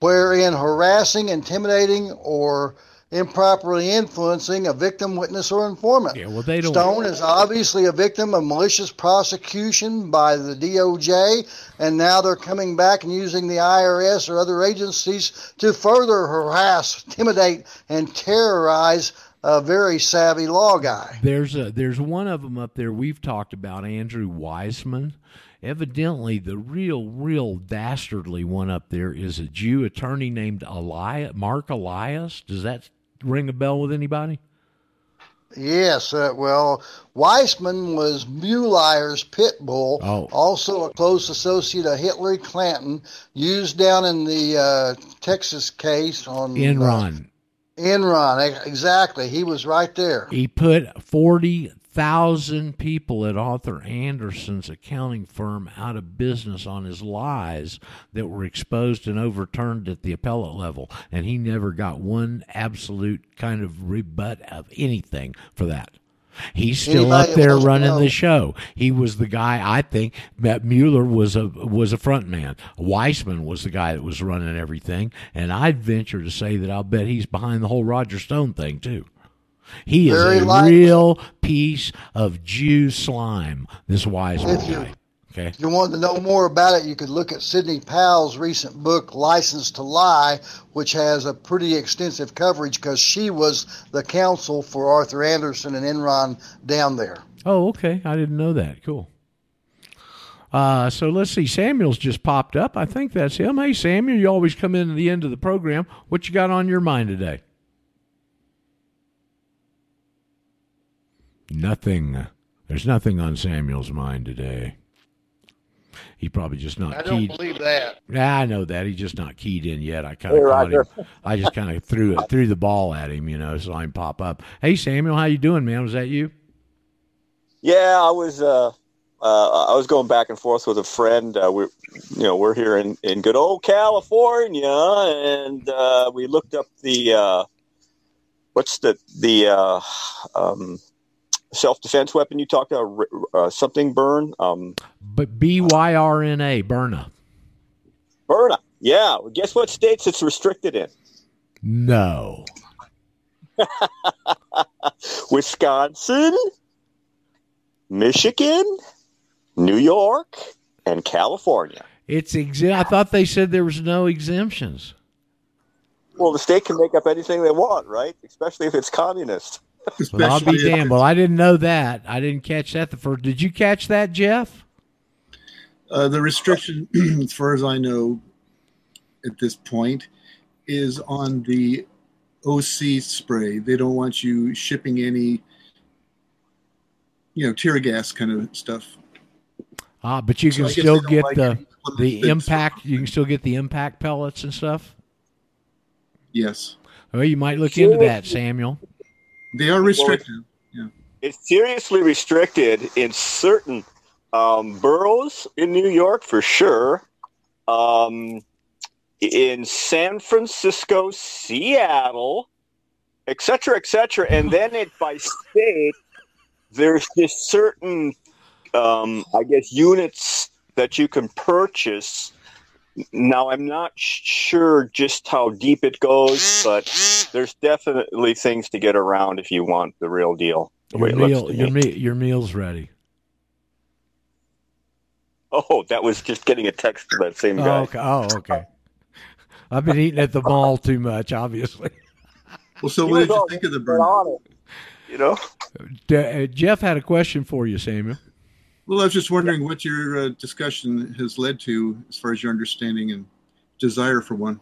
[0.00, 2.76] wherein harassing, intimidating, or
[3.10, 6.16] improperly influencing a victim, witness, or informant.
[6.16, 11.46] Yeah, well, they don't- Stone is obviously a victim of malicious prosecution by the DOJ,
[11.78, 17.04] and now they're coming back and using the IRS or other agencies to further harass,
[17.06, 19.12] intimidate, and terrorize
[19.44, 21.18] a very savvy law guy.
[21.22, 25.12] There's a there's one of them up there we've talked about Andrew Weissmann.
[25.62, 31.68] Evidently, the real, real dastardly one up there is a Jew attorney named Elias, Mark
[31.70, 32.42] Elias.
[32.46, 32.90] Does that
[33.22, 34.38] ring a bell with anybody?
[35.56, 36.82] Yes, uh, well,
[37.16, 40.28] Weissmann was Mueller's pit bull, Oh.
[40.30, 43.00] also a close associate of Hillary Clinton,
[43.32, 47.26] used down in the uh, Texas case on uh, Enron.
[47.78, 49.28] Enron, e- exactly.
[49.28, 50.28] He was right there.
[50.30, 50.84] He put
[51.98, 57.80] 40,000 people at Arthur Andersen's accounting firm out of business on his lies
[58.12, 60.88] that were exposed and overturned at the appellate level.
[61.10, 65.90] And he never got one absolute kind of rebut of anything for that.
[66.54, 67.98] He's still Anybody up there running know?
[67.98, 68.54] the show.
[68.76, 72.54] He was the guy I think that Mueller was a was a front man.
[72.78, 76.84] Weissmann was the guy that was running everything, and I'd venture to say that I'll
[76.84, 79.04] bet he's behind the whole Roger Stone thing too.
[79.84, 80.80] He is Very a likely.
[80.84, 83.66] real piece of Jew slime.
[83.86, 84.92] This Weissmann If guy.
[85.32, 85.48] Okay.
[85.48, 88.74] If you wanted to know more about it, you could look at Sidney Powell's recent
[88.74, 90.40] book, Licensed to Lie,
[90.72, 95.84] which has a pretty extensive coverage because she was the counsel for Arthur Andersen and
[95.86, 97.18] Enron down there.
[97.46, 98.00] Oh, okay.
[98.04, 98.82] I didn't know that.
[98.82, 99.08] Cool.
[100.52, 101.46] Uh, so let's see.
[101.46, 102.76] Samuel's just popped up.
[102.76, 103.58] I think that's him.
[103.58, 105.86] Hey, Samuel, you always come in at the end of the program.
[106.08, 107.42] What you got on your mind today?
[111.50, 112.26] Nothing.
[112.66, 114.76] There's nothing on Samuel's mind today.
[116.16, 117.36] He probably just not I don't keyed.
[117.36, 118.00] believe that.
[118.08, 120.04] Yeah, I know that he's just not keyed in yet.
[120.04, 121.06] I kind of caught him.
[121.24, 123.92] I just kind of threw it, threw the ball at him, you know, saw him
[123.92, 124.42] pop up.
[124.60, 125.82] Hey, Samuel, how you doing, man?
[125.82, 126.30] Was that you?
[127.62, 128.42] Yeah, I was.
[128.42, 128.68] Uh,
[129.20, 131.36] uh, I was going back and forth with a friend.
[131.36, 131.68] Uh, we're,
[132.10, 137.14] you know, we're here in, in good old California, and uh, we looked up the
[137.14, 137.44] uh,
[138.52, 139.80] what's the the uh,
[140.36, 140.78] um,
[141.52, 143.06] self defense weapon you talked about?
[143.34, 144.34] Uh, something burn.
[144.38, 147.10] Um, But B Y R N A, Byrna.
[148.28, 148.58] Byrna.
[148.80, 149.16] Yeah.
[149.18, 150.88] Well, guess what states it's restricted in?
[151.62, 152.44] No.
[155.30, 156.36] Wisconsin,
[157.90, 158.78] Michigan,
[159.56, 160.36] New York,
[160.86, 161.84] and California.
[162.06, 164.94] It's exa- I thought they said there was no exemptions.
[166.16, 168.14] Well, the state can make up anything they want, right?
[168.24, 169.60] Especially if it's communist.
[170.12, 170.90] Well, I'll be damned.
[170.90, 172.02] Well, I didn't know that.
[172.06, 173.22] I didn't catch that the first.
[173.22, 174.64] Did you catch that, Jeff?
[175.90, 176.88] Uh, the restriction,
[177.22, 178.20] as far as I know,
[179.24, 180.08] at this point,
[180.66, 181.86] is on the
[182.46, 183.58] OC spray.
[183.58, 185.42] They don't want you shipping any,
[187.34, 188.96] you know, tear gas kind of stuff.
[190.04, 191.66] Ah, but you So can I still get like the
[191.96, 192.84] the impact.
[192.84, 194.94] You can still get the impact pellets and stuff.
[196.32, 196.76] Yes,
[197.12, 198.78] Well, you might look into that, Samuel.
[199.54, 200.44] They are restricted.
[201.20, 203.84] It's seriously restricted in certain
[204.32, 207.02] um, boroughs in New York, for sure.
[207.66, 208.42] Um,
[209.20, 212.48] in San Francisco, Seattle,
[213.26, 214.26] et cetera, et cetera.
[214.28, 215.94] And then it by state,
[216.70, 218.14] there's this certain,
[218.74, 222.32] um, I guess, units that you can purchase.
[223.12, 228.96] Now, I'm not sure just how deep it goes, but there's definitely things to get
[228.96, 230.72] around if you want the real deal.
[230.90, 231.82] The Your meal, your me.
[231.82, 232.90] me, your meal's ready.
[235.52, 237.78] Oh, that was just getting a text from that same Oh, guy.
[237.82, 237.98] okay.
[237.98, 238.64] Oh, okay.
[239.70, 241.90] I've been eating at the mall too much, obviously.
[242.82, 244.00] Well, so He what did you think of the right burn?
[244.00, 244.52] on it,
[245.10, 245.36] You know,
[246.06, 248.16] D- uh, Jeff had a question for you, Samuel.
[248.88, 252.42] Well, I was just wondering what your uh, discussion has led to as far as
[252.42, 253.26] your understanding and
[253.78, 254.60] desire for one.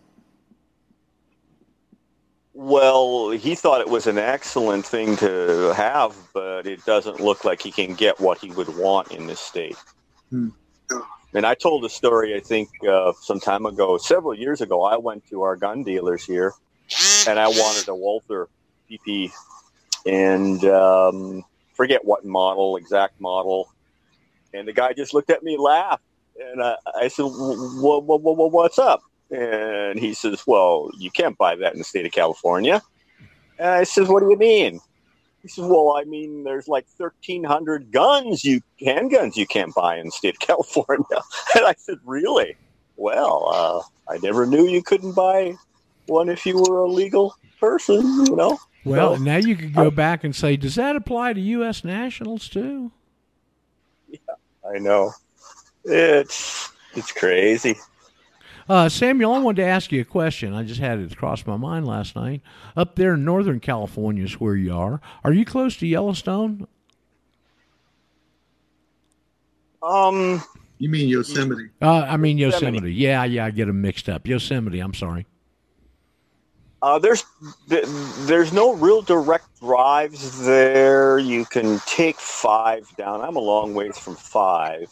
[2.52, 7.60] well, he thought it was an excellent thing to have, but it doesn't look like
[7.60, 9.76] he can get what he would want in this state.
[10.30, 10.48] Hmm.
[11.34, 14.82] And I told a story, I think, uh, some time ago, several years ago.
[14.82, 16.54] I went to our gun dealers here,
[17.28, 18.48] and I wanted a Walther
[18.90, 19.30] PP,
[20.06, 21.44] and um,
[21.74, 23.70] forget what model, exact model.
[24.56, 26.02] And the guy just looked at me, laughed,
[26.40, 31.10] and I, I said, "Wha- wha- wha- wha- "What's up?" And he says, "Well, you
[31.10, 32.80] can't buy that in the state of California."
[33.58, 34.80] And I says, "What do you mean?"
[35.42, 40.06] He says, "Well, I mean, there's like 1,300 guns you handguns you can't buy in
[40.06, 41.20] the state of California."
[41.54, 42.56] And I said, "Really?
[42.96, 43.50] Well,
[44.08, 45.54] uh, I never knew you couldn't buy
[46.06, 48.02] one if you were a legal person.
[48.26, 51.40] You know." Well, So- now you could go back and say, does that apply to
[51.40, 51.82] U.S.
[51.82, 52.92] nationals too?
[54.74, 55.12] I know.
[55.84, 57.76] It's it's crazy.
[58.68, 60.52] Uh, Samuel, I wanted to ask you a question.
[60.52, 62.42] I just had it cross my mind last night.
[62.76, 65.00] Up there in Northern California is where you are.
[65.22, 66.66] Are you close to Yellowstone?
[69.82, 70.42] Um,
[70.78, 71.68] You mean Yosemite?
[71.80, 72.76] Uh, I mean Yosemite.
[72.78, 72.94] Yosemite.
[72.94, 74.26] Yeah, yeah, I get them mixed up.
[74.26, 74.80] Yosemite.
[74.80, 75.26] I'm sorry.
[76.82, 77.24] Uh, there's
[77.68, 81.18] there's no real direct drives there.
[81.18, 83.22] You can take five down.
[83.22, 84.88] I'm a long ways from five,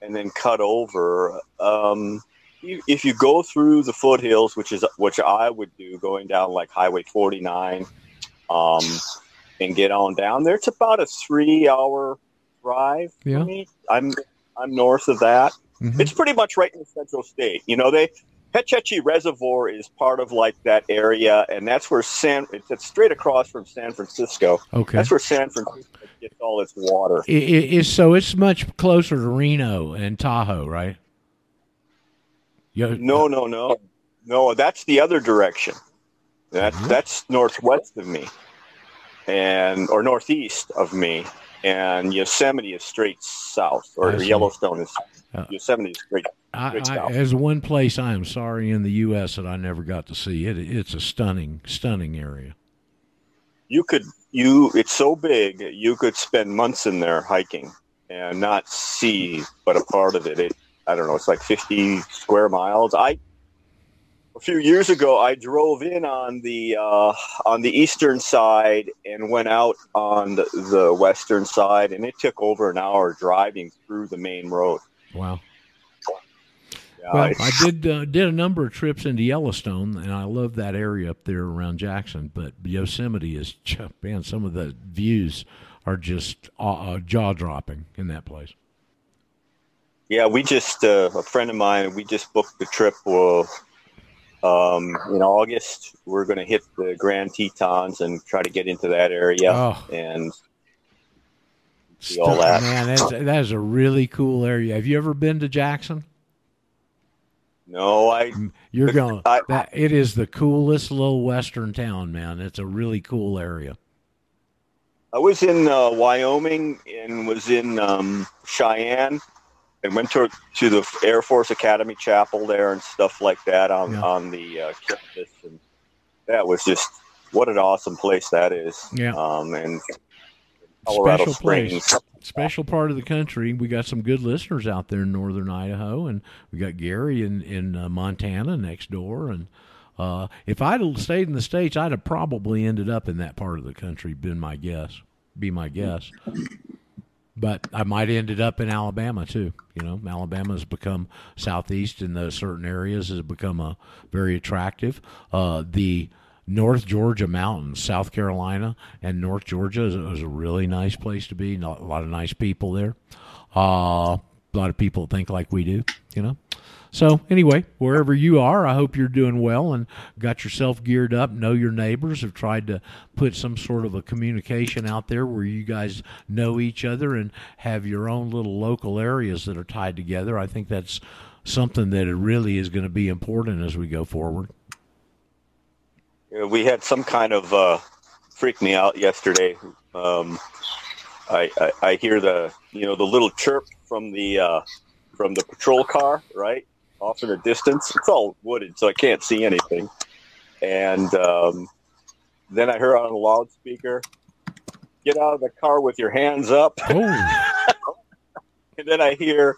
[0.00, 1.40] and then cut over.
[1.58, 2.22] Um,
[2.62, 6.70] if you go through the foothills, which is which I would do, going down like
[6.70, 7.84] Highway 49,
[8.48, 8.84] um,
[9.60, 12.18] and get on down there, it's about a three-hour
[12.62, 13.12] drive.
[13.24, 13.42] Yeah.
[13.42, 13.66] me.
[13.90, 14.12] I'm
[14.56, 15.52] I'm north of that.
[15.80, 15.98] Mhm.
[15.98, 17.62] It's pretty much right in the central state.
[17.66, 18.08] You know, they
[18.52, 22.46] Hetch Hetchy Reservoir is part of like that area, and that's where San.
[22.52, 24.58] It's, straight across from San Francisco.
[24.74, 24.98] Okay.
[24.98, 27.24] That's where San Francisco gets all its water.
[27.26, 30.96] It, it, it's so it's much closer to Reno and Tahoe, right?
[32.74, 32.96] Yeah.
[32.98, 33.76] No, no, no,
[34.26, 34.54] no.
[34.54, 35.74] That's the other direction.
[36.50, 36.88] That's Mhm.
[36.88, 38.26] that's northwest of me,
[39.26, 41.24] and or northeast of me,
[41.64, 44.94] and Yosemite is straight south, or Yellowstone is
[45.50, 46.26] Is straight.
[46.54, 49.36] I, I, as one place I am sorry in the U.S.
[49.36, 50.58] that I never got to see it.
[50.58, 52.54] It's a stunning, stunning area.
[53.68, 57.72] you could you it's so big you could spend months in there hiking
[58.10, 60.52] and not see but a part of it it
[60.86, 63.18] i don't know it's like 50 square miles i
[64.36, 67.14] a few years ago i drove in on the uh,
[67.46, 72.40] on the eastern side and went out on the, the western side and it took
[72.42, 74.80] over an hour driving through the main road
[75.14, 75.40] Wow.
[77.02, 80.54] Yeah, Well, I did uh, did a number of trips into Yellowstone, and I love
[80.54, 82.30] that area up there around Jackson.
[82.32, 83.56] But Yosemite is,
[84.02, 85.44] man, some of the views
[85.84, 88.52] are just uh, jaw dropping in that place.
[90.08, 91.94] Yeah, we just uh, a friend of mine.
[91.94, 92.94] We just booked the trip.
[93.04, 93.48] Well,
[94.44, 98.88] um, in August, we're going to hit the Grand Tetons and try to get into
[98.88, 99.86] that area Oh.
[99.92, 100.32] and
[102.02, 102.62] see all that.
[102.62, 104.74] Man, that's, that is a really cool area.
[104.74, 106.04] Have you ever been to Jackson?
[107.66, 108.32] No, I
[108.70, 109.22] You're going.
[109.26, 112.40] I- That it is the coolest little western town, man.
[112.40, 113.76] It's a really cool area.
[115.14, 119.20] I was in uh, Wyoming and was in um, Cheyenne
[119.84, 123.92] and went to to the Air Force Academy Chapel there and stuff like that on
[123.92, 124.00] Yeah.
[124.02, 125.58] on the uh, campus, and
[126.26, 126.90] that was just
[127.32, 128.88] what an awesome place that is.
[128.94, 129.12] Yeah.
[129.14, 129.80] um, and
[130.86, 131.98] Colorado Special place.
[132.20, 133.52] Special part of the country.
[133.52, 136.22] We got some good listeners out there in northern Idaho, and
[136.52, 139.28] we got Gary in in uh, Montana next door.
[139.28, 139.48] And
[139.98, 143.36] uh, if I'd have stayed in the states, I'd have probably ended up in that
[143.36, 144.14] part of the country.
[144.14, 145.00] Been my guess.
[145.38, 146.10] Be my guess.
[147.36, 149.52] But I might have ended up in Alabama too.
[149.74, 153.76] You know, Alabama has become southeast in those certain areas has become a
[154.12, 155.00] very attractive.
[155.32, 156.10] Uh, the
[156.54, 161.34] North Georgia mountains, South Carolina and North Georgia is, is a really nice place to
[161.34, 161.54] be.
[161.56, 162.94] A lot of nice people there.
[163.56, 164.18] Uh,
[164.54, 165.84] a lot of people think like we do.
[166.14, 166.36] You know.
[166.90, 169.86] So anyway, wherever you are, I hope you're doing well and
[170.18, 171.30] got yourself geared up.
[171.30, 172.20] Know your neighbors.
[172.20, 172.82] Have tried to
[173.16, 177.32] put some sort of a communication out there where you guys know each other and
[177.58, 180.38] have your own little local areas that are tied together.
[180.38, 181.00] I think that's
[181.44, 184.50] something that really is going to be important as we go forward.
[186.32, 187.78] We had some kind of uh,
[188.30, 189.56] freak me out yesterday.
[189.94, 190.38] Um,
[191.28, 194.60] I, I I hear the you know the little chirp from the uh,
[195.14, 196.66] from the patrol car right
[197.00, 197.94] off in the distance.
[197.94, 199.90] It's all wooded, so I can't see anything.
[200.62, 201.68] And um,
[202.50, 204.00] then I heard on the loudspeaker,
[205.04, 206.78] "Get out of the car with your hands up."
[208.78, 209.56] And then I hear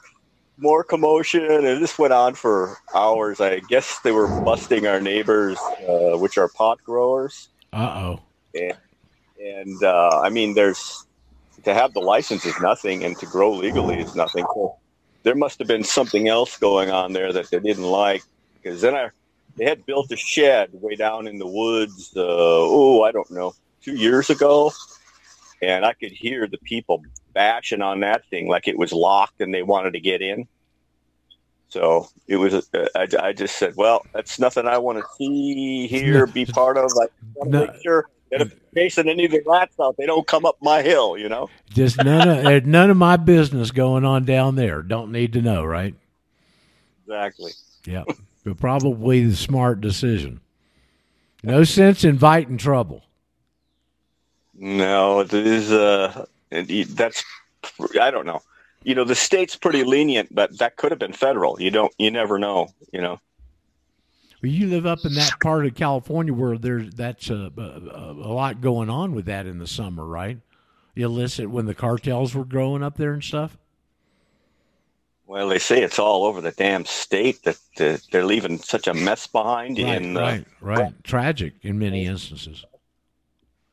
[0.59, 3.40] more commotion, and this went on for hours.
[3.40, 5.59] I guess they were busting our neighbors,
[5.89, 7.48] uh, which are pot growers.
[7.72, 8.20] uh oh.
[8.55, 8.78] And,
[9.39, 11.06] and uh, I mean, there's
[11.64, 14.44] to have the license is nothing, and to grow legally is nothing.
[14.55, 14.76] So
[15.22, 18.22] there must have been something else going on there that they didn't like.
[18.62, 19.10] Because then I,
[19.56, 22.12] they had built a shed way down in the woods.
[22.16, 24.72] Uh, oh, I don't know, two years ago,
[25.62, 27.02] and I could hear the people
[27.35, 30.47] bashing on that thing like it was locked and they wanted to get in.
[31.69, 32.55] So it was.
[32.73, 36.77] Uh, I, I just said, "Well, that's nothing I want to see, hear, be part
[36.77, 36.85] of.
[36.85, 37.66] I want to No.
[37.66, 40.56] make sure that if they're chasing any of the rats out, they don't come up
[40.62, 41.19] my hill.
[41.19, 44.82] You know." Just none of none of my business going on down there.
[44.82, 45.97] Don't need to know, right?
[47.06, 47.51] Exactly.
[47.85, 48.05] Yeah,
[48.44, 50.40] but probably the smart decision.
[51.43, 53.02] No sense inviting trouble.
[54.55, 55.73] No, it is.
[55.73, 56.27] Uh,
[56.62, 57.24] that's.
[58.01, 58.43] I don't know.
[58.82, 61.60] You know, the state's pretty lenient, but that could have been federal.
[61.60, 61.93] You don't.
[61.98, 62.68] You never know.
[62.93, 63.20] You know.
[64.43, 68.32] Well, you live up in that part of California where there's that's a, a, a
[68.32, 70.39] lot going on with that in the summer, right?
[70.94, 73.56] You illicit when the cartels were growing up there and stuff.
[75.26, 78.93] Well, they say it's all over the damn state that uh, they're leaving such a
[78.93, 79.78] mess behind.
[79.78, 81.05] Right, in uh, right, right.
[81.05, 82.64] Tragic in many instances.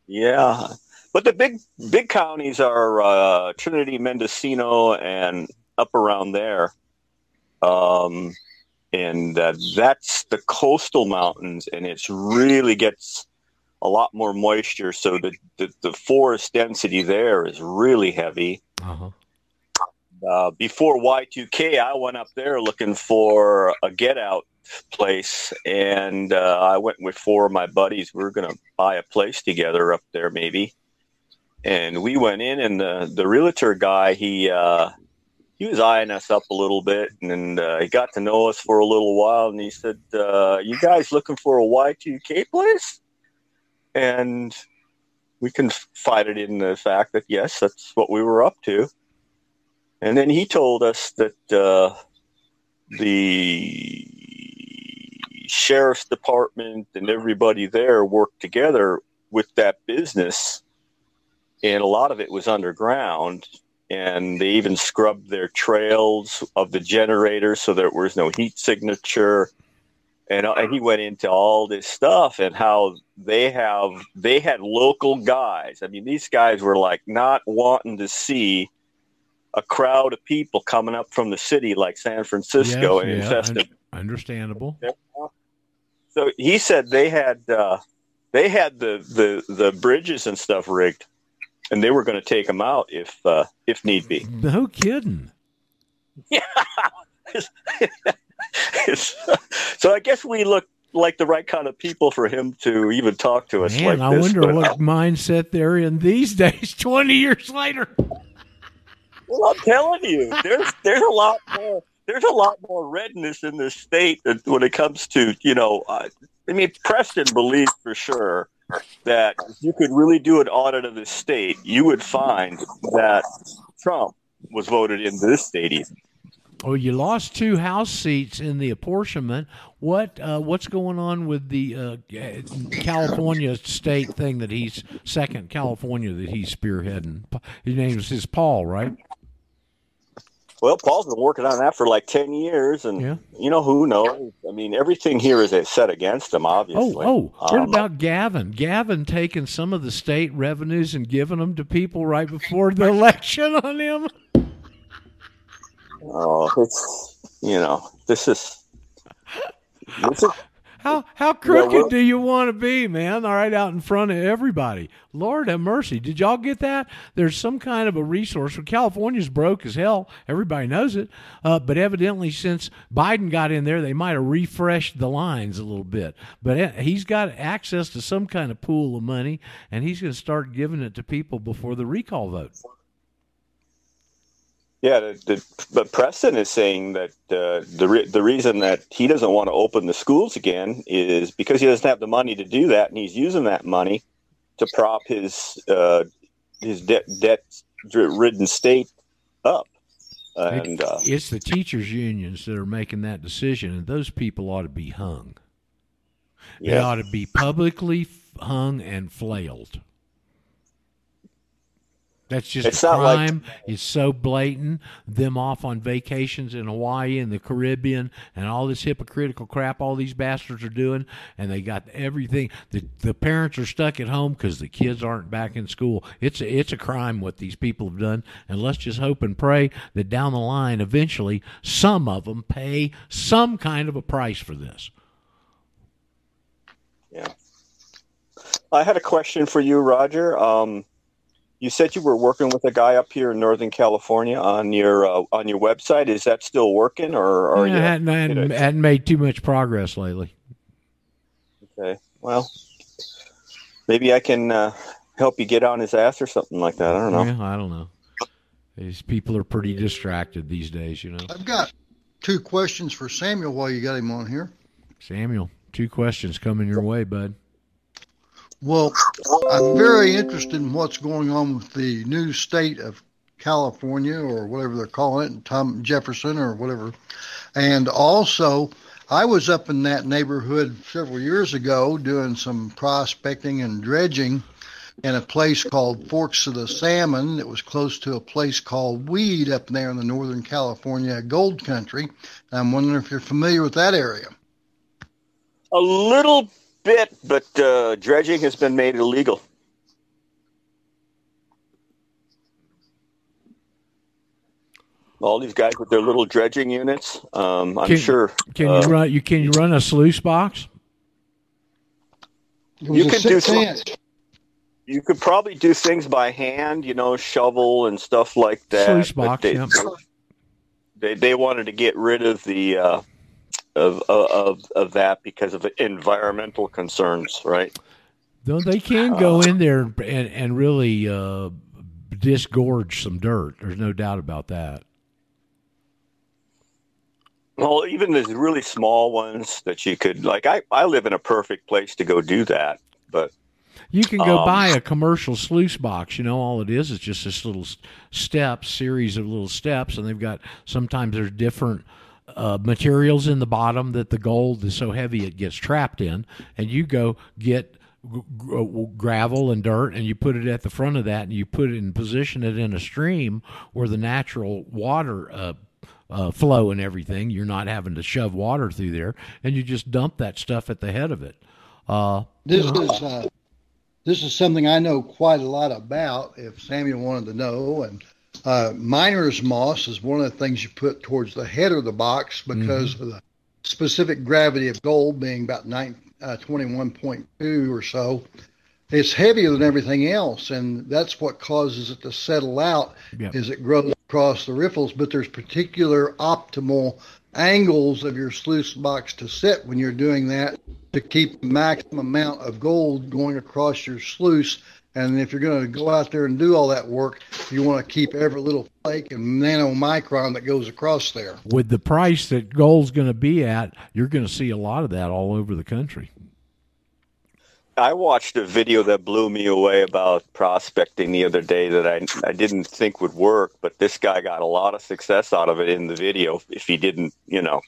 [0.07, 0.67] Yeah,
[1.13, 1.59] but the big
[1.89, 6.73] big counties are uh, Trinity, Mendocino, and up around there.
[7.61, 8.33] Um,
[8.93, 13.25] and uh, that's the coastal mountains, and it really gets
[13.81, 14.93] a lot more moisture.
[14.93, 18.61] So the the, the forest density there is really heavy.
[18.81, 19.09] Uh-huh.
[20.27, 24.45] Uh, before Y2K, I went up there looking for a get out
[24.91, 28.13] place, and uh, I went with four of my buddies.
[28.13, 30.73] We were going to buy a place together up there, maybe.
[31.63, 34.89] And we went in, and the the realtor guy he uh,
[35.57, 38.59] he was eyeing us up a little bit, and uh, he got to know us
[38.59, 42.99] for a little while, and he said, uh, "You guys looking for a Y2K place?"
[43.93, 44.55] And
[45.39, 48.87] we confided in the fact that yes, that's what we were up to.
[50.01, 51.93] And then he told us that uh,
[52.89, 54.07] the
[55.47, 60.63] sheriff's department and everybody there worked together with that business,
[61.63, 63.47] and a lot of it was underground.
[63.89, 69.49] And they even scrubbed their trails of the generators so there was no heat signature.
[70.29, 74.61] And, uh, and he went into all this stuff and how they have they had
[74.61, 75.79] local guys.
[75.83, 78.69] I mean, these guys were like not wanting to see
[79.53, 83.15] a crowd of people coming up from the city like San Francisco Yes, and yeah,
[83.23, 83.69] infesting.
[83.91, 84.79] un- understandable.
[86.11, 87.79] So he said they had uh,
[88.31, 91.05] they had the, the the bridges and stuff rigged,
[91.71, 94.27] and they were going to take them out if uh, if need be.
[94.29, 95.31] No kidding.
[96.29, 96.41] Yeah.
[98.93, 103.15] so I guess we look like the right kind of people for him to even
[103.15, 104.33] talk to us Man, like I this.
[104.33, 107.87] wonder what mindset they're in these days, 20 years later.
[109.27, 113.55] Well, I'm telling you, there's there's a lot more there's a lot more redness in
[113.57, 115.83] this state when it comes to you know.
[115.87, 116.09] Uh,
[116.49, 118.49] I mean, Preston believes for sure
[119.03, 122.59] that you could really do an audit of this state, you would find
[122.93, 123.23] that
[123.81, 124.15] Trump
[124.51, 125.71] was voted into this state.
[125.71, 125.95] Even.
[126.63, 129.47] Oh, you lost two House seats in the apportionment.
[129.79, 131.97] What uh, what's going on with the uh,
[132.71, 137.23] California state thing that he's second California that he's spearheading?
[137.63, 138.95] His name is his Paul, right?
[140.61, 144.31] Well, Paul's been working on that for like ten years, and you know who knows?
[144.47, 146.45] I mean, everything here is set against him.
[146.45, 147.03] Obviously.
[147.03, 148.51] Oh, oh, what Um, about Gavin?
[148.51, 152.87] Gavin taking some of the state revenues and giving them to people right before the
[152.87, 154.07] election on him?
[156.03, 158.63] Oh, it's you know, this is
[160.09, 160.29] this is
[160.81, 163.23] How how crooked do you want to be, man?
[163.23, 164.89] All right, out in front of everybody.
[165.13, 165.99] Lord have mercy.
[165.99, 166.89] Did y'all get that?
[167.13, 168.57] There's some kind of a resource.
[168.57, 170.09] Well, California's broke as hell.
[170.27, 171.09] Everybody knows it.
[171.43, 175.63] Uh, but evidently, since Biden got in there, they might have refreshed the lines a
[175.63, 176.15] little bit.
[176.41, 179.39] But uh, he's got access to some kind of pool of money,
[179.71, 182.51] and he's going to start giving it to people before the recall vote.
[184.81, 189.05] Yeah, the, the, but Preston is saying that uh, the re- the reason that he
[189.05, 192.43] doesn't want to open the schools again is because he doesn't have the money to
[192.43, 194.01] do that, and he's using that money
[194.57, 196.05] to prop his uh,
[196.61, 197.43] his debt debt
[197.93, 198.91] ridden state
[199.45, 199.67] up.
[200.35, 204.63] And uh, it's the teachers' unions that are making that decision, and those people ought
[204.63, 205.35] to be hung.
[206.59, 208.07] They ought to be publicly
[208.39, 209.81] hung and flailed.
[212.31, 213.43] That's just It's not like- crime.
[213.67, 214.79] it's so blatant.
[215.05, 219.95] Them off on vacations in Hawaii and the Caribbean and all this hypocritical crap all
[219.95, 221.05] these bastards are doing,
[221.37, 222.49] and they got everything.
[222.69, 226.05] The the parents are stuck at home because the kids aren't back in school.
[226.21, 229.37] It's a, it's a crime what these people have done, and let's just hope and
[229.37, 234.39] pray that down the line, eventually, some of them pay some kind of a price
[234.39, 234.89] for this.
[237.11, 237.27] yeah,
[238.71, 240.37] I had a question for you, Roger.
[240.39, 240.85] Um,
[241.61, 245.05] you said you were working with a guy up here in Northern California on your
[245.05, 246.07] uh, on your website.
[246.07, 247.81] Is that still working, or are Yeah, you?
[247.81, 250.35] hadn't, hadn't, hadn't made too much progress lately.
[251.79, 251.99] Okay.
[252.19, 252.51] Well,
[253.87, 254.73] maybe I can uh,
[255.17, 256.95] help you get on his ass or something like that.
[256.95, 257.23] I don't know.
[257.23, 257.89] Yeah, I don't know.
[258.75, 261.23] These people are pretty distracted these days, you know.
[261.29, 261.71] I've got
[262.21, 264.51] two questions for Samuel while you got him on here.
[264.99, 267.35] Samuel, two questions coming your way, bud.
[268.61, 268.93] Well,
[269.49, 273.01] I'm very interested in what's going on with the new state of
[273.39, 276.93] California or whatever they're calling it, Tom Jefferson or whatever.
[277.55, 278.69] And also,
[279.09, 284.43] I was up in that neighborhood several years ago doing some prospecting and dredging,
[285.03, 289.09] in a place called Forks of the Salmon that was close to a place called
[289.09, 292.07] Weed up there in the Northern California gold country.
[292.51, 294.27] I'm wondering if you're familiar with that area.
[295.73, 296.49] A little
[296.83, 299.41] bit, but uh, dredging has been made illegal.
[305.19, 308.31] All these guys with their little dredging units, um, I'm Can- sure.
[308.55, 309.11] Can uh, you run?
[309.11, 310.67] You can you run a sluice box?
[312.79, 313.95] You a could do six some-
[314.87, 318.87] You could probably do things by hand, you know, shovel and stuff like that.
[318.87, 319.69] Sluice box, they, yep.
[320.97, 323.01] they they wanted to get rid of the uh,
[323.75, 327.75] of, of of that because of environmental concerns, right?
[328.43, 331.49] Though they can go in there and and really uh,
[332.17, 333.55] disgorge some dirt.
[333.61, 334.83] There's no doubt about that.
[337.57, 341.19] Well, even the really small ones that you could like, I I live in a
[341.19, 342.79] perfect place to go do that,
[343.09, 343.31] but
[343.91, 346.17] You can go Um, buy a commercial sluice box.
[346.17, 347.77] You know, all it is is just this little s-
[348.11, 351.83] steps, series of little steps, and they've got sometimes there's different
[352.35, 356.25] uh, materials in the bottom that the gold is so heavy it gets trapped in,
[356.57, 357.75] and you go get
[358.11, 361.45] g- gravel and dirt and you put it at the front of that and you
[361.45, 363.41] put it and position it in a stream
[363.73, 365.53] where the natural water uh,
[366.09, 369.91] uh, flow and everything you're not having to shove water through there and you just
[369.91, 371.35] dump that stuff at the head of it
[371.87, 373.27] uh, This is uh,
[374.03, 376.33] this is something I know quite a lot about.
[376.37, 378.03] If Samuel wanted to know, and
[378.45, 381.91] uh, miner's moss is one of the things you put towards the head of the
[381.91, 383.21] box because of the
[383.63, 388.23] specific gravity of gold being about nine, uh, 21.2 or so.
[388.91, 393.35] It's heavier than everything else, and that's what causes it to settle out Yep.
[393.35, 394.91] as it grows across the riffles.
[394.91, 396.97] But there's particular optimal
[397.33, 400.59] angles of your sluice box to sit when you're doing that
[400.91, 404.57] to keep the maximum amount of gold going across your sluice.
[404.93, 407.79] And if you're going to go out there and do all that work, you want
[407.85, 411.37] to keep every little flake and nanomicron that goes across there.
[411.45, 414.83] with the price that gold's going to be at, you're going to see a lot
[414.83, 416.11] of that all over the country.
[417.77, 422.05] I watched a video that blew me away about prospecting the other day that I
[422.27, 425.59] I didn't think would work, but this guy got a lot of success out of
[425.61, 426.41] it in the video.
[426.49, 427.61] If he didn't, you know,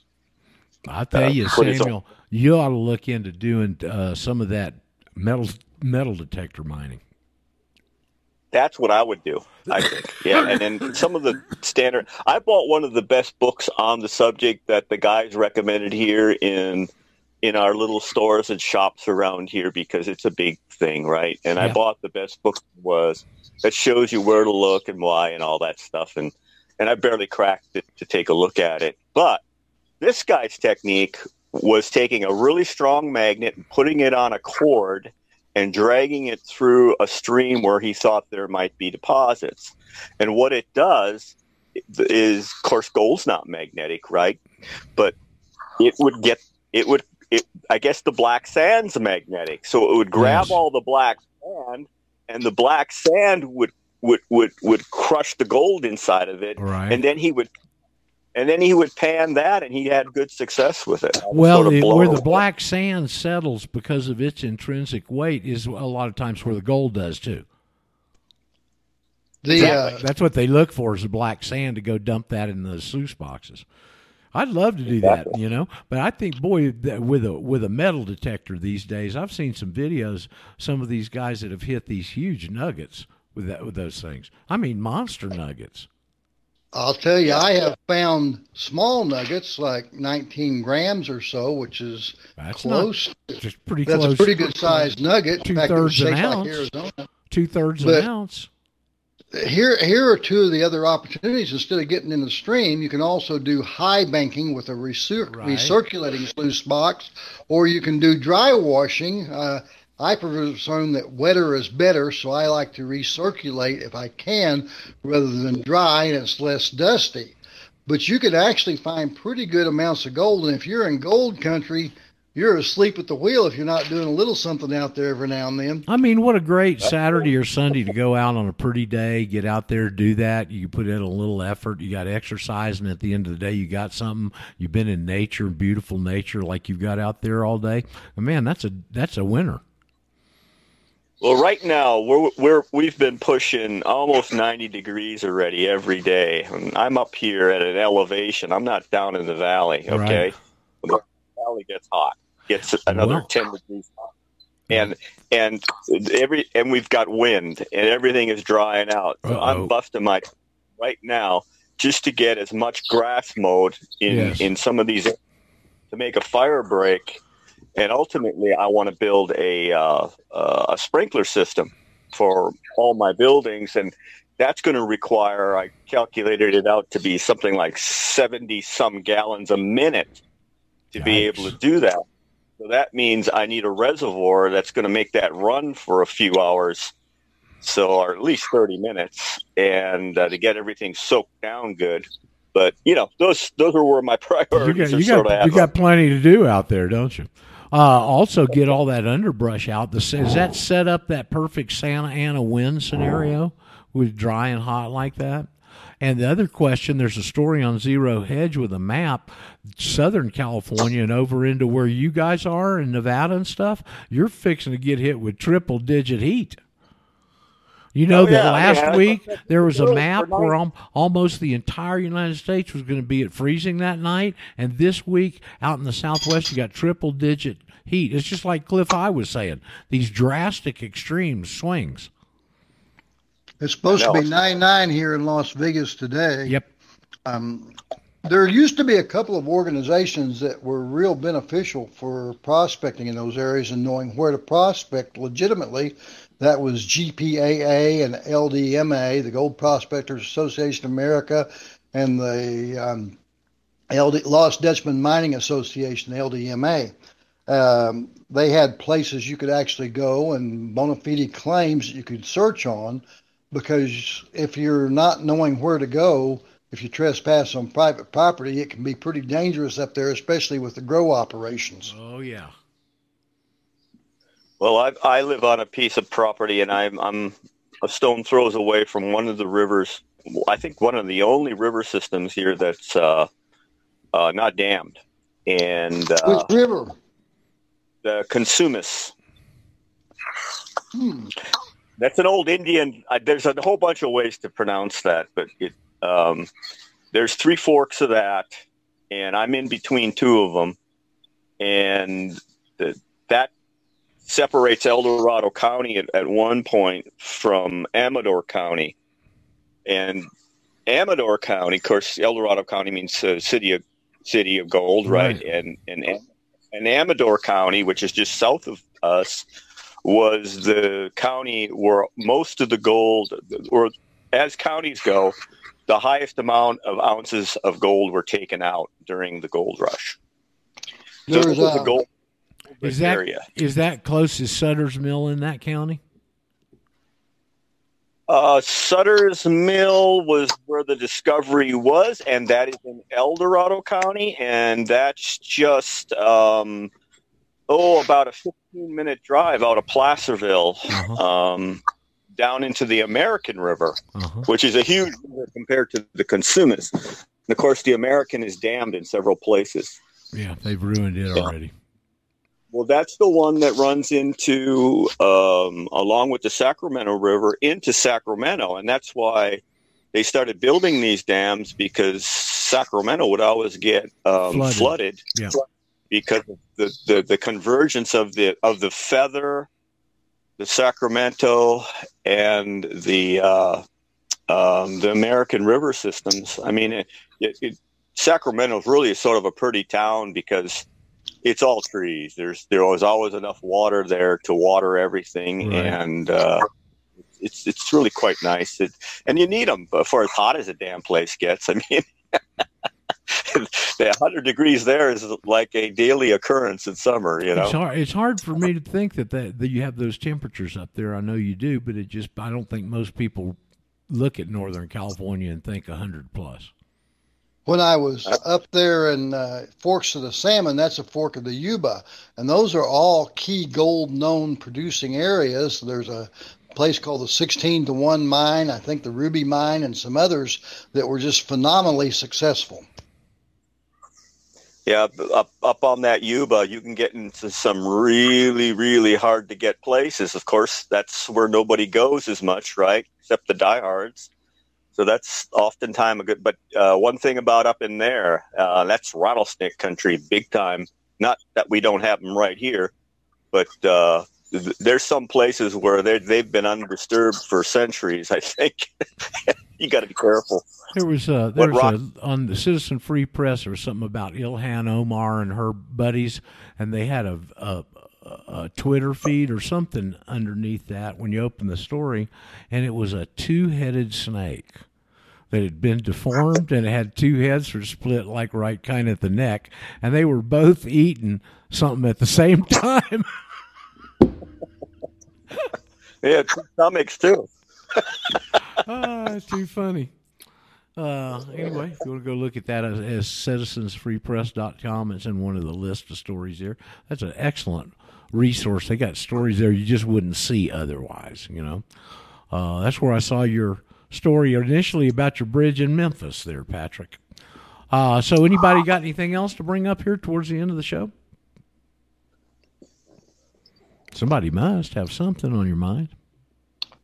[0.89, 4.73] I tell Uh, you, Samuel, you ought to look into doing uh, some of that
[5.15, 5.47] metal
[5.81, 6.99] metal detector mining.
[8.53, 9.43] That's what I would do.
[9.69, 10.47] I think, yeah.
[10.47, 12.07] And then some of the standard.
[12.25, 16.37] I bought one of the best books on the subject that the guys recommended here
[16.41, 16.87] in
[17.41, 21.37] in our little stores and shops around here because it's a big thing, right?
[21.43, 23.25] And I bought the best book was
[23.63, 26.15] that shows you where to look and why and all that stuff.
[26.15, 26.31] And
[26.79, 29.41] and I barely cracked it to take a look at it, but
[29.99, 31.17] this guy's technique
[31.51, 35.11] was taking a really strong magnet and putting it on a cord
[35.55, 39.75] and dragging it through a stream where he thought there might be deposits.
[40.19, 41.35] And what it does
[41.97, 44.39] is, of course, gold's not magnetic, right?
[44.95, 45.15] But
[45.79, 46.39] it would get,
[46.71, 49.65] it would, it, I guess the black sand's magnetic.
[49.65, 50.51] So it would grab Yes.
[50.51, 51.87] all the black sand
[52.29, 53.71] and the black sand would,
[54.01, 56.59] would, would, would crush the gold inside of it.
[56.59, 56.91] Right.
[56.91, 57.49] And then he would,
[58.35, 61.21] and then he would pan that and he had good success with it.
[61.31, 65.65] Well, sort of it, where the black sand settles because of its intrinsic weight is
[65.65, 67.45] a lot of times where the gold does too.
[69.43, 72.49] The uh, That's what they look for is the black sand to go dump that
[72.49, 73.65] in the sluice boxes.
[74.33, 77.63] I'd love to do that, you know, but I think, boy, that with a with
[77.63, 80.27] a metal detector these days, I've seen some videos.
[80.57, 83.05] Some of these guys that have hit these huge nuggets
[83.35, 84.31] with that with those things.
[84.49, 85.87] I mean, monster nuggets.
[86.75, 92.15] I'll tell you, I have found small nuggets like 19 grams or so, which is
[92.35, 93.13] That's close.
[93.29, 94.13] not pretty That's close.
[94.13, 95.47] a pretty good sized nugget.
[95.47, 97.09] In fact, Two-thirds an shaped like ounce.
[97.29, 98.47] Two thirds But- an ounce.
[99.47, 101.51] Here, here are two of the other opportunities.
[101.53, 105.35] Instead of getting in the stream, you can also do high banking with a recir-
[105.35, 105.49] Right.
[105.57, 107.09] recirculating sluice box,
[107.47, 109.27] or you can do dry washing.
[109.31, 109.61] Uh,
[109.99, 114.69] I presume that wetter is better, so I like to recirculate if I can
[115.03, 117.35] rather than dry, and it's less dusty.
[117.85, 121.39] But you could actually find pretty good amounts of gold, and if you're in gold
[121.41, 121.91] country,
[122.33, 125.27] you're asleep at the wheel if you're not doing a little something out there every
[125.27, 125.83] now and then.
[125.87, 129.27] I mean, what a great Saturday or Sunday to go out on a pretty day,
[129.27, 130.49] get out there, do that.
[130.49, 131.79] You put in a little effort.
[131.79, 134.31] You got exercise, and at the end of the day, you got something.
[134.57, 137.83] You've been in nature, beautiful nature, like you've got out there all day.
[138.15, 139.61] And man, that's a that's a winner.
[141.23, 146.45] Well, right now we're we're we've been pushing almost 90 degrees already every day.
[146.75, 148.51] I'm up here at an elevation.
[148.51, 149.85] I'm not down in the valley.
[149.89, 150.35] Okay, Right.
[150.83, 150.99] the
[151.37, 152.17] valley gets hot.
[152.49, 153.27] Gets another Well.
[153.27, 154.09] 10 degrees hot.
[154.69, 154.95] and
[155.31, 155.63] and
[156.11, 159.17] every and we've got wind, and everything is drying out.
[159.25, 160.19] So I'm busting my
[160.77, 161.43] right now
[161.77, 164.41] just to get as much grass mowed in Yes.
[164.41, 167.21] in some of these to make a fire break,
[167.75, 171.71] and ultimately I want to build a uh, uh, a sprinkler system
[172.13, 173.93] for all my buildings, and
[174.37, 179.51] that's going to require I calculated it out to be something like seventy some gallons
[179.51, 180.21] a minute
[180.91, 181.99] to be able to do that.
[182.59, 186.05] So that means I need a reservoir that's going to make that run for a
[186.05, 186.93] few hours,
[187.59, 192.05] so or at least thirty minutes, and uh, to get everything soaked down good.
[192.53, 195.41] But you know, those those are where my priorities You got are you sort got
[195.41, 197.27] of you got plenty to do out there, don't you?
[197.73, 199.91] Uh, also, get all that underbrush out.
[199.91, 203.51] The, is that set up that perfect Santa Ana wind scenario
[203.91, 205.47] with dry and hot like that?
[205.99, 209.31] And the other question, there's a story on Zero Hedge with a map,
[209.75, 213.81] Southern California and over into where you guys are in Nevada and stuff.
[214.07, 216.57] You're fixing to get hit with triple digit heat.
[217.93, 218.95] You know Oh, that yeah, last yeah.
[218.95, 223.05] week there was a map where al- almost the entire United States was going to
[223.07, 227.11] be at freezing that night, and this week out in the Southwest you got triple
[227.11, 228.13] digit heat.
[228.13, 232.09] It's just like Cliff I was saying, these drastic extreme swings.
[233.59, 236.45] It's supposed to be 99 here in Las Vegas today.
[236.47, 236.67] Yep.
[237.25, 237.73] Um,
[238.23, 243.15] there used to be a couple of organizations that were real beneficial for prospecting in
[243.15, 245.95] those areas and knowing where to prospect legitimately.
[246.43, 251.49] That was GPAA and LDMA, the Gold Prospectors Association of America,
[251.93, 253.17] and the um,
[253.89, 256.93] LD, Lost Dutchman Mining Association, LDMA.
[257.47, 262.25] Um, they had places you could actually go and bona fide claims that you could
[262.25, 263.01] search on
[263.53, 266.41] because if you're not knowing where to go,
[266.73, 270.75] if you trespass on private property, it can be pretty dangerous up there, especially with
[270.75, 271.93] the grow operations.
[271.97, 272.47] Oh yeah.
[274.63, 277.33] Well, I, I live on a piece of property, and I'm I'm
[277.83, 279.99] a stone throws away from one of the rivers.
[280.47, 283.27] I think one of the only river systems here that's uh,
[284.13, 284.99] uh, not dammed,
[285.45, 286.85] and uh, Which river?
[288.03, 289.11] the Cosumnes.
[290.93, 291.25] Hmm.
[291.97, 293.03] That's an old Indian.
[293.11, 296.47] Uh, there's a whole bunch of ways to pronounce that, but it, um,
[297.11, 298.45] there's three forks of that,
[299.11, 300.77] and I'm in between two of them,
[301.59, 302.39] and
[302.77, 302.95] the,
[304.33, 308.95] separates El Dorado County at, at one point from Amador County,
[309.85, 310.25] and
[310.87, 313.83] Amador County, of course, El Dorado County means uh, city of
[314.23, 315.35] city of gold, right?
[315.35, 315.43] Right.
[315.43, 316.05] And and
[316.73, 319.45] and Amador County, which is just south of us,
[320.03, 323.33] was the county where most of the gold,
[323.69, 323.89] or
[324.31, 325.33] as counties go,
[325.85, 330.17] the highest amount of ounces of gold were taken out during the gold rush.
[331.29, 332.07] So There's a, a gold
[332.81, 333.45] Is that area.
[333.55, 336.01] is that close to Sutter's Mill in that county?
[338.29, 344.35] Uh, Sutter's Mill was where the discovery was, and that is in El Dorado County,
[344.39, 346.89] and that's just um,
[347.67, 348.53] oh about a 15
[348.95, 351.13] minute drive out of Placerville, Uh-huh.
[351.53, 351.83] um,
[352.35, 354.41] down into the American River, Uh-huh.
[354.45, 356.91] which is a huge river compared to the Cosumnes.
[356.93, 359.99] And of course, the American is dammed in several places.
[360.31, 361.71] Yeah, they've ruined it already.
[362.73, 368.77] Well, that's the one that runs into, um, along with the Sacramento River, into Sacramento.
[368.77, 369.61] And that's why
[370.11, 374.75] they started building these dams because Sacramento would always get um, Flooded.
[374.75, 375.49] flooded, Yeah.
[376.09, 379.69] because of the, the, the convergence of the of the feather,
[380.57, 381.83] the Sacramento,
[382.25, 383.83] and the uh,
[384.49, 386.59] um, the American river systems.
[386.63, 387.07] I mean, it,
[387.39, 387.77] it, it,
[388.15, 390.87] Sacramento is really sort of a pretty town because
[391.43, 392.35] it's all trees.
[392.35, 395.85] There's there was always enough water there to water everything, Right.
[395.85, 396.61] and uh,
[397.41, 398.79] it's it's really quite nice.
[398.79, 398.91] It,
[399.25, 401.69] and you need them for as hot as a damn place gets.
[401.69, 402.03] I mean,
[403.97, 407.43] the 100 degrees there is like a daily occurrence in summer.
[407.43, 407.97] You know, It's hard.
[407.97, 411.15] It's hard for me to think that, that that you have those temperatures up there.
[411.15, 413.55] I know you do, but it just I don't think most people
[414.09, 416.71] look at Northern California and think hundred plus.
[417.65, 421.43] When I was up there in uh, Forks of the Salmon, that's a fork of
[421.43, 422.03] the Yuba,
[422.37, 425.81] and those are all key gold known producing areas.
[425.81, 426.29] There's a
[426.75, 430.59] place called the 16 to 1 mine, I think the Ruby mine, and some others
[430.93, 432.85] that were just phenomenally successful.
[434.85, 439.55] Yeah, up up on that Yuba, you can get into some really, really hard to
[439.55, 440.35] get places.
[440.35, 443.05] Of course, that's where nobody goes as much, right?
[443.21, 444.29] Except the diehards.
[444.93, 446.43] So that's oftentimes a good.
[446.43, 450.87] But uh, one thing about up in there, uh, that's rattlesnake country, big time.
[451.19, 452.91] Not that we don't have them right here,
[453.51, 458.29] but uh, th- there's some places where they they've been undisturbed for centuries.
[458.31, 458.89] I think
[459.79, 460.63] you got to be careful.
[460.95, 464.33] There was a, there was a, on the Citizen Free Press there was something about
[464.33, 466.39] Ilhan Omar and her buddies,
[466.77, 467.85] and they had a, a
[468.25, 472.29] a Twitter feed or something underneath that when you open the story,
[472.71, 474.69] and it was a two-headed snake
[475.49, 479.13] that had been deformed and it had two heads were split like right kind of
[479.13, 479.69] at the neck,
[480.01, 483.23] and they were both eating something at the same time.
[486.21, 487.49] Yeah, two stomachs too.
[488.87, 490.09] ah, too funny.
[490.95, 495.41] Uh, anyway, if you want to go look at that as, as citizensfreepress.com, it's in
[495.41, 496.77] one of the list of stories there.
[497.09, 497.93] That's an excellent
[498.33, 498.89] resource.
[498.89, 501.83] They got stories there you just wouldn't see otherwise, you know.
[502.51, 507.17] Uh, that's where I saw your story initially about your bridge in Memphis there, Patrick.
[507.91, 510.83] Uh, so anybody got anything else to bring up here towards the end of the
[510.83, 511.11] show?
[514.13, 516.09] Somebody must have something on your mind.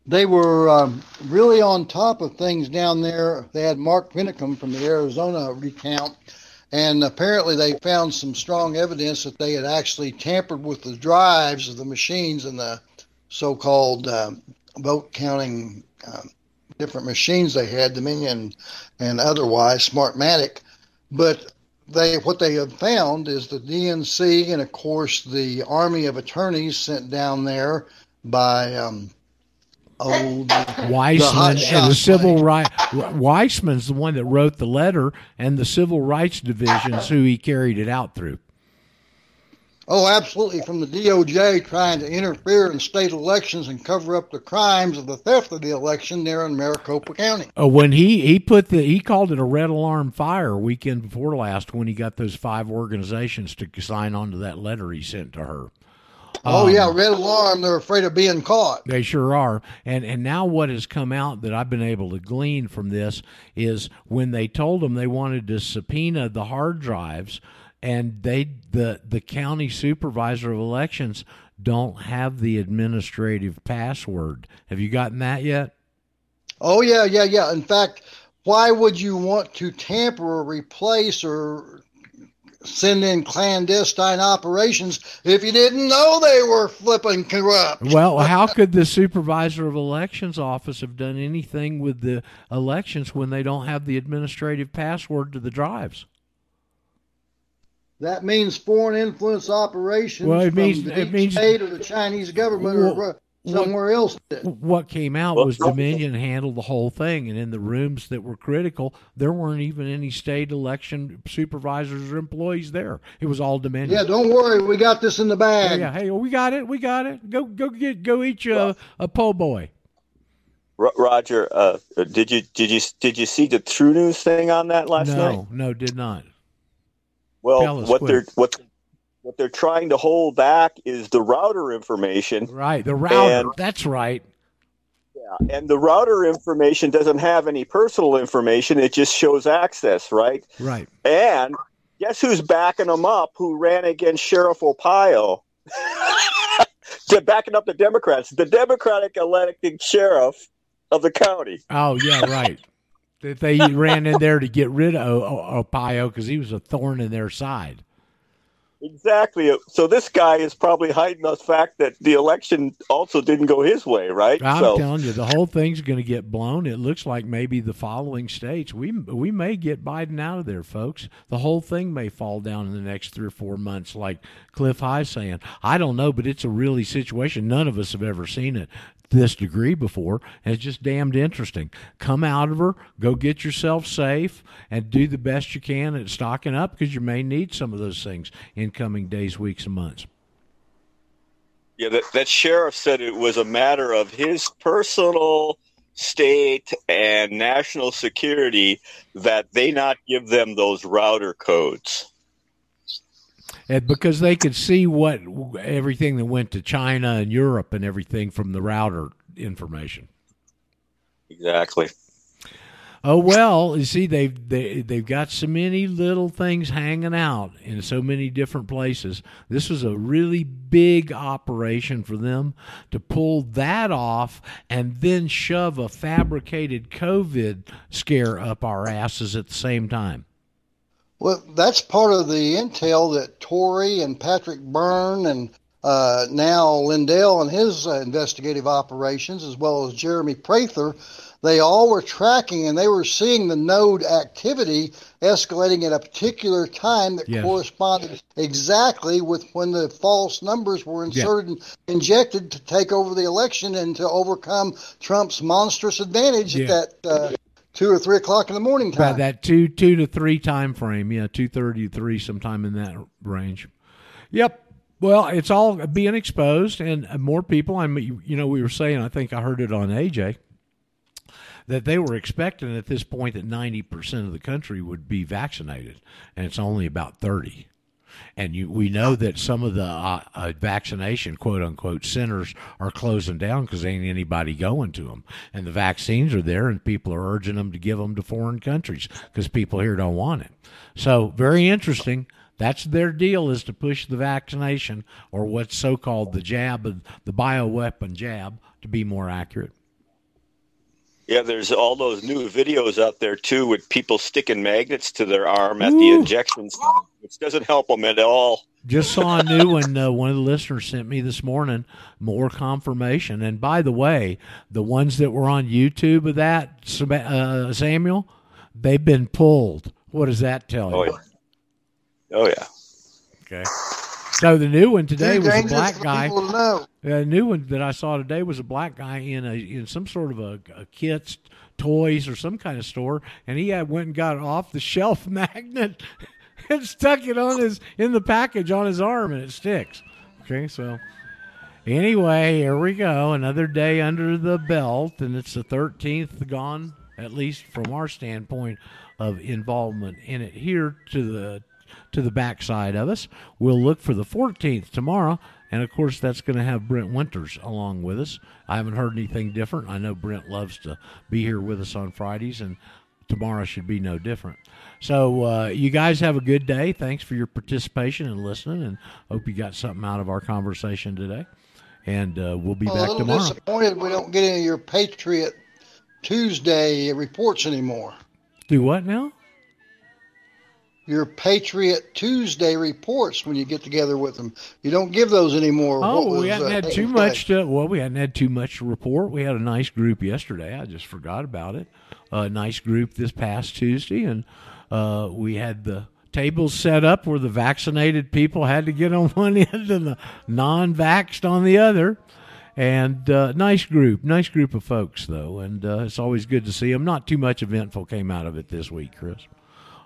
[0.05, 3.47] They were um, really on top of things down there.
[3.53, 6.15] They had Mark Finchem from the Arizona recount,
[6.71, 11.67] and apparently they found some strong evidence that they had actually tampered with the drives
[11.67, 12.79] of the machines and the
[13.29, 14.41] so-called um,
[14.77, 16.29] vote counting um,
[16.77, 18.53] different machines they had, Dominion
[18.99, 20.61] and otherwise, Smartmatic.
[21.11, 21.51] But
[21.87, 26.77] they what they have found is the DNC and of course the army of attorneys
[26.77, 27.87] sent down there
[28.23, 29.09] by um,
[29.99, 30.45] oh
[30.89, 35.65] Weissmann the and the civil right Weissmann's the one that wrote the letter, and the
[35.65, 38.39] civil rights division's who he carried it out through.
[39.91, 40.61] Oh, absolutely.
[40.61, 45.07] From the DOJ trying to interfere in state elections and cover up the crimes of
[45.07, 47.47] the theft of the election there in Maricopa County.
[47.57, 51.35] Uh, when he he put the he called it a red alarm fire weekend before
[51.35, 55.33] last when he got those five organizations to sign on to that letter he sent
[55.33, 55.71] to her.
[56.45, 57.61] Oh, Um, yeah, red alarm.
[57.61, 58.81] They're afraid of being caught.
[58.85, 59.61] They sure are.
[59.85, 63.21] And and now what has come out that I've been able to glean from this
[63.55, 67.41] is when they told them they wanted to subpoena the hard drives
[67.83, 71.25] and they the the county supervisor of elections
[71.61, 74.47] don't have the administrative password.
[74.67, 75.75] Have you gotten that yet?
[76.61, 77.51] Oh, yeah, yeah, yeah.
[77.51, 78.01] In fact,
[78.43, 81.78] why would you want to tamper or replace or
[82.63, 87.83] send in clandestine operations if you didn't know they were flipping corrupt?
[87.83, 92.21] Well, how could the supervisor of elections office have done anything with the
[92.51, 96.05] elections when they don't have the administrative password to the drives?
[98.01, 101.79] That means foreign influence operations Well, it from means- the it means- state or the
[101.79, 104.17] Chinese government Well, or somewhere else.
[104.29, 104.45] did.
[104.45, 108.37] What came out was Dominion handled the whole thing, and in the rooms that were
[108.37, 112.99] critical, there weren't even any state election supervisors or employees there.
[113.19, 113.91] It was all Dominion.
[113.91, 115.79] Yeah, don't worry, we got this in the bag.
[115.79, 115.91] yeah.
[115.91, 116.67] Hey, we got it.
[116.67, 117.29] We got it.
[117.29, 119.71] Go, go get, go eat you a, a po' boy.
[120.77, 121.77] Roger, uh,
[122.09, 125.15] did you did you did you see the True News thing on that last no,
[125.17, 125.51] night?
[125.51, 126.23] no, no, did not.
[127.41, 128.07] Well, what quick.
[128.07, 128.55] they're what
[129.21, 132.45] what they're trying to hold back is the router information.
[132.45, 133.15] Right, the router.
[133.47, 134.23] And- That's right.
[135.15, 140.45] Yeah, and the router information doesn't have any personal information; it just shows access, right?
[140.59, 140.87] Right.
[141.03, 141.55] And
[141.99, 143.31] guess who's backing them up?
[143.35, 145.41] Who ran against Sheriff Arpaio?
[147.09, 150.35] to backing up the Democrats, the Democratic elected sheriff
[150.91, 151.59] of the county.
[151.69, 152.59] Oh yeah, right.
[153.21, 156.59] that they ran in there to get rid of O- O- because he was a
[156.59, 157.83] thorn in their side.
[158.81, 159.51] Exactly.
[159.67, 163.85] So this guy is probably hiding the fact that the election also didn't go his
[163.85, 164.41] way, right?
[164.41, 166.65] I'm so telling you, the whole thing's going to get blown.
[166.65, 170.63] It looks like maybe the following states we we may get Biden out of there,
[170.63, 171.09] folks.
[171.27, 174.23] The whole thing may fall down in the next three or four months, like
[174.53, 175.41] Cliff High saying.
[175.61, 177.47] I don't know, but it's a really situation.
[177.47, 178.69] None of us have ever seen it
[179.09, 181.71] this degree before, and it's just damned interesting.
[181.97, 186.09] Come out of her, go get yourself safe, and do the best you can at
[186.09, 189.75] stocking up because you may need some of those things in coming days, weeks, and
[189.75, 190.05] months.
[191.77, 195.57] yeah, that, that sheriff said it was a matter of his personal
[195.93, 198.79] state and national security
[199.15, 202.11] that they not give them those router codes.
[203.69, 205.21] Because they could see what
[205.59, 210.09] everything that went to China and Europe and everything from the router information.
[211.29, 211.89] Exactly.
[213.01, 217.81] Oh well, you see they've they, they've got so many little things hanging out in
[217.81, 219.23] so many different places.
[219.47, 222.55] This was a really big operation for them
[222.91, 229.47] to pull that off and then shove a fabricated COVID scare up our asses at
[229.47, 230.25] the same time.
[231.19, 235.49] Well, that's part of the intel that Tory and Patrick Byrne and
[235.83, 240.95] uh, now Lindell and his uh, investigative operations, as well as Jeremy Prather,
[241.41, 246.67] they all were tracking and they were seeing the node activity escalating at a particular
[246.67, 247.43] time that Yes.
[247.43, 253.23] corresponded exactly with when the false numbers were inserted and injected to take over the
[253.23, 256.63] election and to overcome Trump's monstrous advantage Yeah.
[256.63, 257.31] at that uh,
[257.79, 259.01] two or three o'clock in the morning time.
[259.01, 262.73] About that two two to three time frame, yeah, two thirty to three, sometime in
[262.73, 263.69] that range.
[264.31, 264.65] Yep.
[264.99, 267.77] Well, it's all being exposed, and more people.
[267.77, 268.99] I mean, you know, we were saying.
[268.99, 270.35] I think I heard it on AJ
[271.67, 275.23] that they were expecting at this point that ninety percent of the country would be
[275.23, 276.01] vaccinated,
[276.35, 277.68] and it's only about thirty.
[278.37, 282.91] And you, we know that some of the uh, uh, vaccination quote unquote centers are
[282.91, 285.23] closing down because ain't anybody going to them.
[285.53, 288.59] And the vaccines are there, and people are urging them to give them to foreign
[288.59, 290.51] countries because people here don't want it.
[290.95, 292.27] So very interesting.
[292.57, 296.83] That's their deal is to push the vaccination or what's so called the jab,
[297.23, 299.71] the bioweapon jab, to be more accurate.
[301.29, 305.47] Yeah, there's all those new videos out there too with people sticking magnets to their
[305.47, 308.63] arm at the injection site, which doesn't help them at all.
[308.87, 309.95] Just saw a new one.
[309.95, 311.85] Uh, one of the listeners sent me this morning.
[312.19, 313.43] More confirmation.
[313.43, 314.39] And by the way,
[314.71, 318.27] the ones that were on YouTube of that, uh, Samuel,
[318.73, 319.93] they've been pulled.
[320.09, 321.11] What does that tell Oh you?
[321.11, 322.37] yeah.
[322.37, 322.65] Oh yeah.
[323.43, 323.63] Okay.
[324.39, 326.27] So the new one today Too was a black guy.
[326.27, 326.85] people to know.
[327.03, 330.07] A new one that I saw today was a black guy in a in some
[330.07, 331.37] sort of a, a kids
[331.77, 334.79] toys or some kind of store, and he had went and got an off the
[334.79, 336.01] shelf magnet
[336.69, 340.01] and stuck it on his in the package on his arm, and it sticks.
[340.43, 340.99] Okay, so
[341.85, 347.33] anyway, here we go, another day under the belt, and it's the thirteenth gone, at
[347.33, 348.79] least from our standpoint
[349.19, 351.61] of involvement in it here to the
[352.11, 353.27] to the backside of us.
[353.59, 355.39] We'll look for the 14th tomorrow,
[355.71, 358.39] and of course, that's going to have Brent Winters along with us.
[358.67, 359.89] I haven't heard anything different.
[359.89, 360.97] I know Brent loves to
[361.29, 362.77] be here with us on Fridays, and
[363.27, 364.57] tomorrow should be no different.
[364.99, 366.91] So, uh, you guys have a good day.
[366.93, 368.97] Thanks for your participation and listening, and
[369.29, 371.45] hope you got something out of our conversation today.
[372.05, 373.39] And uh, we'll be Well, back tomorrow.
[373.39, 375.53] disappointed we don't get any of your Patriot
[376.21, 378.13] Tuesday reports anymore.
[378.67, 379.31] Do what now?
[381.09, 384.53] Your Patriot Tuesday reports when you get together with them.
[384.83, 386.01] You don't give those anymore.
[386.03, 387.65] Oh, was, we hadn't uh, had too much to.
[387.65, 389.31] Well, we hadn't had too much to report.
[389.31, 390.77] We had a nice group yesterday.
[390.77, 391.87] I just forgot about it.
[392.31, 394.45] A nice group this past Tuesday, and
[394.91, 399.29] uh, we had the tables set up where the vaccinated people had to get on
[399.29, 400.17] one end and the
[400.47, 402.19] non-vaxxed on the other.
[402.77, 406.71] And uh, nice group, nice group of folks though, and uh, it's always good to
[406.71, 407.03] see them.
[407.03, 409.39] Not too much eventful came out of it this week, Chris.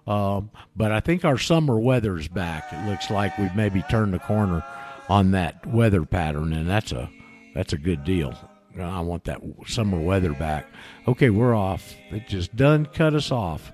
[0.06, 2.66] Um, but I think our summer weather's back.
[2.72, 4.64] It looks like we've maybe turned the corner
[5.10, 7.10] on that weather pattern, and that's a
[7.56, 8.34] that's a good deal.
[8.80, 10.66] I want that summer weather back.
[11.08, 11.96] Okay, we're off.
[12.10, 13.72] It just done cut us off.